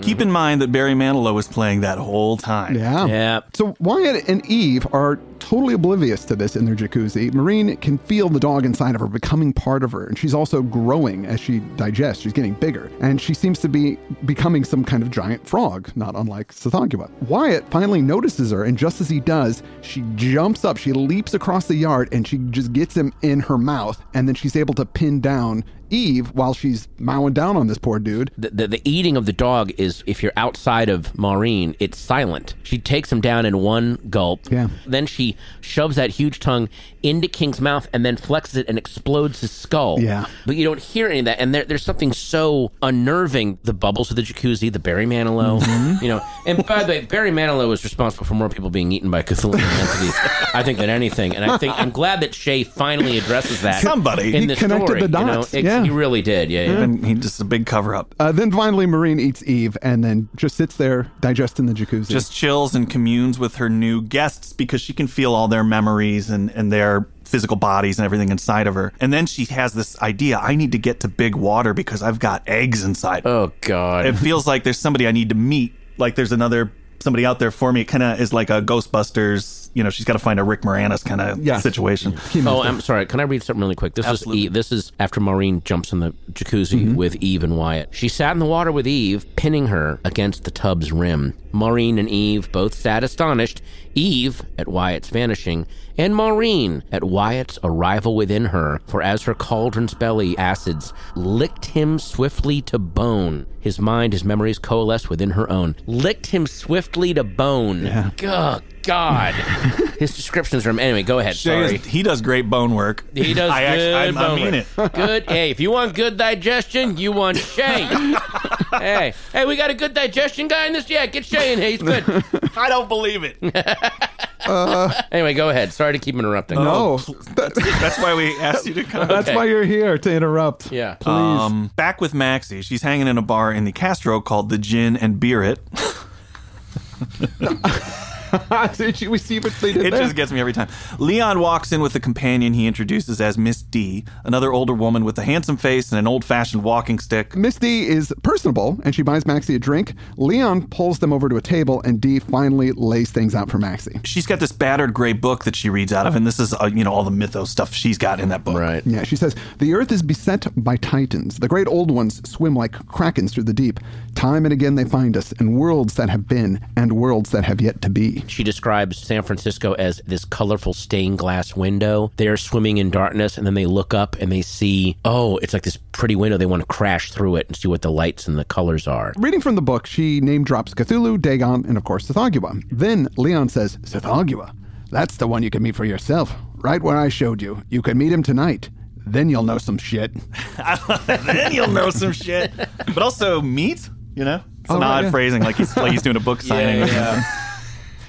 Keep 0.00 0.20
in 0.20 0.30
mind 0.30 0.62
that 0.62 0.72
Barry 0.72 0.94
Manilow 0.94 1.34
was 1.34 1.48
playing 1.48 1.80
that 1.80 1.98
whole 1.98 2.36
time. 2.36 2.74
Yeah. 2.74 3.06
yeah. 3.06 3.40
So 3.54 3.76
Wyatt 3.80 4.28
and 4.28 4.44
Eve 4.46 4.86
are 4.92 5.18
totally 5.38 5.74
oblivious 5.74 6.24
to 6.26 6.36
this 6.36 6.56
in 6.56 6.64
their 6.64 6.74
jacuzzi. 6.74 7.32
Maureen 7.32 7.76
can 7.78 7.98
feel 7.98 8.28
the 8.28 8.40
dog 8.40 8.64
inside 8.64 8.94
of 8.94 9.00
her 9.00 9.06
becoming 9.06 9.52
part 9.52 9.82
of 9.82 9.92
her, 9.92 10.06
and 10.06 10.18
she's 10.18 10.34
also 10.34 10.62
growing 10.62 11.26
as 11.26 11.40
she 11.40 11.60
digests. 11.76 12.22
She's 12.22 12.32
getting 12.32 12.54
bigger, 12.54 12.90
and 13.00 13.20
she 13.20 13.34
seems 13.34 13.58
to 13.60 13.68
be 13.68 13.98
becoming 14.24 14.64
some 14.64 14.84
kind 14.84 15.02
of 15.02 15.10
giant 15.10 15.46
frog, 15.46 15.90
not 15.96 16.14
unlike 16.14 16.52
Tsathoggua. 16.52 17.10
Wyatt 17.22 17.68
finally 17.70 18.02
notices 18.02 18.50
her, 18.50 18.64
and 18.64 18.76
just 18.76 19.00
as 19.00 19.08
he 19.08 19.20
does, 19.20 19.62
she 19.82 20.02
jumps 20.14 20.64
up, 20.64 20.76
she 20.76 20.92
leaps 20.92 21.34
across 21.34 21.66
the 21.66 21.76
yard, 21.76 22.08
and 22.12 22.26
she 22.26 22.38
just 22.50 22.72
gets 22.72 22.96
him 22.96 23.12
in 23.22 23.40
her 23.40 23.58
mouth, 23.58 24.02
and 24.14 24.28
then 24.28 24.34
she's 24.34 24.56
able 24.56 24.74
to 24.74 24.84
pin 24.84 25.20
down 25.20 25.64
Eve 25.90 26.28
while 26.34 26.54
she's 26.54 26.88
mowing 26.98 27.32
down 27.32 27.56
on 27.56 27.66
this 27.66 27.78
poor 27.78 27.98
dude. 27.98 28.30
the, 28.36 28.50
the, 28.50 28.68
the 28.68 28.82
eating 28.84 29.16
of 29.16 29.26
the 29.26 29.32
dog 29.32 29.72
is 29.78 30.02
if 30.06 30.22
you're 30.22 30.32
outside 30.36 30.88
of 30.88 31.16
Maureen, 31.18 31.74
it's 31.78 31.98
silent. 31.98 32.54
She 32.62 32.78
takes 32.78 33.10
him 33.10 33.20
down 33.20 33.46
in 33.46 33.58
one 33.58 33.98
gulp. 34.10 34.40
Yeah. 34.50 34.68
Then 34.86 35.06
she 35.06 35.27
shoves 35.60 35.96
that 35.96 36.10
huge 36.10 36.40
tongue 36.40 36.68
into 37.02 37.28
King's 37.28 37.60
mouth 37.60 37.88
and 37.92 38.04
then 38.04 38.16
flexes 38.16 38.56
it 38.56 38.68
and 38.68 38.76
explodes 38.78 39.40
his 39.40 39.50
skull. 39.50 40.00
Yeah. 40.00 40.26
But 40.46 40.56
you 40.56 40.64
don't 40.64 40.80
hear 40.80 41.08
any 41.08 41.20
of 41.20 41.24
that. 41.26 41.40
And 41.40 41.54
there, 41.54 41.64
there's 41.64 41.82
something 41.82 42.12
so 42.12 42.72
unnerving. 42.82 43.58
The 43.62 43.72
bubbles 43.72 44.10
of 44.10 44.16
the 44.16 44.22
jacuzzi, 44.22 44.72
the 44.72 44.78
Barry 44.78 45.06
Manilow, 45.06 45.60
Mm-hmm. 45.60 46.02
you 46.02 46.08
know. 46.08 46.20
And 46.46 46.64
by 46.66 46.82
the 46.84 46.88
way, 46.92 47.00
Barry 47.06 47.30
Manilow 47.30 47.72
is 47.72 47.84
responsible 47.84 48.24
for 48.26 48.34
more 48.34 48.48
people 48.48 48.70
being 48.70 48.92
eaten 48.92 49.10
by 49.10 49.22
Cthulhu 49.22 49.54
entities, 49.60 50.14
I 50.54 50.62
think, 50.62 50.78
than 50.78 50.90
anything. 50.90 51.34
And 51.36 51.44
I 51.50 51.56
think 51.58 51.74
I'm 51.78 51.90
glad 51.90 52.20
that 52.20 52.34
Shea 52.34 52.64
finally 52.64 53.18
addresses 53.18 53.62
that. 53.62 53.82
Somebody. 53.82 54.34
in 54.34 54.42
He 54.42 54.46
the 54.46 54.56
connected 54.56 54.86
story. 54.86 55.00
the 55.06 55.06
you 55.18 55.24
know? 55.24 55.34
dots, 55.36 55.54
It- 55.54 55.64
yeah. 55.64 55.82
He 55.82 55.90
really 55.90 56.22
did. 56.22 56.50
Yeah. 56.50 56.64
yeah. 56.64 56.82
And 56.82 57.04
he 57.04 57.14
just 57.14 57.40
a 57.40 57.44
big 57.44 57.66
cover 57.66 57.94
up. 57.94 58.14
Uh, 58.18 58.32
then 58.32 58.50
finally, 58.50 58.86
Maureen 58.86 59.20
eats 59.20 59.42
Eve 59.44 59.76
and 59.82 60.02
then 60.04 60.28
just 60.36 60.56
sits 60.56 60.76
there 60.76 61.10
digesting 61.20 61.66
the 61.66 61.72
jacuzzi. 61.74 62.08
Just 62.08 62.32
chills 62.32 62.74
and 62.74 62.88
communes 62.88 63.38
with 63.38 63.56
her 63.56 63.68
new 63.68 64.02
guests 64.02 64.52
because 64.52 64.80
she 64.80 64.92
can 64.92 65.06
feel 65.06 65.34
all 65.34 65.48
their 65.48 65.64
memories 65.64 66.30
and, 66.30 66.50
and 66.50 66.72
their 66.72 66.97
physical 67.28 67.56
bodies 67.56 67.98
and 67.98 68.06
everything 68.06 68.30
inside 68.30 68.66
of 68.66 68.74
her. 68.74 68.92
And 69.00 69.12
then 69.12 69.26
she 69.26 69.44
has 69.46 69.74
this 69.74 70.00
idea 70.00 70.38
I 70.38 70.56
need 70.56 70.72
to 70.72 70.78
get 70.78 71.00
to 71.00 71.08
big 71.08 71.34
water 71.36 71.74
because 71.74 72.02
I've 72.02 72.18
got 72.18 72.42
eggs 72.48 72.84
inside. 72.84 73.26
Oh 73.26 73.52
God. 73.60 74.06
it 74.06 74.14
feels 74.16 74.46
like 74.46 74.64
there's 74.64 74.78
somebody 74.78 75.06
I 75.06 75.12
need 75.12 75.28
to 75.28 75.34
meet. 75.34 75.74
Like 75.98 76.14
there's 76.14 76.32
another 76.32 76.72
somebody 77.00 77.26
out 77.26 77.38
there 77.38 77.50
for 77.50 77.72
me. 77.72 77.82
It 77.82 77.84
kind 77.84 78.02
of 78.02 78.20
is 78.20 78.32
like 78.32 78.50
a 78.50 78.62
Ghostbusters. 78.62 79.67
You 79.74 79.84
know, 79.84 79.90
she's 79.90 80.04
got 80.04 80.14
to 80.14 80.18
find 80.18 80.40
a 80.40 80.44
Rick 80.44 80.62
Moranis 80.62 81.04
kind 81.04 81.20
of 81.20 81.38
Yes. 81.44 81.62
situation. 81.62 82.14
Oh, 82.46 82.62
I'm 82.62 82.80
sorry. 82.80 83.06
Can 83.06 83.20
I 83.20 83.24
read 83.24 83.42
something 83.42 83.60
really 83.60 83.74
quick? 83.74 83.94
This 83.94 84.06
Absolutely. 84.06 84.40
is 84.40 84.44
Eve. 84.46 84.52
This 84.54 84.72
is 84.72 84.92
after 84.98 85.20
Maureen 85.20 85.62
jumps 85.64 85.92
in 85.92 86.00
the 86.00 86.12
jacuzzi 86.32 86.78
Mm-hmm. 86.80 86.94
with 86.96 87.16
Eve 87.16 87.44
and 87.44 87.56
Wyatt. 87.56 87.88
She 87.92 88.08
sat 88.08 88.32
in 88.32 88.38
the 88.38 88.46
water 88.46 88.72
with 88.72 88.86
Eve, 88.86 89.24
pinning 89.36 89.66
her 89.68 90.00
against 90.04 90.44
the 90.44 90.50
tub's 90.50 90.90
rim. 90.92 91.34
Maureen 91.52 91.98
and 91.98 92.08
Eve 92.08 92.50
both 92.52 92.74
sat 92.74 93.02
astonished. 93.04 93.62
Eve 93.94 94.42
at 94.58 94.68
Wyatt's 94.68 95.08
vanishing, 95.08 95.66
and 95.96 96.14
Maureen 96.14 96.84
at 96.92 97.02
Wyatt's 97.02 97.58
arrival 97.64 98.14
within 98.14 98.44
her. 98.46 98.80
For 98.86 99.02
as 99.02 99.22
her 99.22 99.34
cauldron's 99.34 99.94
belly 99.94 100.36
acids 100.38 100.92
licked 101.16 101.64
him 101.66 101.98
swiftly 101.98 102.62
to 102.62 102.78
bone, 102.78 103.46
his 103.60 103.80
mind, 103.80 104.12
his 104.12 104.22
memories 104.24 104.58
coalesced 104.58 105.10
within 105.10 105.30
her 105.30 105.50
own. 105.50 105.74
Licked 105.86 106.26
him 106.26 106.46
swiftly 106.46 107.12
to 107.14 107.24
bone. 107.24 107.86
Yeah. 107.86 108.10
God. 108.16 108.62
God. 108.88 109.34
his 109.98 110.16
descriptions 110.16 110.66
are 110.66 110.70
from 110.70 110.78
anyway. 110.78 111.02
Go 111.02 111.18
ahead. 111.18 111.36
Shea 111.36 111.60
is- 111.64 111.80
Sorry. 111.82 111.90
he 111.90 112.02
does 112.02 112.22
great 112.22 112.48
bone 112.48 112.74
work. 112.74 113.04
He 113.14 113.34
does 113.34 113.50
I 113.52 113.60
good 113.60 113.68
actually, 113.68 113.94
I, 113.94 114.06
I 114.08 114.10
bone 114.28 114.36
mean 114.36 114.52
work. 114.54 114.66
it. 114.78 114.92
Good. 114.94 115.24
Hey, 115.30 115.50
if 115.50 115.60
you 115.60 115.70
want 115.70 115.94
good 115.94 116.16
digestion, 116.16 116.96
you 116.96 117.12
want 117.12 117.36
Shea. 117.36 117.84
hey, 118.72 119.12
hey, 119.32 119.44
we 119.44 119.56
got 119.56 119.70
a 119.70 119.74
good 119.74 119.92
digestion 119.94 120.48
guy 120.48 120.66
in 120.66 120.72
this. 120.72 120.88
Yeah, 120.88 121.04
get 121.06 121.24
Shea 121.26 121.52
in 121.52 121.58
here. 121.60 121.70
He's 121.70 121.82
good. 121.82 122.04
I 122.56 122.68
don't 122.68 122.88
believe 122.88 123.22
it. 123.24 123.36
anyway, 125.12 125.34
go 125.34 125.50
ahead. 125.50 125.72
Sorry 125.72 125.92
to 125.92 125.98
keep 125.98 126.14
interrupting. 126.14 126.58
no, 126.58 126.96
That's 127.36 127.98
why 127.98 128.14
we 128.14 128.34
asked 128.40 128.66
you 128.66 128.74
to 128.74 128.84
come. 128.84 129.06
that's 129.08 129.28
Okay. 129.28 129.36
why 129.36 129.44
you're 129.44 129.64
here 129.64 129.98
to 129.98 130.10
interrupt. 130.14 130.72
Yeah. 130.72 130.94
Please. 130.94 131.08
Um, 131.10 131.70
back 131.76 132.00
with 132.00 132.14
Maxie. 132.14 132.62
She's 132.62 132.80
hanging 132.82 133.06
in 133.08 133.18
a 133.18 133.22
bar 133.22 133.52
in 133.52 133.64
the 133.64 133.72
Castro 133.72 134.20
called 134.20 134.48
the 134.48 134.58
Gin 134.58 134.96
and 134.96 135.20
Beer 135.20 135.42
It. 135.42 135.58
Did 138.76 139.00
you- 139.00 139.10
we 139.10 139.18
see 139.18 139.38
what 139.40 139.52
they 139.60 139.72
did 139.72 139.86
It 139.86 139.90
there? 139.92 140.02
just 140.02 140.14
gets 140.16 140.30
me 140.32 140.40
every 140.40 140.52
time. 140.52 140.68
Leon 140.98 141.40
walks 141.40 141.72
in 141.72 141.80
with 141.80 141.94
a 141.94 142.00
companion 142.00 142.52
he 142.54 142.66
introduces 142.66 143.20
as 143.20 143.38
Miss 143.38 143.62
D, 143.62 144.04
another 144.24 144.52
older 144.52 144.74
woman 144.74 145.04
with 145.04 145.18
a 145.18 145.22
handsome 145.24 145.56
face 145.56 145.90
and 145.92 145.98
an 145.98 146.06
old 146.06 146.24
fashioned 146.24 146.62
walking 146.62 146.98
stick. 146.98 147.34
Miss 147.36 147.56
D 147.56 147.86
is 147.86 148.12
personable 148.22 148.78
and 148.84 148.94
she 148.94 149.02
buys 149.02 149.26
Maxie 149.26 149.54
a 149.54 149.58
drink. 149.58 149.94
Leon 150.16 150.68
pulls 150.68 150.98
them 150.98 151.12
over 151.12 151.28
to 151.28 151.36
a 151.36 151.40
table 151.42 151.80
and 151.82 152.00
D 152.00 152.18
finally 152.18 152.72
lays 152.72 153.10
things 153.10 153.34
out 153.34 153.50
for 153.50 153.58
Maxie. 153.58 154.00
She's 154.04 154.26
got 154.26 154.40
this 154.40 154.52
battered 154.52 154.92
gray 154.92 155.12
book 155.12 155.44
that 155.44 155.56
she 155.56 155.70
reads 155.70 155.92
out 155.92 156.06
of, 156.06 156.16
and 156.16 156.26
this 156.26 156.38
is, 156.38 156.52
uh, 156.54 156.66
you 156.72 156.84
know, 156.84 156.92
all 156.92 157.04
the 157.04 157.10
mythos 157.10 157.50
stuff 157.50 157.72
she's 157.72 157.98
got 157.98 158.20
in 158.20 158.28
that 158.30 158.44
book. 158.44 158.58
Right. 158.58 158.82
Yeah, 158.86 159.04
she 159.04 159.16
says, 159.16 159.34
The 159.58 159.74
earth 159.74 159.92
is 159.92 160.02
beset 160.02 160.46
by 160.56 160.76
titans. 160.76 161.38
The 161.38 161.48
great 161.48 161.66
old 161.68 161.90
ones 161.90 162.20
swim 162.28 162.54
like 162.54 162.72
krakens 162.72 163.30
through 163.30 163.44
the 163.44 163.52
deep. 163.54 163.80
Time 164.14 164.44
and 164.44 164.52
again 164.52 164.74
they 164.74 164.84
find 164.84 165.16
us 165.16 165.32
in 165.32 165.54
worlds 165.56 165.94
that 165.94 166.08
have 166.10 166.26
been 166.26 166.60
and 166.76 166.92
worlds 166.92 167.30
that 167.30 167.44
have 167.44 167.60
yet 167.60 167.80
to 167.82 167.90
be. 167.90 168.17
She 168.26 168.42
describes 168.42 168.98
San 168.98 169.22
Francisco 169.22 169.72
as 169.74 170.00
this 170.06 170.24
colorful 170.24 170.74
stained 170.74 171.18
glass 171.18 171.54
window. 171.56 172.10
They're 172.16 172.36
swimming 172.36 172.78
in 172.78 172.90
darkness 172.90 173.38
and 173.38 173.46
then 173.46 173.54
they 173.54 173.66
look 173.66 173.94
up 173.94 174.16
and 174.16 174.30
they 174.32 174.42
see, 174.42 174.96
oh, 175.04 175.36
it's 175.38 175.52
like 175.52 175.62
this 175.62 175.76
pretty 175.92 176.16
window. 176.16 176.36
They 176.36 176.46
want 176.46 176.62
to 176.62 176.66
crash 176.66 177.12
through 177.12 177.36
it 177.36 177.46
and 177.48 177.56
see 177.56 177.68
what 177.68 177.82
the 177.82 177.90
lights 177.90 178.28
and 178.28 178.38
the 178.38 178.44
colors 178.44 178.86
are. 178.86 179.12
Reading 179.18 179.40
from 179.40 179.54
the 179.54 179.62
book, 179.62 179.86
she 179.86 180.20
name 180.20 180.44
drops 180.44 180.74
Cthulhu, 180.74 181.20
Dagon, 181.20 181.64
and 181.66 181.76
of 181.76 181.84
course 181.84 182.08
Tsathoggua. 182.08 182.62
Then 182.70 183.08
Leon 183.16 183.48
says, 183.48 183.76
Tsathoggua, 183.78 184.54
that's 184.90 185.16
the 185.16 185.26
one 185.28 185.42
you 185.42 185.50
can 185.50 185.62
meet 185.62 185.76
for 185.76 185.84
yourself. 185.84 186.34
Right 186.56 186.82
where 186.82 186.96
I 186.96 187.08
showed 187.08 187.40
you. 187.40 187.62
You 187.70 187.82
can 187.82 187.98
meet 187.98 188.12
him 188.12 188.22
tonight. 188.22 188.70
Then 189.06 189.28
you'll 189.30 189.42
know 189.44 189.58
some 189.58 189.78
shit. 189.78 190.12
then 191.06 191.52
you'll 191.52 191.68
know 191.68 191.90
some 191.90 192.12
shit. 192.12 192.52
But 192.56 192.98
also, 192.98 193.40
meat, 193.40 193.88
you 194.14 194.24
know? 194.24 194.42
It's 194.60 194.70
oh, 194.70 194.76
an 194.76 194.82
Oh, 194.82 194.86
right, 194.86 194.98
odd 194.98 195.04
yeah. 195.04 195.10
phrasing, 195.10 195.42
like 195.42 195.56
he's, 195.56 195.74
like 195.76 195.92
he's 195.92 196.02
doing 196.02 196.16
a 196.16 196.20
book 196.20 196.40
signing. 196.42 196.82
or 196.82 196.88
something. 196.88 197.24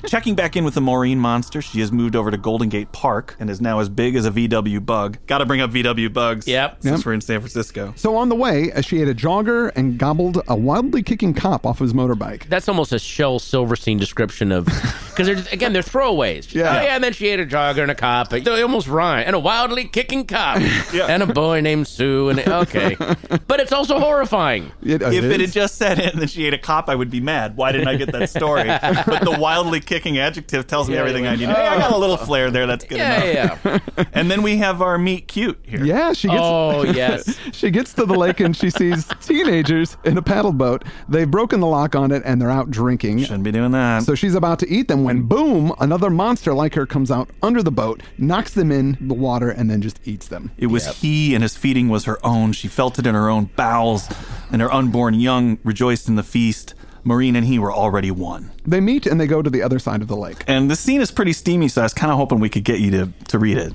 Checking 0.10 0.34
back 0.34 0.55
in 0.55 0.64
with 0.66 0.74
the 0.74 0.82
Maureen 0.82 1.20
monster, 1.20 1.62
she 1.62 1.82
has 1.82 1.91
moved 1.91 2.16
over 2.16 2.32
to 2.32 2.38
Golden 2.38 2.68
Gate 2.68 2.91
Park 2.91 3.36
and 3.39 3.47
is 3.47 3.62
now 3.62 3.78
as 3.78 3.89
big 3.89 4.16
as 4.16 4.26
a 4.26 4.32
VW 4.32 4.84
bug. 4.84 5.20
Got 5.28 5.38
to 5.38 5.45
bring 5.45 5.62
up 5.62 5.70
VW 5.70 6.12
bugs. 6.12 6.47
Yep. 6.47 6.78
Since 6.82 7.05
we're 7.05 7.14
in 7.14 7.22
San 7.22 7.41
Francisco. 7.41 7.93
So 7.95 8.16
on 8.16 8.28
the 8.28 8.36
way, 8.36 8.72
as 8.72 8.86
she 8.86 9.03
ate 9.03 9.07
a 9.07 9.14
jogger 9.14 9.72
and 9.76 9.99
gobbled 9.99 10.41
a 10.47 10.55
wildly 10.55 11.03
kicking 11.03 11.36
cop 11.36 11.64
off 11.64 11.78
his 11.78 11.93
motorbike. 11.93 12.49
That's 12.49 12.68
almost 12.68 12.91
a 12.91 12.97
Shel 12.97 13.38
Silverstein 13.38 13.99
description 13.99 14.51
of 14.51 14.68
because 15.20 15.43
they're 15.43 15.53
again 15.53 15.74
they're 15.74 15.82
throwaways. 15.84 16.53
Yeah. 16.53 16.78
Oh, 16.78 16.82
yeah, 16.82 16.95
and 16.95 17.03
then 17.03 17.13
she 17.13 17.28
ate 17.28 17.39
a 17.39 17.45
jogger 17.45 17.82
and 17.82 17.91
a 17.91 17.95
cop. 17.95 18.30
They 18.30 18.61
almost 18.61 18.88
rhyme. 18.88 19.24
And 19.28 19.36
a 19.36 19.39
wildly 19.39 19.86
kicking 19.86 20.26
cop. 20.26 20.59
yeah. 20.93 21.07
And 21.07 21.22
a 21.24 21.28
boy 21.28 21.61
named 21.61 21.88
Sue. 21.88 22.30
And 22.30 22.39
okay, 22.39 22.95
but 23.47 23.59
it's 23.59 23.72
also 23.72 23.99
horrifying. 23.99 24.72
It- 24.84 25.01
If 25.01 25.24
it 25.26 25.41
had 25.41 25.51
just 25.51 25.76
said 25.76 25.99
it 25.99 26.13
and 26.13 26.22
then 26.22 26.28
she 26.28 26.45
ate 26.45 26.53
a 26.53 26.57
cop, 26.57 26.89
I 26.89 26.95
would 26.95 27.09
be 27.09 27.20
mad. 27.20 27.57
Why 27.57 27.72
didn't 27.72 27.88
I 27.88 27.95
get 27.95 28.11
that 28.11 28.30
story? 28.30 28.63
but 28.82 29.24
the 29.24 29.36
wildly 29.39 29.80
kicking 29.80 30.17
adjective 30.17 30.67
tells 30.67 30.88
me 30.88 30.95
Yeah, 30.95 31.01
everything. 31.01 31.28
I 31.28 31.36
need. 31.36 31.45
To. 31.47 31.53
Hey, 31.53 31.67
I 31.67 31.78
got 31.78 31.91
a 31.91 31.97
little 31.97 32.17
flair 32.17 32.49
there. 32.51 32.67
That's 32.67 32.86
good 32.86 32.97
Yeah, 32.97 33.24
enough. 33.24 33.61
yeah. 33.65 33.80
yeah. 33.97 34.03
And 34.13 34.30
then 34.32 34.41
we 34.41 34.57
have 34.57 34.82
our 34.82 34.97
meet 34.97 35.28
cute 35.28 35.59
here. 35.63 35.84
yeah, 35.84 36.13
she 36.13 36.28
gets 36.28 36.39
Oh 36.41 36.84
yes. 36.84 37.38
she 37.51 37.70
gets 37.72 37.93
to 37.93 38.05
the 38.05 38.13
lake 38.15 38.39
and 38.39 38.55
she 38.55 38.70
sees 38.70 39.05
teenagers 39.22 39.97
in 40.03 40.17
a 40.17 40.22
paddle 40.22 40.51
boat. 40.53 40.84
They've 41.07 41.30
broken 41.30 41.59
the 41.59 41.67
lock 41.67 41.95
on 41.95 42.11
it 42.11 42.22
and 42.26 42.41
they're 42.41 42.49
out 42.51 42.70
drinking. 42.72 43.20
Shouldn't 43.24 43.43
be 43.43 43.51
doing 43.51 43.72
that. 43.72 44.03
So 44.03 44.15
she's 44.15 44.36
about 44.36 44.59
to 44.59 44.70
eat 44.70 44.88
them 44.88 45.03
when 45.10 45.24
mm. 45.24 45.28
boom, 45.28 45.74
another 45.80 46.10
monster 46.10 46.53
like 46.53 46.76
her 46.76 46.86
comes 46.86 47.10
out 47.10 47.30
under 47.41 47.64
the 47.64 47.72
boat, 47.72 48.03
knocks 48.18 48.53
them 48.53 48.72
in 48.72 48.97
the 49.01 49.16
water, 49.16 49.49
and 49.49 49.70
then 49.70 49.82
just 49.82 49.99
eats 50.05 50.28
them. 50.28 50.51
It 50.57 50.68
was 50.68 50.86
he, 51.01 51.34
and 51.34 51.41
his 51.41 51.57
feeding 51.57 51.89
was 51.89 52.05
her 52.05 52.24
own. 52.24 52.53
She 52.53 52.68
felt 52.68 52.99
it 52.99 53.07
in 53.07 53.16
her 53.16 53.28
own 53.28 53.45
bowels, 53.55 54.07
and 54.51 54.62
her 54.62 54.72
unborn 54.72 55.16
young 55.16 55.57
rejoiced 55.64 56.07
in 56.07 56.16
the 56.16 56.24
feast. 56.24 56.76
Maureen 57.03 57.36
and 57.36 57.45
he 57.45 57.57
were 57.57 57.74
already 57.74 58.12
one. 58.12 58.51
They 58.66 58.82
meet 58.82 59.07
and 59.07 59.20
they 59.20 59.26
go 59.26 59.41
to 59.41 59.49
the 59.49 59.64
other 59.64 59.80
side 59.80 60.01
of 60.01 60.07
the 60.07 60.18
lake. 60.18 60.43
And 60.47 60.70
the 60.70 60.76
scene 60.76 61.01
is 61.01 61.10
pretty 61.10 61.34
steamy, 61.34 61.70
so 61.70 61.82
I 61.82 61.86
was 61.86 61.93
kind 61.93 62.12
of 62.12 62.18
hoping 62.18 62.39
we 62.39 62.49
could 62.49 62.66
get 62.66 62.80
you 62.80 62.91
to, 62.91 63.10
to 63.30 63.39
read 63.39 63.57
it. 63.57 63.74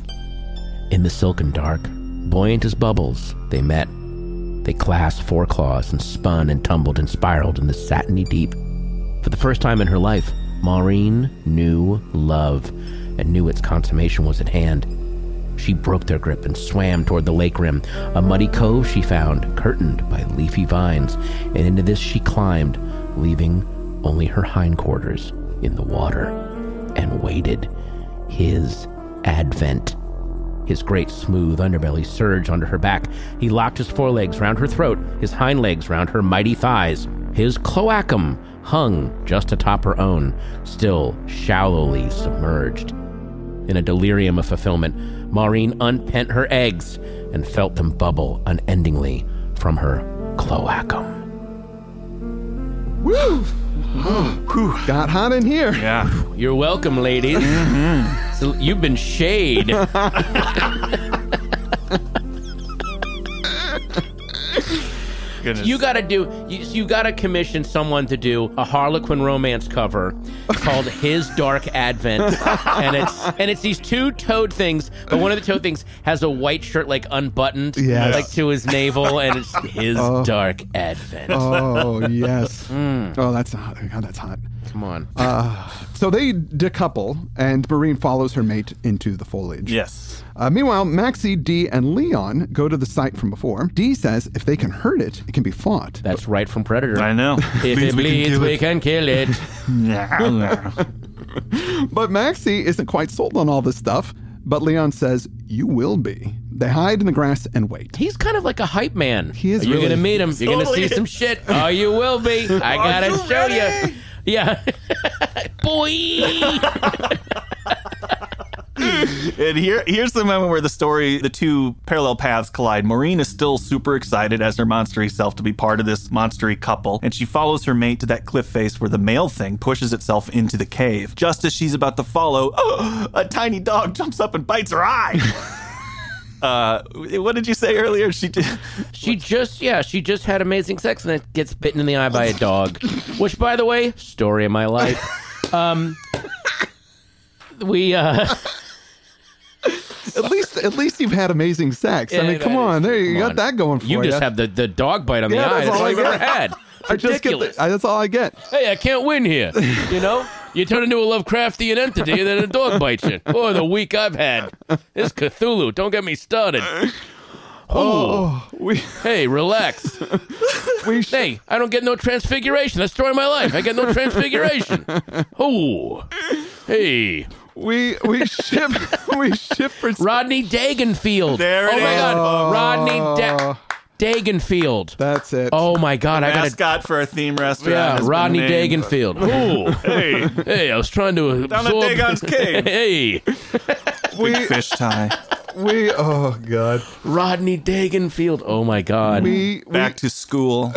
In 0.92 1.02
the 1.02 1.10
silken 1.10 1.50
dark, 1.50 1.80
buoyant 2.28 2.64
as 2.64 2.74
bubbles, 2.74 3.34
they 3.48 3.62
met. 3.62 3.88
They 4.64 4.74
clasped 4.74 5.26
foreclaws 5.26 5.90
and 5.90 6.00
spun 6.00 6.48
and 6.48 6.64
tumbled 6.64 6.98
and 6.98 7.08
spiraled 7.08 7.58
in 7.58 7.66
the 7.66 7.74
satiny 7.74 8.24
deep. 8.24 8.52
For 9.22 9.30
the 9.30 9.36
first 9.36 9.60
time 9.60 9.80
in 9.80 9.88
her 9.88 9.98
life, 9.98 10.30
Maureen 10.64 11.28
knew 11.44 12.00
love 12.14 12.70
and 13.18 13.30
knew 13.30 13.48
its 13.48 13.60
consummation 13.60 14.24
was 14.24 14.40
at 14.40 14.48
hand. 14.48 14.86
She 15.60 15.74
broke 15.74 16.06
their 16.06 16.18
grip 16.18 16.46
and 16.46 16.56
swam 16.56 17.04
toward 17.04 17.26
the 17.26 17.34
lake 17.34 17.58
rim, 17.58 17.82
a 18.14 18.22
muddy 18.22 18.48
cove 18.48 18.88
she 18.88 19.02
found, 19.02 19.58
curtained 19.58 20.08
by 20.08 20.24
leafy 20.24 20.64
vines, 20.64 21.16
and 21.16 21.58
into 21.58 21.82
this 21.82 21.98
she 21.98 22.18
climbed, 22.18 22.78
leaving 23.18 23.62
only 24.04 24.24
her 24.24 24.42
hindquarters 24.42 25.34
in 25.60 25.74
the 25.74 25.82
water, 25.82 26.28
and 26.96 27.22
waited 27.22 27.68
his 28.30 28.88
advent. 29.24 29.96
His 30.66 30.82
great 30.82 31.10
smooth 31.10 31.58
underbelly 31.58 32.06
surged 32.06 32.48
onto 32.48 32.64
her 32.64 32.78
back. 32.78 33.04
He 33.38 33.50
locked 33.50 33.76
his 33.76 33.90
forelegs 33.90 34.40
round 34.40 34.58
her 34.60 34.66
throat, 34.66 34.98
his 35.20 35.30
hind 35.30 35.60
legs 35.60 35.90
round 35.90 36.08
her 36.08 36.22
mighty 36.22 36.54
thighs. 36.54 37.06
His 37.34 37.58
cloacum 37.58 38.38
hung 38.62 39.12
just 39.26 39.50
atop 39.52 39.84
her 39.84 40.00
own, 40.00 40.38
still 40.62 41.16
shallowly 41.26 42.08
submerged. 42.10 42.92
In 43.68 43.76
a 43.76 43.82
delirium 43.82 44.38
of 44.38 44.46
fulfillment, 44.46 44.94
Maureen 45.32 45.76
unpent 45.80 46.30
her 46.30 46.46
eggs 46.50 46.96
and 47.32 47.46
felt 47.46 47.74
them 47.74 47.90
bubble 47.90 48.40
unendingly 48.46 49.26
from 49.56 49.76
her 49.76 49.98
cloacum. 50.36 51.12
Woo! 53.02 53.44
Got 54.86 55.10
hot 55.10 55.32
in 55.32 55.44
here. 55.44 55.72
Yeah. 55.72 56.08
You're 56.34 56.54
welcome, 56.54 56.98
ladies. 56.98 57.38
Mm-hmm. 57.38 58.34
So 58.34 58.54
you've 58.54 58.80
been 58.80 58.96
shade. 58.96 59.68
Goodness. 65.44 65.66
You 65.66 65.78
gotta 65.78 66.02
do. 66.02 66.22
You, 66.48 66.58
you 66.58 66.84
gotta 66.86 67.12
commission 67.12 67.62
someone 67.64 68.06
to 68.06 68.16
do 68.16 68.52
a 68.58 68.64
Harlequin 68.64 69.22
romance 69.22 69.68
cover 69.68 70.14
called 70.48 70.86
"His 70.86 71.28
Dark 71.36 71.68
Advent," 71.74 72.22
and 72.66 72.96
it's 72.96 73.22
and 73.38 73.50
it's 73.50 73.60
these 73.60 73.78
two 73.78 74.10
toad 74.12 74.52
things, 74.52 74.90
but 75.08 75.18
one 75.20 75.30
of 75.32 75.38
the 75.38 75.44
toad 75.44 75.62
things 75.62 75.84
has 76.02 76.22
a 76.22 76.30
white 76.30 76.64
shirt 76.64 76.88
like 76.88 77.06
unbuttoned, 77.10 77.76
Yes. 77.76 78.14
like 78.14 78.28
to 78.32 78.48
his 78.48 78.66
navel, 78.66 79.20
and 79.20 79.36
it's 79.38 79.54
His 79.74 79.96
Dark 80.26 80.62
Advent. 80.74 81.30
Oh 81.32 82.06
yes. 82.08 82.68
Mm. 82.74 83.14
Oh, 83.18 83.30
that's 83.32 83.52
hot. 83.52 83.76
God, 83.92 84.02
that's 84.02 84.18
hot. 84.18 84.38
Come 84.72 84.82
on. 84.82 85.06
So 85.94 86.10
they 86.10 86.32
decouple, 86.32 87.28
and 87.36 87.68
Maureen 87.70 87.96
follows 87.96 88.32
her 88.34 88.42
mate 88.42 88.72
into 88.82 89.16
the 89.16 89.24
foliage. 89.24 89.70
yes. 89.70 90.23
Uh, 90.36 90.50
meanwhile, 90.50 90.84
Maxie, 90.84 91.36
Dee, 91.36 91.68
and 91.68 91.94
Leon 91.94 92.48
go 92.52 92.68
to 92.68 92.76
the 92.76 92.86
site 92.86 93.16
from 93.16 93.30
before. 93.30 93.70
Dee 93.74 93.94
says 93.94 94.28
if 94.34 94.44
they 94.44 94.56
can 94.56 94.70
hurt 94.70 95.00
it, 95.00 95.22
it 95.28 95.32
can 95.32 95.42
be 95.44 95.52
fought. 95.52 96.00
That's 96.02 96.26
right 96.26 96.48
from 96.48 96.64
Predator. 96.64 97.00
I 97.00 97.12
know. 97.12 97.36
If 97.62 97.78
it 97.78 97.94
bleeds, 97.94 98.38
we 98.38 98.58
can 98.58 98.80
kill 98.80 99.08
it. 99.08 99.28
But 101.92 102.10
Maxie 102.12 102.64
isn't 102.64 102.86
quite 102.86 103.10
sold 103.10 103.36
on 103.36 103.48
all 103.48 103.60
this 103.62 103.76
stuff. 103.76 104.14
But 104.46 104.62
Leon 104.62 104.92
says, 104.92 105.26
You 105.46 105.66
will 105.66 105.96
be. 105.96 106.32
They 106.52 106.68
hide 106.68 107.00
in 107.00 107.06
the 107.06 107.12
grass 107.12 107.46
and 107.54 107.70
wait. 107.70 107.96
He's 107.96 108.16
kind 108.16 108.36
of 108.36 108.44
like 108.44 108.60
a 108.60 108.66
hype 108.66 108.94
man. 108.94 109.32
He 109.32 109.52
is 109.52 109.64
You're 109.64 109.76
really- 109.76 109.88
gonna 109.88 110.00
meet 110.00 110.20
him. 110.20 110.30
You're 110.38 110.52
gonna 110.52 110.64
Totally 110.64 110.88
see 110.88 110.94
some 110.94 111.04
shit. 111.06 111.40
Oh, 111.48 111.66
you 111.68 111.90
will 111.90 112.20
be. 112.20 112.46
I 112.50 112.76
gotta 112.76 113.06
you 113.10 113.16
show 113.18 113.48
ready? 113.48 113.92
you. 113.92 113.96
Yeah, 114.26 114.62
boy. 115.62 115.88
And 119.36 119.58
here, 119.58 119.82
here's 119.86 120.12
the 120.12 120.24
moment 120.24 120.50
where 120.50 120.60
the 120.60 120.68
story, 120.68 121.18
the 121.18 121.28
two 121.28 121.74
parallel 121.86 122.16
paths 122.16 122.50
collide. 122.50 122.84
Maureen 122.84 123.20
is 123.20 123.28
still 123.28 123.58
super 123.58 123.96
excited 123.96 124.40
as 124.40 124.56
her 124.56 124.66
monstery 124.66 125.10
self 125.10 125.34
to 125.36 125.42
be 125.42 125.52
part 125.52 125.80
of 125.80 125.86
this 125.86 126.08
monstery 126.08 126.58
couple, 126.60 127.00
and 127.02 127.12
she 127.12 127.24
follows 127.24 127.64
her 127.64 127.74
mate 127.74 128.00
to 128.00 128.06
that 128.06 128.26
cliff 128.26 128.46
face 128.46 128.80
where 128.80 128.90
the 128.90 128.98
male 128.98 129.28
thing 129.28 129.58
pushes 129.58 129.92
itself 129.92 130.28
into 130.30 130.56
the 130.56 130.66
cave. 130.66 131.14
Just 131.14 131.44
as 131.44 131.52
she's 131.52 131.74
about 131.74 131.96
to 131.96 132.04
follow, 132.04 132.52
a 133.14 133.26
tiny 133.28 133.60
dog 133.60 133.94
jumps 133.94 134.20
up 134.20 134.34
and 134.34 134.46
bites 134.46 134.70
her 134.70 134.84
eye. 134.84 135.60
uh, 136.42 136.82
what 136.94 137.34
did 137.34 137.46
you 137.46 137.54
say 137.54 137.76
earlier? 137.76 138.12
She 138.12 138.28
did. 138.28 138.46
She 138.92 139.16
just, 139.16 139.62
yeah, 139.62 139.82
she 139.82 140.02
just 140.02 140.24
had 140.24 140.42
amazing 140.42 140.78
sex 140.78 141.04
and 141.04 141.12
then 141.12 141.22
gets 141.32 141.54
bitten 141.54 141.80
in 141.80 141.86
the 141.86 141.96
eye 141.96 142.08
by 142.10 142.26
a 142.26 142.34
dog. 142.34 142.82
Which, 143.18 143.38
by 143.38 143.56
the 143.56 143.64
way, 143.64 143.92
story 143.92 144.44
of 144.44 144.52
my 144.52 144.66
life. 144.66 145.54
Um, 145.54 145.96
we, 147.60 147.94
uh, 147.94 148.34
At 150.16 150.30
least, 150.30 150.56
at 150.58 150.74
least 150.76 151.00
you've 151.00 151.12
had 151.12 151.30
amazing 151.30 151.72
sex. 151.72 152.14
I 152.14 152.22
mean, 152.26 152.38
come 152.38 152.56
on, 152.56 152.82
there 152.82 152.96
you 152.96 153.18
got 153.18 153.30
on. 153.30 153.36
that 153.36 153.56
going 153.56 153.80
for 153.80 153.86
you. 153.86 153.98
you 153.98 154.04
just 154.10 154.22
have 154.22 154.36
the, 154.36 154.46
the 154.46 154.68
dog 154.68 155.04
bite 155.06 155.24
on 155.24 155.30
the 155.30 155.36
Yeah, 155.36 155.46
eye. 155.50 155.64
that's 155.64 155.66
That's 155.66 155.76
all 155.76 155.80
all 155.82 155.86
I 155.86 155.90
you've 155.90 155.98
ever 156.00 156.18
get. 156.18 156.28
had. 156.28 156.54
I 156.90 156.96
just 156.96 157.22
get 157.22 157.30
ridiculous. 157.32 157.56
the, 157.56 157.62
I, 157.62 157.68
that's 157.70 157.84
all 157.84 157.98
I 157.98 158.06
get. 158.08 158.34
hey, 158.50 158.70
I 158.70 158.76
can't 158.76 159.04
win 159.04 159.24
here. 159.24 159.50
You 159.90 160.00
know, 160.00 160.26
you 160.52 160.64
turn 160.66 160.82
into 160.82 160.98
a 160.98 161.00
Lovecraftian 161.00 161.78
entity, 161.78 162.12
and 162.12 162.26
then 162.26 162.44
a 162.44 162.46
dog 162.46 162.78
bites 162.78 163.04
you. 163.04 163.20
Boy, 163.20 163.54
the 163.54 163.64
week 163.64 163.94
I've 163.94 164.14
had. 164.14 164.52
This 164.92 165.10
Cthulhu. 165.12 165.74
Don't 165.74 165.90
get 165.90 166.04
me 166.04 166.14
started. 166.14 166.62
Oh, 167.70 168.46
We 168.60 168.76
hey, 169.02 169.26
relax. 169.26 169.98
we 170.86 171.00
sh- 171.02 171.10
Hey, 171.10 171.40
I 171.48 171.58
don't 171.58 171.70
get 171.70 171.82
no 171.82 171.96
transfiguration. 171.96 172.78
That's 172.80 172.92
the 172.92 172.96
story 172.96 173.10
of 173.10 173.16
my 173.16 173.26
life. 173.26 173.54
I 173.54 173.62
get 173.62 173.76
no 173.76 173.90
transfiguration. 173.92 174.84
Oh, 175.38 176.04
Hey, 176.66 177.26
We 177.56 177.96
we 178.04 178.26
ship 178.26 178.70
we 179.16 179.32
ship 179.36 179.70
for 179.70 179.90
Rodney 180.00 180.42
Dagenfield. 180.44 181.38
There 181.38 181.68
it 181.68 181.74
oh 181.74 181.80
my 181.80 181.92
is, 181.94 182.00
God, 182.00 182.16
oh. 182.16 182.52
Rodney 182.52 183.00
Oh. 183.00 183.16
da- 183.16 183.56
Dagenfield. 183.96 184.96
That's 184.96 185.32
it. 185.32 185.50
Oh 185.52 185.78
my 185.78 185.96
God, 185.96 186.24
I 186.24 186.30
got 186.30 186.34
to. 186.36 186.40
Mascot 186.42 186.82
for 186.84 187.00
a 187.00 187.06
theme 187.06 187.36
restaurant. 187.36 187.70
Yeah, 187.72 187.90
has 187.92 188.00
been 188.00 188.08
Rodney 188.08 188.40
named. 188.40 188.72
Dagenfield. 188.84 189.22
Ooh, 189.22 189.70
Hey, 189.88 190.26
hey, 190.44 190.72
I 190.72 190.76
was 190.76 190.88
trying 190.90 191.14
to 191.14 191.46
Down 191.46 191.66
at 191.66 191.72
absorb. 191.72 191.84
Dagon's 191.96 192.20
Cave. 192.26 192.64
hey, 192.64 193.22
big 194.18 194.48
fish 194.48 194.68
tie. 194.70 195.10
we 195.54 195.92
oh 195.92 196.32
god. 196.44 196.82
Rodney 197.04 197.56
Dagenfield. 197.56 198.42
Oh 198.44 198.64
my 198.64 198.82
God. 198.82 199.22
We, 199.22 199.62
we 199.64 199.72
Back 199.72 199.94
to 199.98 200.10
school. 200.10 200.72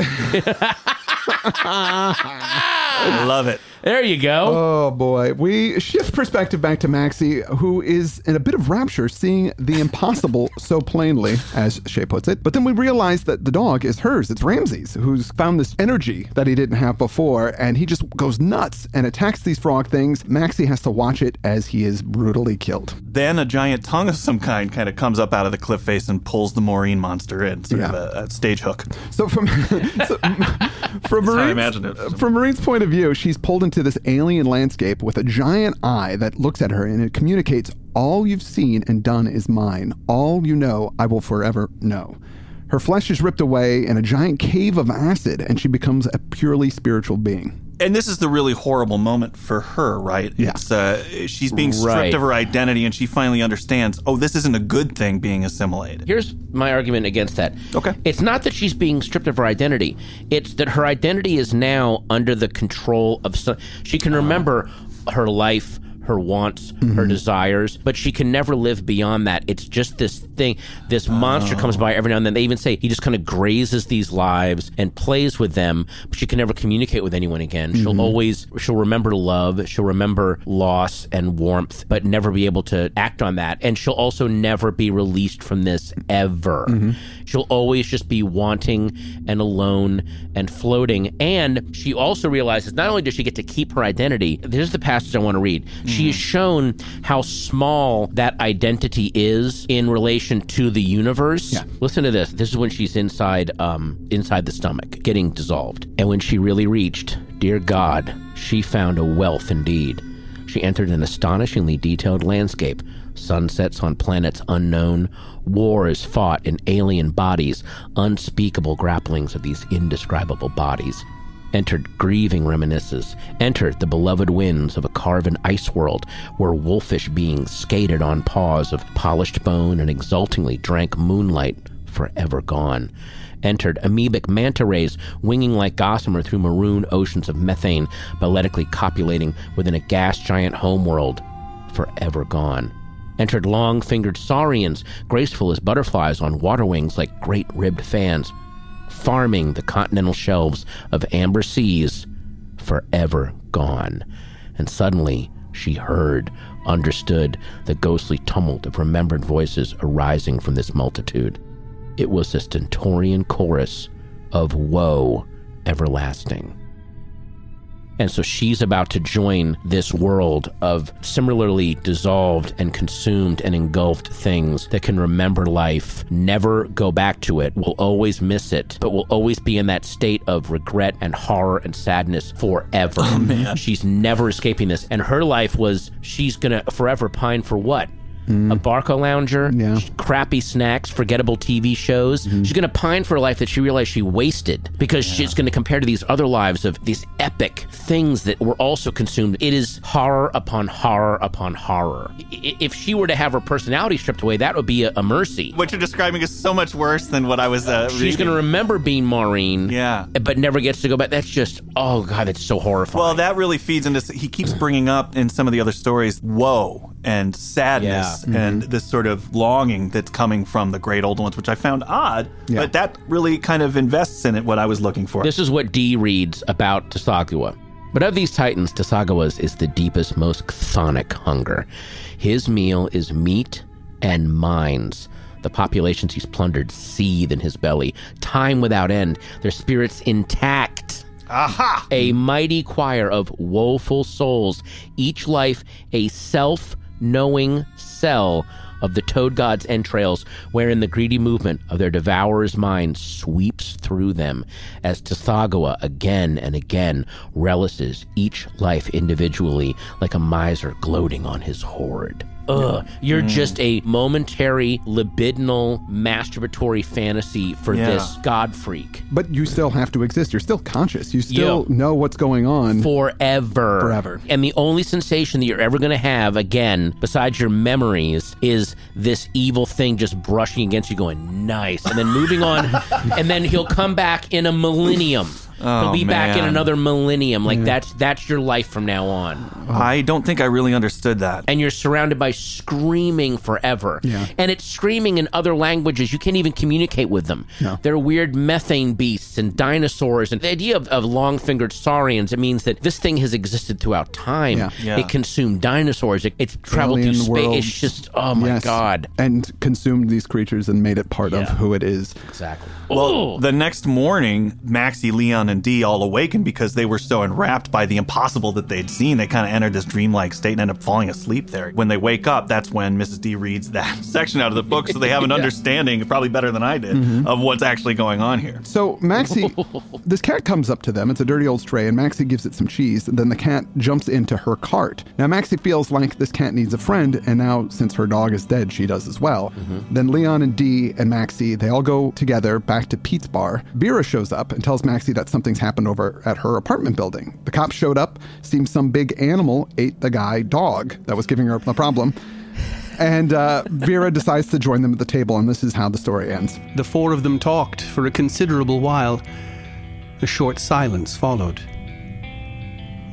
I 1.60 3.24
love 3.28 3.48
it. 3.48 3.60
There 3.88 4.04
you 4.04 4.18
go. 4.22 4.48
Oh 4.50 4.92
boy. 4.92 5.32
We 5.32 5.80
shift 5.80 6.14
perspective 6.14 6.60
back 6.62 6.82
to 6.82 6.90
Maxie, 6.90 7.42
who 7.44 7.82
is 7.82 8.20
in 8.26 8.36
a 8.36 8.40
bit 8.40 8.54
of 8.54 8.70
rapture 8.70 9.08
seeing 9.08 9.54
the 9.58 9.80
impossible 9.80 10.50
so 10.58 10.82
plainly, 10.82 11.38
as 11.56 11.80
Shea 11.86 12.06
puts 12.06 12.28
it. 12.28 12.44
But 12.44 12.52
then 12.54 12.66
we 12.66 12.74
realize 12.74 13.24
that 13.24 13.46
the 13.46 13.52
dog 13.52 13.86
is 13.86 13.98
hers. 13.98 14.30
It's 14.30 14.44
Ramsey's, 14.44 14.94
who's 14.96 15.32
found 15.38 15.58
this 15.58 15.74
energy 15.80 16.28
that 16.36 16.48
he 16.48 16.54
didn't 16.54 16.76
have 16.76 16.98
before, 16.98 17.54
and 17.58 17.78
he 17.78 17.86
just 17.86 18.04
goes 18.18 18.42
nuts 18.42 18.90
and 18.94 19.08
attacks 19.08 19.44
these 19.44 19.58
frog 19.58 19.88
things. 19.88 20.28
Maxie 20.28 20.66
has 20.66 20.82
to 20.82 20.92
watch 20.92 21.22
it 21.22 21.38
as 21.46 21.66
he 21.68 21.86
is 21.86 22.02
brutally 22.02 22.58
killed. 22.58 22.94
Then 23.02 23.40
a 23.40 23.46
giant 23.46 23.86
tongue 23.86 24.10
of 24.10 24.18
some 24.18 24.38
kind 24.38 24.70
kind 24.70 24.90
of 24.90 24.98
comes 24.98 25.18
up 25.18 25.34
out 25.34 25.46
of 25.46 25.54
the 25.54 25.58
cliff 25.58 25.80
face 25.82 26.10
and 26.10 26.26
pulls 26.26 26.52
the 26.52 26.62
Maureen 26.62 27.00
monster 27.00 27.42
in, 27.46 27.64
sort 27.64 27.80
of 27.82 27.94
Yeah. 27.94 28.20
a, 28.20 28.24
a 28.26 28.30
stage 28.30 28.60
hook. 28.60 28.84
So 29.12 29.30
from 29.30 29.48
so, 30.08 30.18
from 31.08 31.26
how 31.26 31.32
I 31.32 31.52
Maureen's, 31.52 31.52
imagine 31.52 31.86
it. 31.86 31.96
from 32.20 32.34
Maureen's 32.34 32.60
point 32.60 32.84
of 32.84 32.90
view, 32.90 33.14
she's 33.14 33.38
pulled 33.38 33.64
into 33.64 33.77
this 33.84 33.98
alien 34.06 34.46
landscape 34.46 35.04
with 35.04 35.18
a 35.18 35.24
giant 35.24 35.78
eye 35.84 36.16
that 36.18 36.40
looks 36.40 36.62
at 36.62 36.72
her 36.72 36.86
and 36.86 37.02
it 37.02 37.14
communicates 37.14 37.72
all 37.94 38.28
you've 38.28 38.44
seen 38.44 38.84
and 38.88 39.04
done 39.04 39.28
is 39.28 39.50
mine. 39.50 39.94
All 40.08 40.46
you 40.46 40.56
know, 40.56 40.94
I 41.00 41.06
will 41.06 41.22
forever 41.22 41.70
know. 41.82 42.18
Her 42.70 42.80
flesh 42.80 43.10
is 43.10 43.22
ripped 43.22 43.40
away 43.42 43.86
in 43.86 43.98
a 43.98 44.02
giant 44.02 44.40
cave 44.40 44.78
of 44.78 44.90
acid, 44.90 45.42
and 45.42 45.60
she 45.60 45.68
becomes 45.68 46.06
a 46.14 46.18
purely 46.20 46.70
spiritual 46.70 47.18
being. 47.18 47.62
And 47.80 47.96
this 47.96 48.08
is 48.08 48.18
the 48.18 48.28
really 48.28 48.54
horrible 48.54 48.98
moment 48.98 49.38
for 49.38 49.62
her, 49.62 50.00
right? 50.02 50.34
Yeah. 50.36 50.50
It's, 50.50 50.72
uh, 50.72 51.04
she's 51.28 51.52
being 51.52 51.72
stripped 51.72 51.96
Right. 51.96 52.14
of 52.14 52.22
her 52.22 52.34
identity, 52.34 52.86
and 52.86 52.94
she 52.94 53.06
finally 53.06 53.42
understands. 53.44 54.00
Oh, 54.08 54.18
this 54.18 54.36
isn't 54.36 54.56
a 54.56 54.60
good 54.60 54.98
thing 54.98 55.20
being 55.20 55.46
assimilated. 55.46 56.08
Here's 56.08 56.34
my 56.52 56.72
argument 56.74 57.06
against 57.06 57.36
that. 57.36 57.54
Okay. 57.76 57.94
It's 58.04 58.20
not 58.20 58.42
that 58.44 58.54
she's 58.54 58.74
being 58.74 59.02
stripped 59.04 59.28
of 59.28 59.38
her 59.38 59.46
identity. 59.46 59.96
It's 60.32 60.56
that 60.56 60.70
her 60.70 60.86
identity 60.88 61.38
is 61.38 61.54
now 61.54 62.04
under 62.10 62.34
the 62.34 62.48
control 62.48 63.22
of 63.24 63.36
some. 63.36 63.58
She 63.84 64.00
can 64.00 64.14
remember 64.16 64.70
her 65.14 65.28
life, 65.28 65.80
her 66.08 66.20
wants, 66.20 66.70
her 66.70 66.76
mm-hmm. 66.76 67.08
desires, 67.08 67.78
but 67.78 67.96
she 67.96 68.12
can 68.12 68.32
never 68.32 68.56
live 68.56 68.86
beyond 68.86 69.28
that. 69.28 69.44
It's 69.48 69.66
just 69.66 69.98
this 69.98 70.20
thing. 70.20 70.58
This 70.90 71.08
monster 71.08 71.56
comes 71.56 71.76
oh. 71.76 71.80
by 71.80 71.94
every 71.94 72.10
now 72.10 72.18
and 72.18 72.26
then. 72.26 72.34
They 72.34 72.42
even 72.42 72.58
say 72.58 72.78
he 72.78 72.88
just 72.88 73.02
kind 73.02 73.16
of 73.16 73.26
grazes 73.26 73.88
these 73.88 74.12
lives 74.12 74.72
and 74.78 74.94
plays 74.94 75.38
with 75.38 75.54
them, 75.54 75.86
but 76.08 76.18
she 76.18 76.26
can 76.26 76.38
never 76.38 76.54
communicate 76.54 77.04
with 77.04 77.14
anyone 77.14 77.42
again. 77.42 77.74
She'll 77.74 77.92
mm-hmm. 77.92 78.00
always 78.00 78.48
she'll 78.58 78.76
remember 78.76 79.12
love, 79.16 79.68
she'll 79.68 79.86
remember 79.86 80.40
loss 80.46 81.08
and 81.12 81.38
warmth, 81.38 81.88
but 81.88 82.06
never 82.06 82.32
be 82.32 82.46
able 82.46 82.64
to 82.64 82.92
act 82.96 83.22
on 83.22 83.36
that. 83.36 83.58
And 83.62 83.78
she'll 83.78 83.94
also 83.94 84.28
never 84.28 84.72
be 84.72 84.92
released 84.92 85.44
from 85.44 85.64
this 85.64 85.94
ever. 86.10 86.66
Mm-hmm. 86.70 86.92
She'll 87.26 87.48
always 87.50 87.86
just 87.88 88.08
be 88.08 88.24
wanting 88.24 88.98
and 89.28 89.42
alone 89.42 90.04
and 90.36 90.50
floating. 90.50 91.16
And 91.20 91.76
she 91.76 91.94
also 91.94 92.30
realizes 92.30 92.74
not 92.74 92.90
only 92.90 93.02
does 93.02 93.14
she 93.14 93.24
get 93.24 93.36
to 93.36 93.44
keep 93.44 93.74
her 93.74 93.84
identity, 93.84 94.40
there's 94.44 94.72
the 94.72 94.80
passage 94.80 95.16
I 95.16 95.20
want 95.20 95.36
to 95.36 95.40
read. 95.40 95.68
She 95.86 95.97
is 96.06 96.16
shown 96.16 96.76
how 97.04 97.22
small 97.22 98.08
that 98.14 98.40
identity 98.40 99.12
is 99.16 99.66
in 99.70 99.90
relation 99.90 100.42
to 100.42 100.70
the 100.70 100.82
universe. 100.82 101.52
Listen 101.80 102.04
to 102.04 102.12
this. 102.12 102.32
This 102.32 102.50
is 102.50 102.58
when 102.58 102.70
she's 102.70 102.96
inside 102.96 103.52
um 103.60 103.98
inside 104.12 104.46
the 104.46 104.52
stomach, 104.52 104.90
getting 105.04 105.32
dissolved. 105.32 105.88
And 105.98 106.08
when 106.08 106.20
she 106.20 106.38
really 106.38 106.68
reached, 106.68 107.18
dear 107.40 107.60
God, 107.60 108.14
she 108.36 108.62
found 108.62 108.98
a 109.00 109.06
wealth 109.06 109.52
indeed. 109.52 110.02
She 110.48 110.64
entered 110.64 110.90
an 110.90 111.04
astonishingly 111.04 111.78
detailed 111.78 112.24
landscape. 112.24 112.82
Sunsets 113.16 113.82
on 113.82 113.96
planets 113.96 114.42
unknown, 114.48 115.10
wars 115.46 116.06
fought 116.06 116.46
in 116.46 116.58
alien 116.68 117.10
bodies, 117.12 117.64
unspeakable 117.96 118.78
grapplings 118.78 119.36
of 119.36 119.42
these 119.42 119.66
indescribable 119.72 120.50
bodies. 120.50 121.04
Entered 121.54 121.98
grieving 121.98 122.46
reminiscences, 122.46 123.16
entered 123.40 123.80
the 123.80 123.88
beloved 123.88 124.30
winds 124.30 124.76
of 124.76 124.84
a 124.84 124.90
carven 124.90 125.38
ice 125.46 125.74
world 125.74 126.06
where 126.38 126.54
wolfish 126.54 127.08
beings 127.10 127.52
skated 127.52 128.02
on 128.02 128.22
paws 128.22 128.74
of 128.74 128.86
polished 128.96 129.44
bone 129.44 129.80
and 129.80 129.90
exultingly 129.90 130.58
drank 130.58 130.98
moonlight 130.98 131.58
forever 131.86 132.42
gone. 132.42 132.92
Entered 133.44 133.80
amoebic 133.84 134.28
manta 134.28 134.66
rays 134.66 134.98
winging 135.22 135.54
like 135.54 135.76
gossamer 135.76 136.22
through 136.22 136.40
maroon 136.40 136.86
oceans 136.92 137.30
of 137.30 137.36
methane, 137.36 137.88
balletically 138.20 138.70
copulating 138.72 139.34
within 139.56 139.76
a 139.76 139.80
gas 139.80 140.18
giant 140.20 140.56
homeworld 140.56 141.22
forever 141.72 142.26
gone. 142.26 142.72
Entered 143.20 143.46
long 143.46 143.82
fingered 143.82 144.18
saurians, 144.18 144.84
graceful 145.08 145.52
as 145.52 145.60
butterflies 145.60 146.22
on 146.22 146.40
water 146.40 146.66
wings 146.66 146.98
like 146.98 147.22
great 147.22 147.48
ribbed 147.56 147.82
fans, 147.82 148.32
farming 148.90 149.54
the 149.54 149.62
continental 149.62 150.14
shelves 150.14 150.66
of 150.92 151.06
amber 151.12 151.42
seas, 151.42 152.06
forever 152.58 153.34
gone. 153.52 154.04
And 154.58 154.70
suddenly 154.70 155.30
she 155.52 155.74
heard, 155.74 156.32
understood 156.66 157.38
the 157.66 157.76
ghostly 157.76 158.18
tumult 158.20 158.66
of 158.66 158.78
remembered 158.78 159.26
voices 159.26 159.74
arising 159.82 160.40
from 160.40 160.56
this 160.56 160.74
multitude. 160.74 161.40
It 161.98 162.10
was 162.10 162.32
the 162.32 162.40
stentorian 162.40 163.24
chorus 163.24 163.90
of 164.32 164.54
woe 164.54 165.26
everlasting. 165.66 166.56
And 168.00 168.10
so 168.12 168.22
she's 168.22 168.62
about 168.62 168.90
to 168.92 169.00
join 169.00 169.58
this 169.66 169.94
world 169.94 170.54
of 170.62 170.92
similarly 171.02 171.76
dissolved 171.76 172.54
and 172.58 172.74
consumed 172.74 173.42
and 173.42 173.56
engulfed 173.56 174.08
things 174.08 174.68
that 174.70 174.82
can 174.82 175.00
remember 175.00 175.46
life, 175.46 176.10
never 176.12 176.66
go 176.70 176.92
back 176.92 177.20
to 177.22 177.42
it, 177.42 177.56
will 177.56 177.76
always 177.78 178.22
miss 178.22 178.54
it, 178.54 178.78
but 178.80 178.92
will 178.92 179.08
always 179.10 179.40
be 179.40 179.58
in 179.58 179.68
that 179.68 179.86
state 179.86 180.22
of 180.28 180.52
regret 180.52 180.96
and 181.02 181.16
horror 181.16 181.58
and 181.60 181.76
sadness 181.76 182.32
forever. 182.32 183.02
Oh, 183.04 183.20
man 183.20 183.56
She's 183.56 183.84
never 183.84 184.30
escaping 184.30 184.68
this. 184.68 184.88
And 184.90 185.02
her 185.02 185.24
life 185.24 185.56
was 185.58 185.92
she's 186.02 186.36
going 186.36 186.52
to 186.52 186.72
forever 186.72 187.10
pine 187.10 187.42
for 187.42 187.58
what? 187.58 187.90
A 188.30 188.56
Barca 188.56 188.94
lounger, 188.94 189.50
Yeah. 189.54 189.80
crappy 189.98 190.42
snacks, 190.42 190.90
forgettable 190.90 191.38
TV 191.38 191.76
shows. 191.76 192.24
She's 192.24 192.54
going 192.54 192.64
to 192.64 192.68
pine 192.70 193.04
for 193.04 193.16
a 193.16 193.22
life 193.22 193.40
that 193.40 193.48
she 193.48 193.62
realized 193.62 193.90
she 193.92 194.02
wasted 194.02 194.70
because 194.78 195.06
she's 195.06 195.34
going 195.34 195.46
to 195.46 195.52
compare 195.52 195.80
to 195.80 195.86
these 195.86 196.04
other 196.10 196.28
lives 196.28 196.66
of 196.66 196.84
these 196.84 197.06
epic 197.20 197.66
things 197.72 198.24
that 198.24 198.40
were 198.40 198.56
also 198.56 198.92
consumed. 198.92 199.38
It 199.40 199.54
is 199.54 199.80
horror 199.84 200.30
upon 200.34 200.68
horror 200.68 201.18
upon 201.22 201.54
horror. 201.54 202.12
I- 202.32 202.56
If 202.60 202.74
she 202.74 202.94
were 202.94 203.08
to 203.08 203.16
have 203.16 203.32
her 203.32 203.40
personality 203.40 203.98
stripped 203.98 204.22
away, 204.22 204.38
that 204.38 204.56
would 204.56 204.66
be 204.66 204.84
a, 204.84 204.92
a 204.98 205.04
mercy. 205.04 205.54
What 205.56 205.72
you're 205.72 205.80
describing 205.80 206.22
is 206.22 206.30
so 206.38 206.54
much 206.54 206.76
worse 206.76 207.08
than 207.08 207.28
what 207.28 207.40
I 207.40 207.48
was 207.48 207.68
uh, 207.68 207.88
She's 207.90 208.18
going 208.18 208.28
to 208.30 208.36
remember 208.36 208.78
being 208.78 209.06
Maureen, 209.06 209.70
Yeah. 209.70 210.06
but 210.22 210.38
never 210.38 210.60
gets 210.60 210.82
to 210.82 210.90
go 210.90 210.98
back. 210.98 211.12
That's 211.12 211.28
just, 211.30 211.62
oh 211.76 212.04
God, 212.04 212.28
that's 212.28 212.44
so 212.44 212.60
horrifying. 212.60 213.04
Well, 213.04 213.16
that 213.16 213.36
really 213.38 213.58
feeds 213.58 213.86
into. 213.86 214.02
He 214.14 214.28
keeps 214.28 214.52
bringing 214.54 214.90
up 214.90 215.16
in 215.16 215.30
some 215.30 215.48
of 215.48 215.54
the 215.54 215.62
other 215.62 215.72
stories 215.72 216.22
woe 216.22 216.94
and 217.04 217.36
sadness 217.36 218.17
Mm-hmm. 218.24 218.36
and 218.36 218.64
this 218.64 218.84
sort 218.84 219.08
of 219.08 219.36
longing 219.36 219.90
that's 219.90 220.12
coming 220.12 220.46
from 220.46 220.72
the 220.72 220.80
great 220.80 221.04
old 221.04 221.20
ones, 221.20 221.38
which 221.38 221.50
I 221.50 221.56
found 221.56 221.84
odd. 221.88 222.30
Yeah. 222.48 222.62
But 222.62 222.74
that 222.74 222.98
really 223.08 223.38
kind 223.38 223.64
of 223.64 223.78
invests 223.78 224.26
in 224.26 224.36
it 224.36 224.46
what 224.46 224.60
I 224.60 224.66
was 224.66 224.82
looking 224.82 225.08
for. 225.08 225.24
This 225.24 225.40
is 225.40 225.50
what 225.50 225.72
Dee 225.72 225.96
reads 225.96 226.44
about 226.48 226.90
Tsathoggua. 226.90 227.58
But 227.94 228.04
of 228.04 228.16
these 228.16 228.32
titans, 228.32 228.74
Tsathoggua's 228.74 229.40
is 229.40 229.56
the 229.56 229.68
deepest, 229.68 230.18
most 230.18 230.46
chthonic 230.48 231.14
hunger. 231.14 231.66
His 232.18 232.50
meal 232.50 232.90
is 232.92 233.14
meat 233.14 233.64
and 234.02 234.34
mines. 234.34 235.10
The 235.44 235.50
populations 235.50 236.14
he's 236.14 236.26
plundered 236.26 236.72
seethe 236.72 237.32
in 237.32 237.40
his 237.40 237.56
belly, 237.56 237.96
time 238.20 238.60
without 238.60 238.92
end, 238.92 239.20
their 239.42 239.52
spirits 239.52 240.02
intact. 240.02 241.06
Aha! 241.30 241.88
A 241.92 242.12
mighty 242.14 242.64
choir 242.64 243.10
of 243.10 243.32
woeful 243.40 244.04
souls, 244.04 244.64
each 244.98 245.28
life 245.28 245.64
a 245.94 246.08
self 246.10 246.76
knowing 247.00 247.66
cell 247.76 248.46
of 248.82 248.94
the 248.94 249.02
toad 249.02 249.36
god's 249.36 249.66
entrails, 249.68 250.24
wherein 250.52 250.80
the 250.80 250.88
greedy 250.88 251.18
movement 251.18 251.62
of 251.70 251.80
their 251.80 251.90
devourer's 251.90 252.56
mind 252.56 252.98
sweeps 252.98 253.74
through 253.74 254.14
them, 254.14 254.46
as 254.84 255.02
Tsathoggua 255.02 255.78
again 255.82 256.38
and 256.38 256.56
again 256.56 257.06
relishes 257.34 258.06
each 258.16 258.48
life 258.60 258.90
individually 258.90 259.76
like 260.02 260.14
a 260.14 260.20
miser 260.20 260.76
gloating 260.82 261.26
on 261.26 261.42
his 261.42 261.62
hoard. 261.62 262.26
Ugh. 262.50 262.86
You're 263.02 263.22
Mm. 263.22 263.28
just 263.30 263.60
a 263.60 263.82
momentary 263.84 264.80
libidinal 264.86 265.88
masturbatory 265.90 266.84
fantasy 266.84 267.54
for 267.54 267.74
Yeah. 267.74 267.86
this 267.92 268.18
god 268.24 268.56
freak 268.56 269.04
But 269.12 269.34
you 269.34 269.46
still 269.46 269.70
have 269.70 269.92
to 269.94 270.04
exist. 270.04 270.34
You're 270.34 270.40
still 270.40 270.58
conscious. 270.60 271.14
You 271.14 271.22
still 271.22 271.66
Yeah. 271.70 271.76
know 271.76 271.94
what's 271.94 272.18
going 272.18 272.46
on. 272.46 272.82
forever. 272.82 273.80
Forever. 273.82 274.22
And 274.30 274.44
the 274.44 274.54
only 274.56 274.84
sensation 274.84 275.40
that 275.40 275.46
you're 275.46 275.60
ever 275.62 275.78
going 275.80 275.92
to 275.92 275.98
have 275.98 276.36
again, 276.38 276.94
besides 277.00 277.40
your 277.40 277.50
memories, 277.50 278.36
is 278.42 278.76
this 278.96 279.30
evil 279.34 279.66
thing 279.66 279.98
just 279.98 280.22
brushing 280.22 280.64
against 280.68 280.90
you, 280.90 280.96
going 280.96 281.46
nice, 281.48 281.86
and 281.86 281.98
then 281.98 282.08
moving 282.08 282.44
on, 282.44 282.66
and 283.18 283.30
then 283.30 283.44
he'll 283.44 283.66
come 283.66 283.96
back 283.96 284.34
in 284.34 284.46
a 284.46 284.52
millennium. 284.52 285.28
He'll 285.58 285.68
Oh, 285.68 285.92
be 285.94 286.04
back 286.04 286.38
in 286.38 286.46
another 286.46 286.76
millennium. 286.76 287.46
Like 287.46 287.64
that's 287.64 287.94
that's 287.94 288.28
your 288.30 288.40
life 288.40 288.68
from 288.68 288.86
now 288.86 289.06
on. 289.08 289.68
I 289.70 290.02
don't 290.02 290.26
think 290.26 290.40
I 290.42 290.46
really 290.46 290.74
understood 290.74 291.20
that. 291.20 291.46
and 291.48 291.60
you're 291.60 291.70
surrounded 291.72 292.18
by 292.20 292.32
screaming 292.32 293.38
forever. 293.38 294.00
Yeah. 294.04 294.28
And 294.38 294.52
it's 294.52 294.64
screaming 294.66 295.18
in 295.18 295.28
other 295.34 295.56
languages. 295.56 296.12
You 296.14 296.20
can't 296.20 296.36
even 296.38 296.52
communicate 296.52 297.10
with 297.10 297.26
them. 297.28 297.48
No. 297.62 297.80
They're 297.82 297.98
weird 297.98 298.36
methane 298.36 298.94
beasts 298.94 299.38
and 299.38 299.56
dinosaurs. 299.56 300.32
And 300.32 300.42
the 300.42 300.50
idea 300.50 300.76
of, 300.76 300.88
of 300.90 301.04
long 301.06 301.40
fingered 301.40 301.74
saurians, 301.74 302.34
it 302.34 302.40
means 302.40 302.64
that 302.64 302.82
this 302.82 303.00
thing 303.00 303.18
has 303.18 303.34
existed 303.34 303.80
throughout 303.80 304.14
time. 304.14 304.58
Yeah. 304.58 304.70
Yeah. 304.82 305.00
It 305.00 305.10
consumed 305.10 305.62
dinosaurs. 305.62 306.26
It, 306.26 306.34
it's 306.38 306.58
traveled 306.62 307.00
Alien 307.00 307.14
through 307.16 307.24
space. 307.24 307.46
worlds. 307.46 307.68
It's 307.68 307.80
just, 307.80 308.10
oh 308.14 308.36
my 308.36 308.48
Yes. 308.48 308.64
God. 308.64 309.08
And 309.18 309.52
consumed 309.60 310.10
these 310.10 310.26
creatures 310.28 310.70
and 310.70 310.82
made 310.84 310.98
it 310.98 311.10
part 311.10 311.34
of 311.34 311.48
who 311.50 311.74
it 311.74 311.84
is. 311.84 312.14
Exactly. 312.28 312.72
Well, 312.90 313.38
the 313.40 313.52
next 313.52 313.86
morning, 313.86 314.58
Maxie, 314.64 315.12
Leon, 315.12 315.47
and 315.50 315.64
Dee 315.64 315.84
all 315.84 316.04
awakened 316.04 316.46
because 316.46 316.74
they 316.74 316.86
were 316.86 317.00
so 317.00 317.24
enwrapped 317.24 317.72
by 317.72 317.86
the 317.86 317.98
impossible 317.98 318.52
that 318.54 318.68
they'd 318.68 318.90
seen. 318.90 319.18
They 319.18 319.28
kind 319.28 319.46
of 319.46 319.54
entered 319.54 319.74
this 319.74 319.86
dreamlike 319.86 320.34
state 320.34 320.54
and 320.54 320.62
end 320.62 320.72
up 320.72 320.82
falling 320.82 321.10
asleep 321.10 321.50
there. 321.50 321.72
When 321.72 321.88
they 321.88 321.98
wake 321.98 322.28
up, 322.28 322.48
that's 322.48 322.72
when 322.72 322.98
Mrs. 322.98 323.22
D 323.22 323.36
reads 323.36 323.72
that 323.72 323.98
section 324.04 324.42
out 324.42 324.48
of 324.48 324.56
the 324.56 324.64
book, 324.64 324.88
so 324.88 325.00
they 325.00 325.10
have 325.10 325.24
an 325.24 325.32
understanding, 325.38 326.04
probably 326.06 326.30
better 326.30 326.52
than 326.52 326.64
I 326.64 326.78
did, 326.78 326.96
mm-hmm. 326.96 327.28
of 327.28 327.40
what's 327.40 327.64
actually 327.64 327.94
going 327.94 328.22
on 328.22 328.40
here. 328.40 328.60
So 328.64 328.98
Maxie, 329.02 329.54
this 330.06 330.22
cat 330.22 330.46
comes 330.46 330.70
up 330.70 330.82
to 330.84 330.92
them. 330.92 331.10
It's 331.10 331.22
a 331.22 331.26
dirty 331.26 331.48
old 331.48 331.62
stray, 331.62 331.88
and 331.88 331.96
Maxie 331.96 332.26
gives 332.26 332.46
it 332.46 332.54
some 332.54 332.68
cheese. 332.68 333.08
And 333.08 333.18
then 333.18 333.30
the 333.30 333.36
cat 333.36 333.66
jumps 333.78 334.08
into 334.08 334.38
her 334.38 334.56
cart. 334.56 335.04
Now 335.18 335.28
Maxie 335.28 335.58
feels 335.58 335.92
like 335.92 336.18
this 336.18 336.32
cat 336.32 336.54
needs 336.54 336.74
a 336.74 336.78
friend, 336.78 337.22
and 337.26 337.38
now 337.38 337.68
since 337.70 337.94
her 337.94 338.08
dog 338.08 338.34
is 338.34 338.46
dead, 338.46 338.72
she 338.72 338.86
does 338.86 339.08
as 339.08 339.20
well. 339.20 339.52
Mm-hmm. 339.52 339.94
Then 339.94 340.08
Leon 340.08 340.42
and 340.42 340.56
Dee 340.56 340.94
and 340.98 341.10
Maxie 341.10 341.56
they 341.56 341.70
all 341.70 341.82
go 341.82 342.12
together 342.12 342.60
back 342.60 342.88
to 342.90 342.98
Pete's 342.98 343.28
bar. 343.28 343.64
Vera 343.76 344.04
shows 344.04 344.32
up 344.32 344.52
and 344.52 344.64
tells 344.64 344.84
Maxie 344.84 345.14
that 345.14 345.30
something's 345.38 345.60
happened 345.60 345.88
over 345.88 346.20
at 346.26 346.36
her 346.36 346.58
apartment 346.58 346.96
building. 346.96 347.38
The 347.46 347.52
cops 347.52 347.76
showed 347.76 347.96
up. 347.96 348.18
Seems 348.42 348.72
some 348.72 348.90
big 348.90 349.14
animal 349.22 349.70
ate 349.78 350.02
the 350.02 350.10
guy 350.10 350.42
dog 350.42 350.96
that 351.06 351.16
was 351.16 351.28
giving 351.28 351.46
her 351.46 351.62
a 351.64 351.74
problem. 351.76 352.12
And 352.98 353.34
uh, 353.34 353.62
Vera 353.68 354.10
decides 354.10 354.48
to 354.48 354.58
join 354.58 354.82
them 354.82 354.94
at 354.94 354.98
the 354.98 355.06
table, 355.06 355.38
and 355.38 355.48
this 355.48 355.64
is 355.64 355.74
how 355.74 355.90
the 355.90 356.00
story 356.00 356.34
ends. 356.34 356.60
The 356.76 356.84
four 356.84 357.12
of 357.12 357.22
them 357.22 357.38
talked 357.38 357.84
for 357.84 358.08
a 358.08 358.12
considerable 358.12 358.80
while. 358.80 359.22
A 360.24 360.26
short 360.26 360.58
silence 360.58 361.16
followed. 361.16 361.62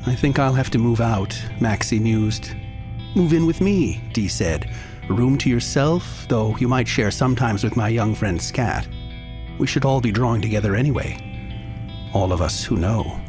I 0.07 0.15
think 0.15 0.39
I'll 0.39 0.55
have 0.55 0.71
to 0.71 0.79
move 0.79 1.03
out, 1.03 1.39
Maxie 1.61 2.01
mused. 2.01 2.55
Move 3.15 3.35
in 3.35 3.45
with 3.45 3.61
me, 3.61 4.01
Dee 4.15 4.29
said. 4.29 4.75
Room 5.11 5.37
to 5.37 5.51
yourself, 5.51 6.25
though 6.31 6.57
you 6.57 6.69
might 6.69 6.89
share 6.89 7.11
sometimes 7.11 7.63
with 7.63 7.77
my 7.77 7.91
young 7.91 8.15
friend 8.15 8.41
Scat. 8.41 8.89
We 9.59 9.67
should 9.67 9.85
all 9.85 10.01
be 10.01 10.11
drawing 10.11 10.41
together 10.41 10.75
anyway. 10.75 11.34
All 12.15 12.33
of 12.33 12.41
us 12.41 12.63
who 12.63 12.77
know. 12.77 13.24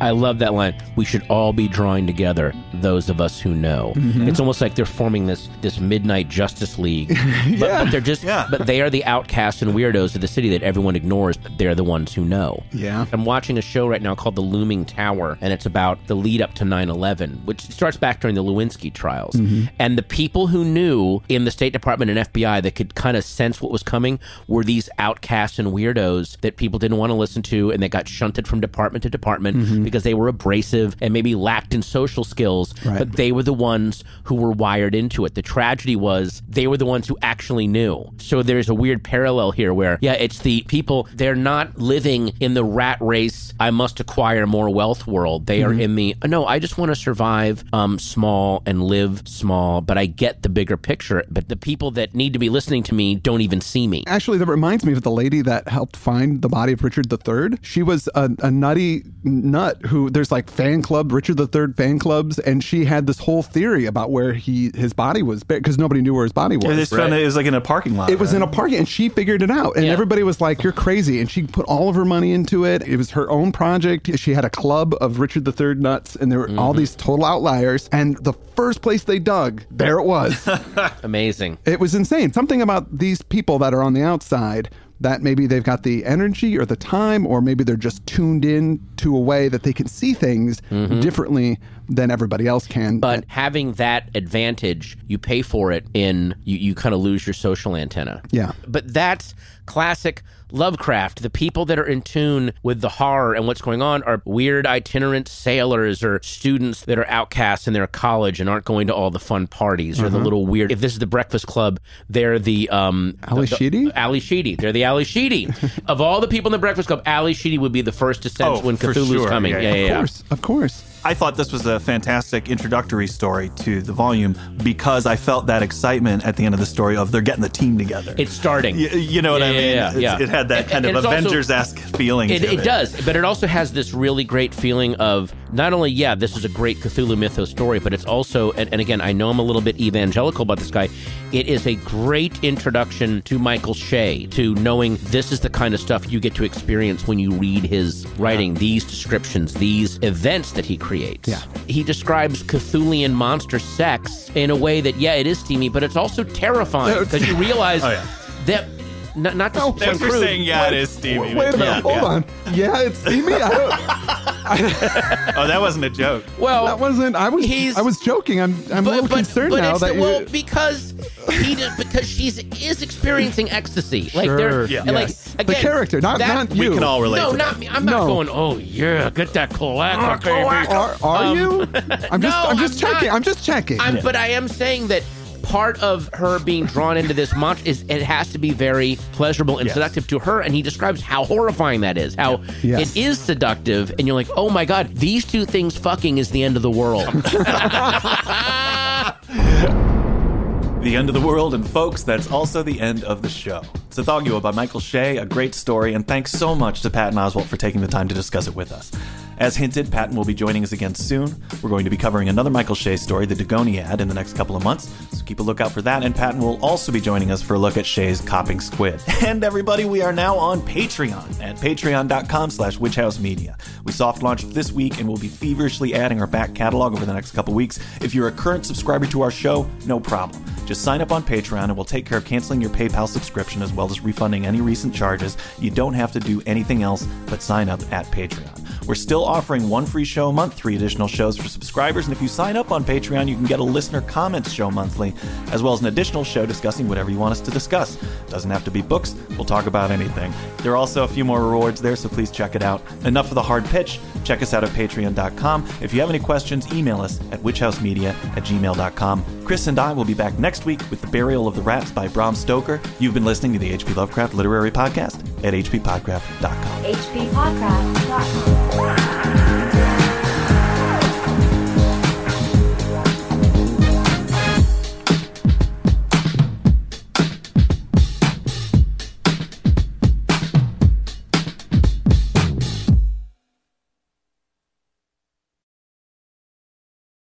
I 0.00 0.10
love 0.10 0.38
that 0.40 0.52
line. 0.54 0.74
We 0.96 1.04
should 1.04 1.24
all 1.28 1.52
be 1.52 1.68
drawing 1.68 2.06
together, 2.06 2.52
those 2.74 3.08
of 3.08 3.20
us 3.20 3.40
who 3.40 3.54
know. 3.54 3.92
Mm-hmm. 3.96 4.28
It's 4.28 4.40
almost 4.40 4.60
like 4.60 4.74
they're 4.74 4.84
forming 4.84 5.26
this 5.26 5.48
this 5.62 5.80
midnight 5.80 6.28
Justice 6.28 6.78
League. 6.78 7.08
but, 7.58 7.60
but 7.84 7.90
they're 7.90 8.00
just 8.00 8.22
Yeah. 8.22 8.46
but 8.50 8.66
they 8.66 8.80
are 8.82 8.90
the 8.90 9.04
outcasts 9.04 9.62
and 9.62 9.72
weirdos 9.74 10.14
of 10.14 10.20
the 10.20 10.28
city 10.28 10.50
that 10.50 10.62
everyone 10.62 10.96
ignores, 10.96 11.36
but 11.36 11.56
they're 11.58 11.74
the 11.74 11.84
ones 11.84 12.12
who 12.14 12.24
know. 12.24 12.62
Yeah. 12.72 13.06
I'm 13.12 13.24
watching 13.24 13.58
a 13.58 13.62
show 13.62 13.86
right 13.86 14.02
now 14.02 14.14
called 14.14 14.36
The 14.36 14.42
Looming 14.42 14.84
Tower, 14.84 15.38
and 15.40 15.52
it's 15.52 15.66
about 15.66 15.98
the 16.06 16.14
lead 16.14 16.42
up 16.42 16.54
to 16.54 16.64
9 16.64 16.88
11, 16.90 17.42
which 17.44 17.60
starts 17.62 17.96
back 17.96 18.20
during 18.20 18.34
the 18.34 18.44
Lewinsky 18.44 18.92
trials. 18.92 19.36
And 19.78 19.96
the 19.98 20.02
people 20.02 20.46
who 20.48 20.64
knew 20.64 21.22
in 21.28 21.44
the 21.44 21.50
State 21.50 21.72
Department 21.72 22.10
and 22.10 22.20
FBI 22.20 22.62
that 22.62 22.74
could 22.74 22.94
kind 22.94 23.16
of 23.16 23.24
sense 23.24 23.60
what 23.62 23.72
was 23.72 23.82
coming 23.82 24.18
were 24.48 24.64
these 24.64 24.88
outcasts 24.98 25.58
and 25.58 25.68
weirdos 25.68 26.40
that 26.40 26.56
people 26.56 26.78
didn't 26.78 26.98
want 26.98 27.10
to 27.10 27.14
listen 27.14 27.42
to, 27.42 27.70
and 27.70 27.82
they 27.82 27.88
got 27.88 28.08
shunted 28.08 28.46
from 28.46 28.60
department 28.60 29.02
to 29.02 29.10
department 29.10 29.56
because 29.86 30.02
they 30.02 30.14
were 30.14 30.26
abrasive 30.26 30.96
and 31.00 31.12
maybe 31.12 31.34
lacked 31.36 31.72
in 31.72 31.80
social 31.80 32.24
skills, 32.24 32.74
Right. 32.84 32.98
but 32.98 33.12
they 33.12 33.30
were 33.30 33.44
the 33.44 33.52
ones 33.54 34.02
who 34.24 34.34
were 34.34 34.50
wired 34.50 34.94
into 34.96 35.24
it. 35.24 35.36
The 35.36 35.42
tragedy 35.42 35.94
was 35.94 36.42
they 36.48 36.66
were 36.66 36.76
the 36.76 36.84
ones 36.86 37.06
who 37.06 37.16
actually 37.22 37.68
knew. 37.68 38.04
So 38.18 38.42
there's 38.42 38.68
a 38.68 38.74
weird 38.74 39.04
parallel 39.04 39.52
here 39.52 39.72
where, 39.72 39.98
yeah, 40.02 40.14
it's 40.14 40.40
the 40.40 40.62
people, 40.62 41.06
they're 41.14 41.36
not 41.36 41.78
living 41.78 42.32
in 42.40 42.54
the 42.54 42.64
rat 42.64 42.98
race, 43.00 43.52
I 43.60 43.70
must 43.70 44.00
acquire 44.00 44.44
more 44.46 44.68
wealth 44.70 45.06
world. 45.06 45.46
They 45.46 45.62
are 45.62 45.72
in 45.72 45.94
the, 45.94 46.16
no, 46.24 46.44
I 46.46 46.58
just 46.58 46.78
want 46.78 46.90
to 46.90 46.96
survive 46.96 47.62
um, 47.72 47.98
small 48.00 48.62
and 48.66 48.82
live 48.82 49.22
small, 49.26 49.80
but 49.80 49.96
I 49.96 50.06
get 50.06 50.42
the 50.42 50.48
bigger 50.48 50.76
picture. 50.76 51.22
But 51.30 51.48
the 51.48 51.56
people 51.56 51.92
that 51.92 52.12
need 52.14 52.32
to 52.32 52.38
be 52.40 52.48
listening 52.48 52.82
to 52.84 52.94
me 52.94 53.14
don't 53.14 53.40
even 53.40 53.60
see 53.60 53.86
me. 53.86 54.02
Actually, 54.08 54.38
that 54.38 54.46
reminds 54.46 54.84
me 54.84 54.92
of 54.92 55.02
the 55.02 55.10
lady 55.12 55.42
that 55.42 55.68
helped 55.68 55.96
find 55.96 56.42
the 56.42 56.48
body 56.48 56.72
of 56.72 56.82
Richard 56.82 57.06
III. 57.12 57.58
She 57.62 57.82
was 57.82 58.08
a, 58.14 58.28
a 58.42 58.50
nutty 58.50 59.04
nut 59.22 59.75
who 59.86 60.10
there's 60.10 60.32
like 60.32 60.50
fan 60.50 60.82
club, 60.82 61.12
Richard 61.12 61.38
III 61.38 61.72
fan 61.74 61.98
clubs, 61.98 62.38
and 62.38 62.62
she 62.62 62.84
had 62.84 63.06
this 63.06 63.18
whole 63.18 63.42
theory 63.42 63.86
about 63.86 64.10
where 64.10 64.32
he 64.32 64.70
his 64.74 64.92
body 64.92 65.22
was 65.22 65.42
because 65.44 65.78
nobody 65.78 66.00
knew 66.00 66.14
where 66.14 66.24
his 66.24 66.32
body 66.32 66.56
was. 66.56 66.66
Yeah, 66.66 66.74
they 66.74 66.84
found 66.84 67.14
it, 67.14 67.22
it 67.22 67.24
was 67.24 67.36
like 67.36 67.46
in 67.46 67.54
a 67.54 67.60
parking 67.60 67.96
lot. 67.96 68.10
It 68.10 68.18
was 68.18 68.30
right? 68.30 68.36
in 68.36 68.42
a 68.42 68.46
parking, 68.46 68.78
and 68.78 68.88
she 68.88 69.08
figured 69.08 69.42
it 69.42 69.50
out. 69.50 69.76
And 69.76 69.86
Yeah. 69.86 69.92
everybody 69.92 70.22
was 70.22 70.40
like, 70.40 70.62
"You're 70.62 70.72
crazy!" 70.72 71.20
And 71.20 71.30
she 71.30 71.42
put 71.42 71.66
all 71.66 71.88
of 71.88 71.96
her 71.96 72.04
money 72.04 72.32
into 72.32 72.64
it. 72.64 72.82
It 72.86 72.96
was 72.96 73.10
her 73.10 73.30
own 73.30 73.52
project. 73.52 74.10
She 74.18 74.34
had 74.34 74.44
a 74.44 74.50
club 74.50 74.94
of 75.00 75.18
Richard 75.18 75.46
III 75.46 75.74
nuts, 75.74 76.16
and 76.16 76.30
there 76.30 76.38
were 76.38 76.50
all 76.56 76.72
mm-hmm. 76.72 76.78
these 76.78 76.94
total 76.94 77.24
outliers. 77.24 77.88
And 77.92 78.16
the 78.18 78.32
first 78.54 78.82
place 78.82 79.04
they 79.04 79.18
dug, 79.18 79.62
there 79.70 79.98
it 79.98 80.04
was. 80.04 80.48
Amazing. 81.02 81.58
it 81.64 81.80
was 81.80 81.94
insane. 81.94 82.32
Something 82.32 82.62
about 82.62 82.98
these 82.98 83.22
people 83.22 83.58
that 83.60 83.74
are 83.74 83.82
on 83.82 83.92
the 83.92 84.02
outside 84.02 84.70
that 85.00 85.22
maybe 85.22 85.46
they've 85.46 85.64
got 85.64 85.82
the 85.82 86.04
energy 86.04 86.56
or 86.56 86.64
the 86.64 86.76
time, 86.76 87.26
or 87.26 87.40
maybe 87.40 87.64
they're 87.64 87.76
just 87.76 88.06
tuned 88.06 88.44
in 88.44 88.80
to 88.96 89.16
a 89.16 89.20
way 89.20 89.48
that 89.48 89.62
they 89.62 89.72
can 89.72 89.86
see 89.86 90.14
things 90.14 90.60
mm-hmm. 90.70 91.00
differently 91.00 91.58
than 91.88 92.10
everybody 92.10 92.46
else 92.46 92.66
can. 92.66 92.98
But 93.00 93.24
having 93.28 93.72
that 93.74 94.10
advantage, 94.14 94.96
you 95.08 95.18
pay 95.18 95.42
for 95.42 95.72
it 95.72 95.86
in 95.94 96.34
you, 96.44 96.56
you 96.56 96.74
kind 96.74 96.94
of 96.94 97.00
lose 97.00 97.26
your 97.26 97.34
social 97.34 97.76
antenna. 97.76 98.22
Yeah. 98.30 98.52
But 98.66 98.92
that's 98.92 99.34
classic 99.66 100.22
Lovecraft. 100.52 101.22
The 101.22 101.30
people 101.30 101.64
that 101.64 101.76
are 101.78 101.84
in 101.84 102.02
tune 102.02 102.52
with 102.62 102.80
the 102.80 102.88
horror 102.88 103.34
and 103.34 103.48
what's 103.48 103.60
going 103.60 103.82
on 103.82 104.04
are 104.04 104.22
weird 104.24 104.64
itinerant 104.64 105.26
sailors 105.26 106.04
or 106.04 106.20
students 106.22 106.84
that 106.84 106.98
are 107.00 107.06
outcasts 107.08 107.66
in 107.66 107.74
their 107.74 107.88
college 107.88 108.38
and 108.38 108.48
aren't 108.48 108.64
going 108.64 108.86
to 108.86 108.94
all 108.94 109.10
the 109.10 109.18
fun 109.18 109.48
parties 109.48 110.00
or 110.00 110.08
the 110.08 110.20
little 110.20 110.46
weird. 110.46 110.70
If 110.70 110.80
this 110.80 110.92
is 110.92 111.00
the 111.00 111.06
Breakfast 111.06 111.48
Club, 111.48 111.80
they're 112.08 112.38
the 112.38 112.68
um 112.70 113.18
Ally 113.24 113.40
the- 113.46 113.56
Sheedy? 113.56 113.90
Ally 113.96 114.20
Sheedy. 114.20 114.54
They're 114.54 114.70
the 114.72 114.84
Ally 114.84 115.02
Sheedy. 115.02 115.48
of 115.88 116.00
all 116.00 116.20
the 116.20 116.28
people 116.28 116.48
in 116.48 116.52
the 116.52 116.58
Breakfast 116.58 116.86
Club, 116.86 117.02
Ally 117.04 117.32
Sheedy 117.32 117.58
would 117.58 117.72
be 117.72 117.82
the 117.82 117.90
first 117.92 118.22
to 118.22 118.28
sense 118.28 118.60
Oh, 118.60 118.64
when 118.64 118.76
Cthulhu's 118.76 119.08
sure. 119.08 119.28
coming. 119.28 119.50
Yeah, 119.52 119.60
Yeah, 119.62 119.74
yeah. 119.74 119.74
yeah, 119.74 119.82
of 119.82 119.88
yeah. 119.90 119.96
course, 119.98 120.24
of 120.30 120.42
course. 120.42 120.95
I 121.06 121.14
thought 121.14 121.36
this 121.36 121.52
was 121.52 121.66
a 121.66 121.78
fantastic 121.78 122.48
introductory 122.48 123.06
story 123.06 123.50
to 123.58 123.80
the 123.80 123.92
volume 123.92 124.36
because 124.64 125.06
I 125.06 125.14
felt 125.14 125.46
that 125.46 125.62
excitement 125.62 126.26
at 126.26 126.34
the 126.34 126.44
end 126.44 126.52
of 126.52 126.58
the 126.58 126.66
story 126.66 126.96
of 126.96 127.12
they're 127.12 127.20
getting 127.20 127.42
the 127.42 127.48
team 127.48 127.78
together. 127.78 128.12
It's 128.18 128.32
starting. 128.32 128.74
Y- 128.74 128.88
you 128.92 129.22
know 129.22 129.30
what 129.30 129.40
Yeah, 129.40 129.46
I 129.46 129.52
mean? 129.52 129.70
yeah, 129.76 129.96
yeah. 129.96 130.18
It 130.20 130.28
had 130.28 130.48
that 130.48 130.68
kind 130.68 130.84
and 130.84 130.96
of 130.96 131.04
Avengers 131.04 131.48
esque 131.48 131.78
feeling. 131.78 132.30
It, 132.30 132.40
to 132.42 132.52
it 132.54 132.64
does, 132.64 133.00
but 133.06 133.14
it 133.14 133.24
also 133.24 133.46
has 133.46 133.72
this 133.72 133.94
really 133.94 134.24
great 134.24 134.52
feeling 134.52 134.96
of 134.96 135.32
not 135.52 135.72
only, 135.72 135.92
yeah, 135.92 136.16
this 136.16 136.36
is 136.36 136.44
a 136.44 136.48
great 136.48 136.78
Cthulhu 136.78 137.16
mythos 137.16 137.50
story, 137.50 137.78
but 137.78 137.94
it's 137.94 138.04
also, 138.04 138.50
and, 138.52 138.68
and 138.72 138.80
again, 138.80 139.00
I 139.00 139.12
know 139.12 139.30
I'm 139.30 139.38
a 139.38 139.42
little 139.44 139.62
bit 139.62 139.78
evangelical 139.78 140.42
about 140.42 140.58
this 140.58 140.72
guy. 140.72 140.88
It 141.30 141.46
is 141.46 141.68
a 141.68 141.76
great 141.76 142.42
introduction 142.42 143.22
to 143.22 143.38
Michael 143.38 143.74
Shea, 143.74 144.26
to 144.26 144.56
knowing 144.56 144.96
this 145.02 145.30
is 145.30 145.38
the 145.38 145.50
kind 145.50 145.72
of 145.72 145.78
stuff 145.78 146.10
you 146.10 146.18
get 146.18 146.34
to 146.34 146.42
experience 146.42 147.06
when 147.06 147.20
you 147.20 147.30
read 147.30 147.62
his 147.62 148.08
writing, 148.18 148.54
these 148.54 148.82
descriptions, 148.82 149.54
these 149.54 150.00
events 150.02 150.50
that 150.52 150.64
he 150.64 150.76
creates. 150.76 150.95
Yeah. 151.26 151.42
He 151.66 151.82
describes 151.82 152.42
Cthulian 152.42 153.12
monster 153.12 153.58
sex 153.58 154.30
in 154.34 154.50
a 154.50 154.56
way 154.56 154.80
that, 154.80 154.96
yeah, 154.96 155.14
it 155.14 155.26
is 155.26 155.38
steamy, 155.38 155.68
but 155.68 155.82
it's 155.82 155.96
also 155.96 156.24
terrifying 156.24 156.94
oh, 156.98 157.04
because 157.04 157.26
you 157.26 157.34
realize 157.36 157.82
Oh, 157.84 157.90
yeah. 157.90 158.06
that. 158.46 158.64
Not, 159.16 159.34
not 159.34 159.54
to 159.54 159.62
Oh, 159.62 159.76
sound 159.76 159.98
for 159.98 160.08
crude, 160.10 160.20
saying, 160.20 160.42
yeah, 160.42 160.66
it 160.68 160.74
is 160.74 160.90
Stevie. 160.90 161.18
Wait 161.18 161.32
a 161.32 161.36
minute, 161.56 161.58
Yeah, 161.60 161.80
hold 161.80 161.94
yeah. 161.96 162.04
on. 162.04 162.24
Yeah, 162.52 162.80
it's 162.82 162.98
steamy. 162.98 163.32
I 163.32 163.48
don't. 163.48 163.72
oh, 165.36 165.46
that 165.48 165.58
wasn't 165.60 165.84
a 165.86 165.90
joke. 165.90 166.22
Well, 166.38 166.66
That 166.66 166.78
wasn't. 166.78 167.16
I 167.16 167.28
was. 167.30 167.44
He's- 167.44 167.76
I 167.76 167.80
was 167.80 167.98
joking. 167.98 168.40
I'm. 168.40 168.54
I'm 168.72 168.86
a 168.86 168.90
little 168.90 169.08
concerned 169.08 169.52
now 169.54 169.72
it's 169.72 169.80
that 169.80 169.94
the, 169.94 170.00
well 170.00 170.20
you. 170.20 170.28
because 170.28 170.92
he 171.30 171.54
did, 171.54 171.72
because 171.78 172.06
she's 172.08 172.38
is 172.38 172.82
experiencing 172.82 173.50
ecstasy. 173.50 174.10
Like 174.14 174.26
Sure, 174.26 174.36
they're 174.36 174.66
yeah. 174.66 174.82
like 174.82 175.08
yes. 175.08 175.34
again, 175.34 175.46
the 175.46 175.54
character, 175.54 176.00
not 176.00 176.18
that- 176.18 176.48
not 176.48 176.54
you. 176.56 176.70
We 176.70 176.76
can 176.76 176.84
all 176.84 177.00
relate 177.02 177.18
No, 177.18 177.32
to 177.32 177.36
not 177.38 177.54
that. 177.54 177.58
me. 177.60 177.68
I'm 177.68 177.84
not 177.84 178.00
No. 178.02 178.06
going. 178.06 178.28
Oh 178.30 178.58
yeah, 178.58 179.10
get 179.10 179.32
that 179.32 179.50
cloaca, 179.50 180.18
baby. 180.22 180.44
Are, 180.44 180.96
are 181.02 181.24
um, 181.24 181.38
you? 181.38 181.62
I'm 182.12 182.20
just. 182.20 182.22
No, 182.22 182.44
I'm 182.50 182.58
just 182.58 182.84
I'm 182.84 182.92
checking. 182.92 183.08
not. 183.08 183.16
I'm 183.16 183.22
just 183.22 183.44
checking. 183.44 183.80
I'm, 183.80 184.00
But 184.02 184.14
I 184.14 184.28
am 184.28 184.46
saying 184.46 184.88
that 184.88 185.02
part 185.46 185.80
of 185.82 186.08
her 186.12 186.38
being 186.40 186.66
drawn 186.66 186.96
into 186.96 187.14
this 187.14 187.34
much 187.36 187.64
is 187.64 187.82
it 187.88 188.02
has 188.02 188.30
to 188.32 188.38
be 188.38 188.50
very 188.50 188.96
pleasurable 189.12 189.58
and 189.58 189.66
Yes. 189.66 189.74
seductive 189.74 190.06
to 190.08 190.18
her. 190.18 190.40
And 190.40 190.54
he 190.54 190.60
describes 190.62 191.00
how 191.00 191.24
horrifying 191.24 191.80
that 191.82 191.96
is, 191.96 192.14
how 192.16 192.42
Yes. 192.62 192.90
it 192.90 192.96
is 193.00 193.18
seductive. 193.18 193.90
And 193.98 194.06
you're 194.06 194.16
like, 194.16 194.28
oh 194.36 194.50
my 194.50 194.64
God, 194.64 194.94
these 194.96 195.24
two 195.24 195.44
things 195.44 195.76
fucking 195.76 196.18
is 196.18 196.30
the 196.30 196.42
end 196.42 196.56
of 196.56 196.62
the 196.62 196.70
world. 196.70 197.06
The 200.82 200.94
end 200.94 201.08
of 201.08 201.14
the 201.20 201.26
world, 201.26 201.52
and 201.54 201.68
folks, 201.68 202.04
that's 202.04 202.30
also 202.30 202.62
the 202.62 202.80
end 202.80 203.02
of 203.02 203.20
the 203.20 203.28
show. 203.28 203.62
Tsathoggua 203.90 204.40
by 204.40 204.52
Michael 204.52 204.78
Shea, 204.78 205.16
a 205.16 205.26
great 205.26 205.52
story, 205.52 205.94
and 205.94 206.06
thanks 206.06 206.30
so 206.30 206.54
much 206.54 206.82
to 206.82 206.90
Patton 206.90 207.18
Oswalt 207.18 207.46
for 207.46 207.56
taking 207.56 207.80
the 207.80 207.88
time 207.88 208.06
to 208.06 208.14
discuss 208.14 208.46
it 208.46 208.54
with 208.54 208.70
us. 208.70 208.92
As 209.38 209.56
hinted, 209.56 209.90
Patton 209.92 210.16
will 210.16 210.24
be 210.24 210.34
joining 210.34 210.64
us 210.64 210.72
again 210.72 210.94
soon. 210.94 211.34
We're 211.62 211.70
going 211.70 211.84
to 211.84 211.90
be 211.90 211.96
covering 211.96 212.28
another 212.28 212.50
Michael 212.50 212.74
Shea 212.74 212.96
story, 212.96 213.26
the 213.26 213.34
Dagoniad, 213.34 214.00
in 214.00 214.08
the 214.08 214.14
next 214.14 214.34
couple 214.34 214.56
of 214.56 214.64
months, 214.64 214.88
so 215.16 215.24
keep 215.24 215.40
a 215.40 215.42
lookout 215.42 215.72
for 215.72 215.82
that, 215.82 216.02
and 216.02 216.14
Patton 216.14 216.40
will 216.40 216.58
also 216.64 216.90
be 216.90 217.00
joining 217.00 217.30
us 217.30 217.42
for 217.42 217.54
a 217.54 217.58
look 217.58 217.76
at 217.76 217.84
Shea's 217.84 218.20
Copping 218.20 218.60
Squid. 218.60 219.02
And 219.26 219.42
everybody, 219.42 219.84
we 219.86 220.02
are 220.02 220.12
now 220.12 220.36
on 220.36 220.60
Patreon 220.60 221.42
at 221.42 221.56
patreon.com 221.56 222.50
slash 222.50 222.78
witchhousemedia. 222.78 223.58
We 223.84 223.90
soft 223.90 224.22
launched 224.22 224.52
this 224.54 224.70
week 224.70 225.00
and 225.00 225.08
we'll 225.08 225.16
be 225.16 225.26
feverishly 225.26 225.94
adding 225.94 226.20
our 226.20 226.28
back 226.28 226.54
catalog 226.54 226.92
over 226.92 227.04
the 227.04 227.12
next 227.12 227.32
couple 227.32 227.54
weeks. 227.54 227.80
If 228.00 228.14
you're 228.14 228.28
a 228.28 228.32
current 228.32 228.64
subscriber 228.64 229.06
to 229.06 229.22
our 229.22 229.32
show, 229.32 229.68
no 229.84 229.98
problem. 229.98 230.44
Just 230.64 230.82
sign 230.82 231.00
up 231.00 231.10
on 231.10 231.24
Patreon 231.24 231.64
and 231.64 231.76
we'll 231.76 231.84
take 231.84 232.06
care 232.06 232.18
of 232.18 232.24
canceling 232.24 232.60
your 232.60 232.70
PayPal 232.70 233.08
subscription 233.08 233.62
as 233.62 233.72
well 233.72 233.90
as 233.90 234.00
refunding 234.00 234.46
any 234.46 234.60
recent 234.60 234.94
charges. 234.94 235.36
You 235.58 235.70
don't 235.70 235.94
have 235.94 236.12
to 236.12 236.20
do 236.20 236.40
anything 236.46 236.82
else 236.82 237.04
but 237.26 237.42
sign 237.42 237.68
up 237.68 237.80
at 237.92 238.06
Patreon. 238.06 238.55
We're 238.86 238.94
still 238.94 239.24
offering 239.24 239.68
one 239.68 239.84
free 239.86 240.04
show 240.04 240.28
a 240.28 240.32
month, 240.32 240.54
three 240.54 240.76
additional 240.76 241.08
shows 241.08 241.36
for 241.36 241.48
subscribers, 241.48 242.06
and 242.06 242.14
if 242.14 242.22
you 242.22 242.28
sign 242.28 242.56
up 242.56 242.70
on 242.70 242.84
Patreon, 242.84 243.28
you 243.28 243.34
can 243.34 243.44
get 243.44 243.58
a 243.58 243.64
listener 243.64 244.00
comments 244.02 244.52
show 244.52 244.70
monthly, 244.70 245.12
as 245.50 245.62
well 245.62 245.72
as 245.72 245.80
an 245.80 245.86
additional 245.86 246.22
show 246.24 246.46
discussing 246.46 246.88
whatever 246.88 247.10
you 247.10 247.18
want 247.18 247.32
us 247.32 247.40
to 247.40 247.50
discuss. 247.50 247.96
Doesn't 248.28 248.50
have 248.50 248.64
to 248.64 248.70
be 248.70 248.82
books, 248.82 249.14
we'll 249.30 249.44
talk 249.44 249.66
about 249.66 249.90
anything. 249.90 250.32
There 250.58 250.72
are 250.72 250.76
also 250.76 251.04
a 251.04 251.08
few 251.08 251.24
more 251.24 251.42
rewards 251.42 251.80
there, 251.82 251.96
so 251.96 252.08
please 252.08 252.30
check 252.30 252.54
it 252.54 252.62
out. 252.62 252.80
Enough 253.04 253.28
of 253.28 253.34
the 253.34 253.42
hard 253.42 253.64
pitch. 253.66 253.98
Check 254.24 254.42
us 254.42 254.54
out 254.54 254.64
at 254.64 254.70
patreon.com. 254.70 255.66
If 255.80 255.92
you 255.92 256.00
have 256.00 256.10
any 256.10 256.18
questions, 256.18 256.72
email 256.72 257.00
us 257.00 257.20
at 257.32 257.40
witchhousemedia 257.40 258.14
at 258.36 258.44
gmail.com. 258.44 259.24
Chris 259.44 259.66
and 259.68 259.78
I 259.78 259.92
will 259.92 260.04
be 260.04 260.14
back 260.14 260.38
next 260.38 260.64
week 260.64 260.80
with 260.90 261.00
The 261.00 261.06
Burial 261.06 261.46
of 261.46 261.54
the 261.54 261.62
Rats 261.62 261.90
by 261.92 262.08
Bram 262.08 262.34
Stoker. 262.34 262.80
You've 262.98 263.14
been 263.14 263.24
listening 263.24 263.52
to 263.52 263.58
the 263.58 263.70
H.P. 263.70 263.94
Lovecraft 263.94 264.34
Literary 264.34 264.70
Podcast 264.72 265.20
at 265.44 265.54
hppodcraft.com. 265.54 266.84
hppodcraft.com. 266.84 268.75
Wow. 268.76 269.45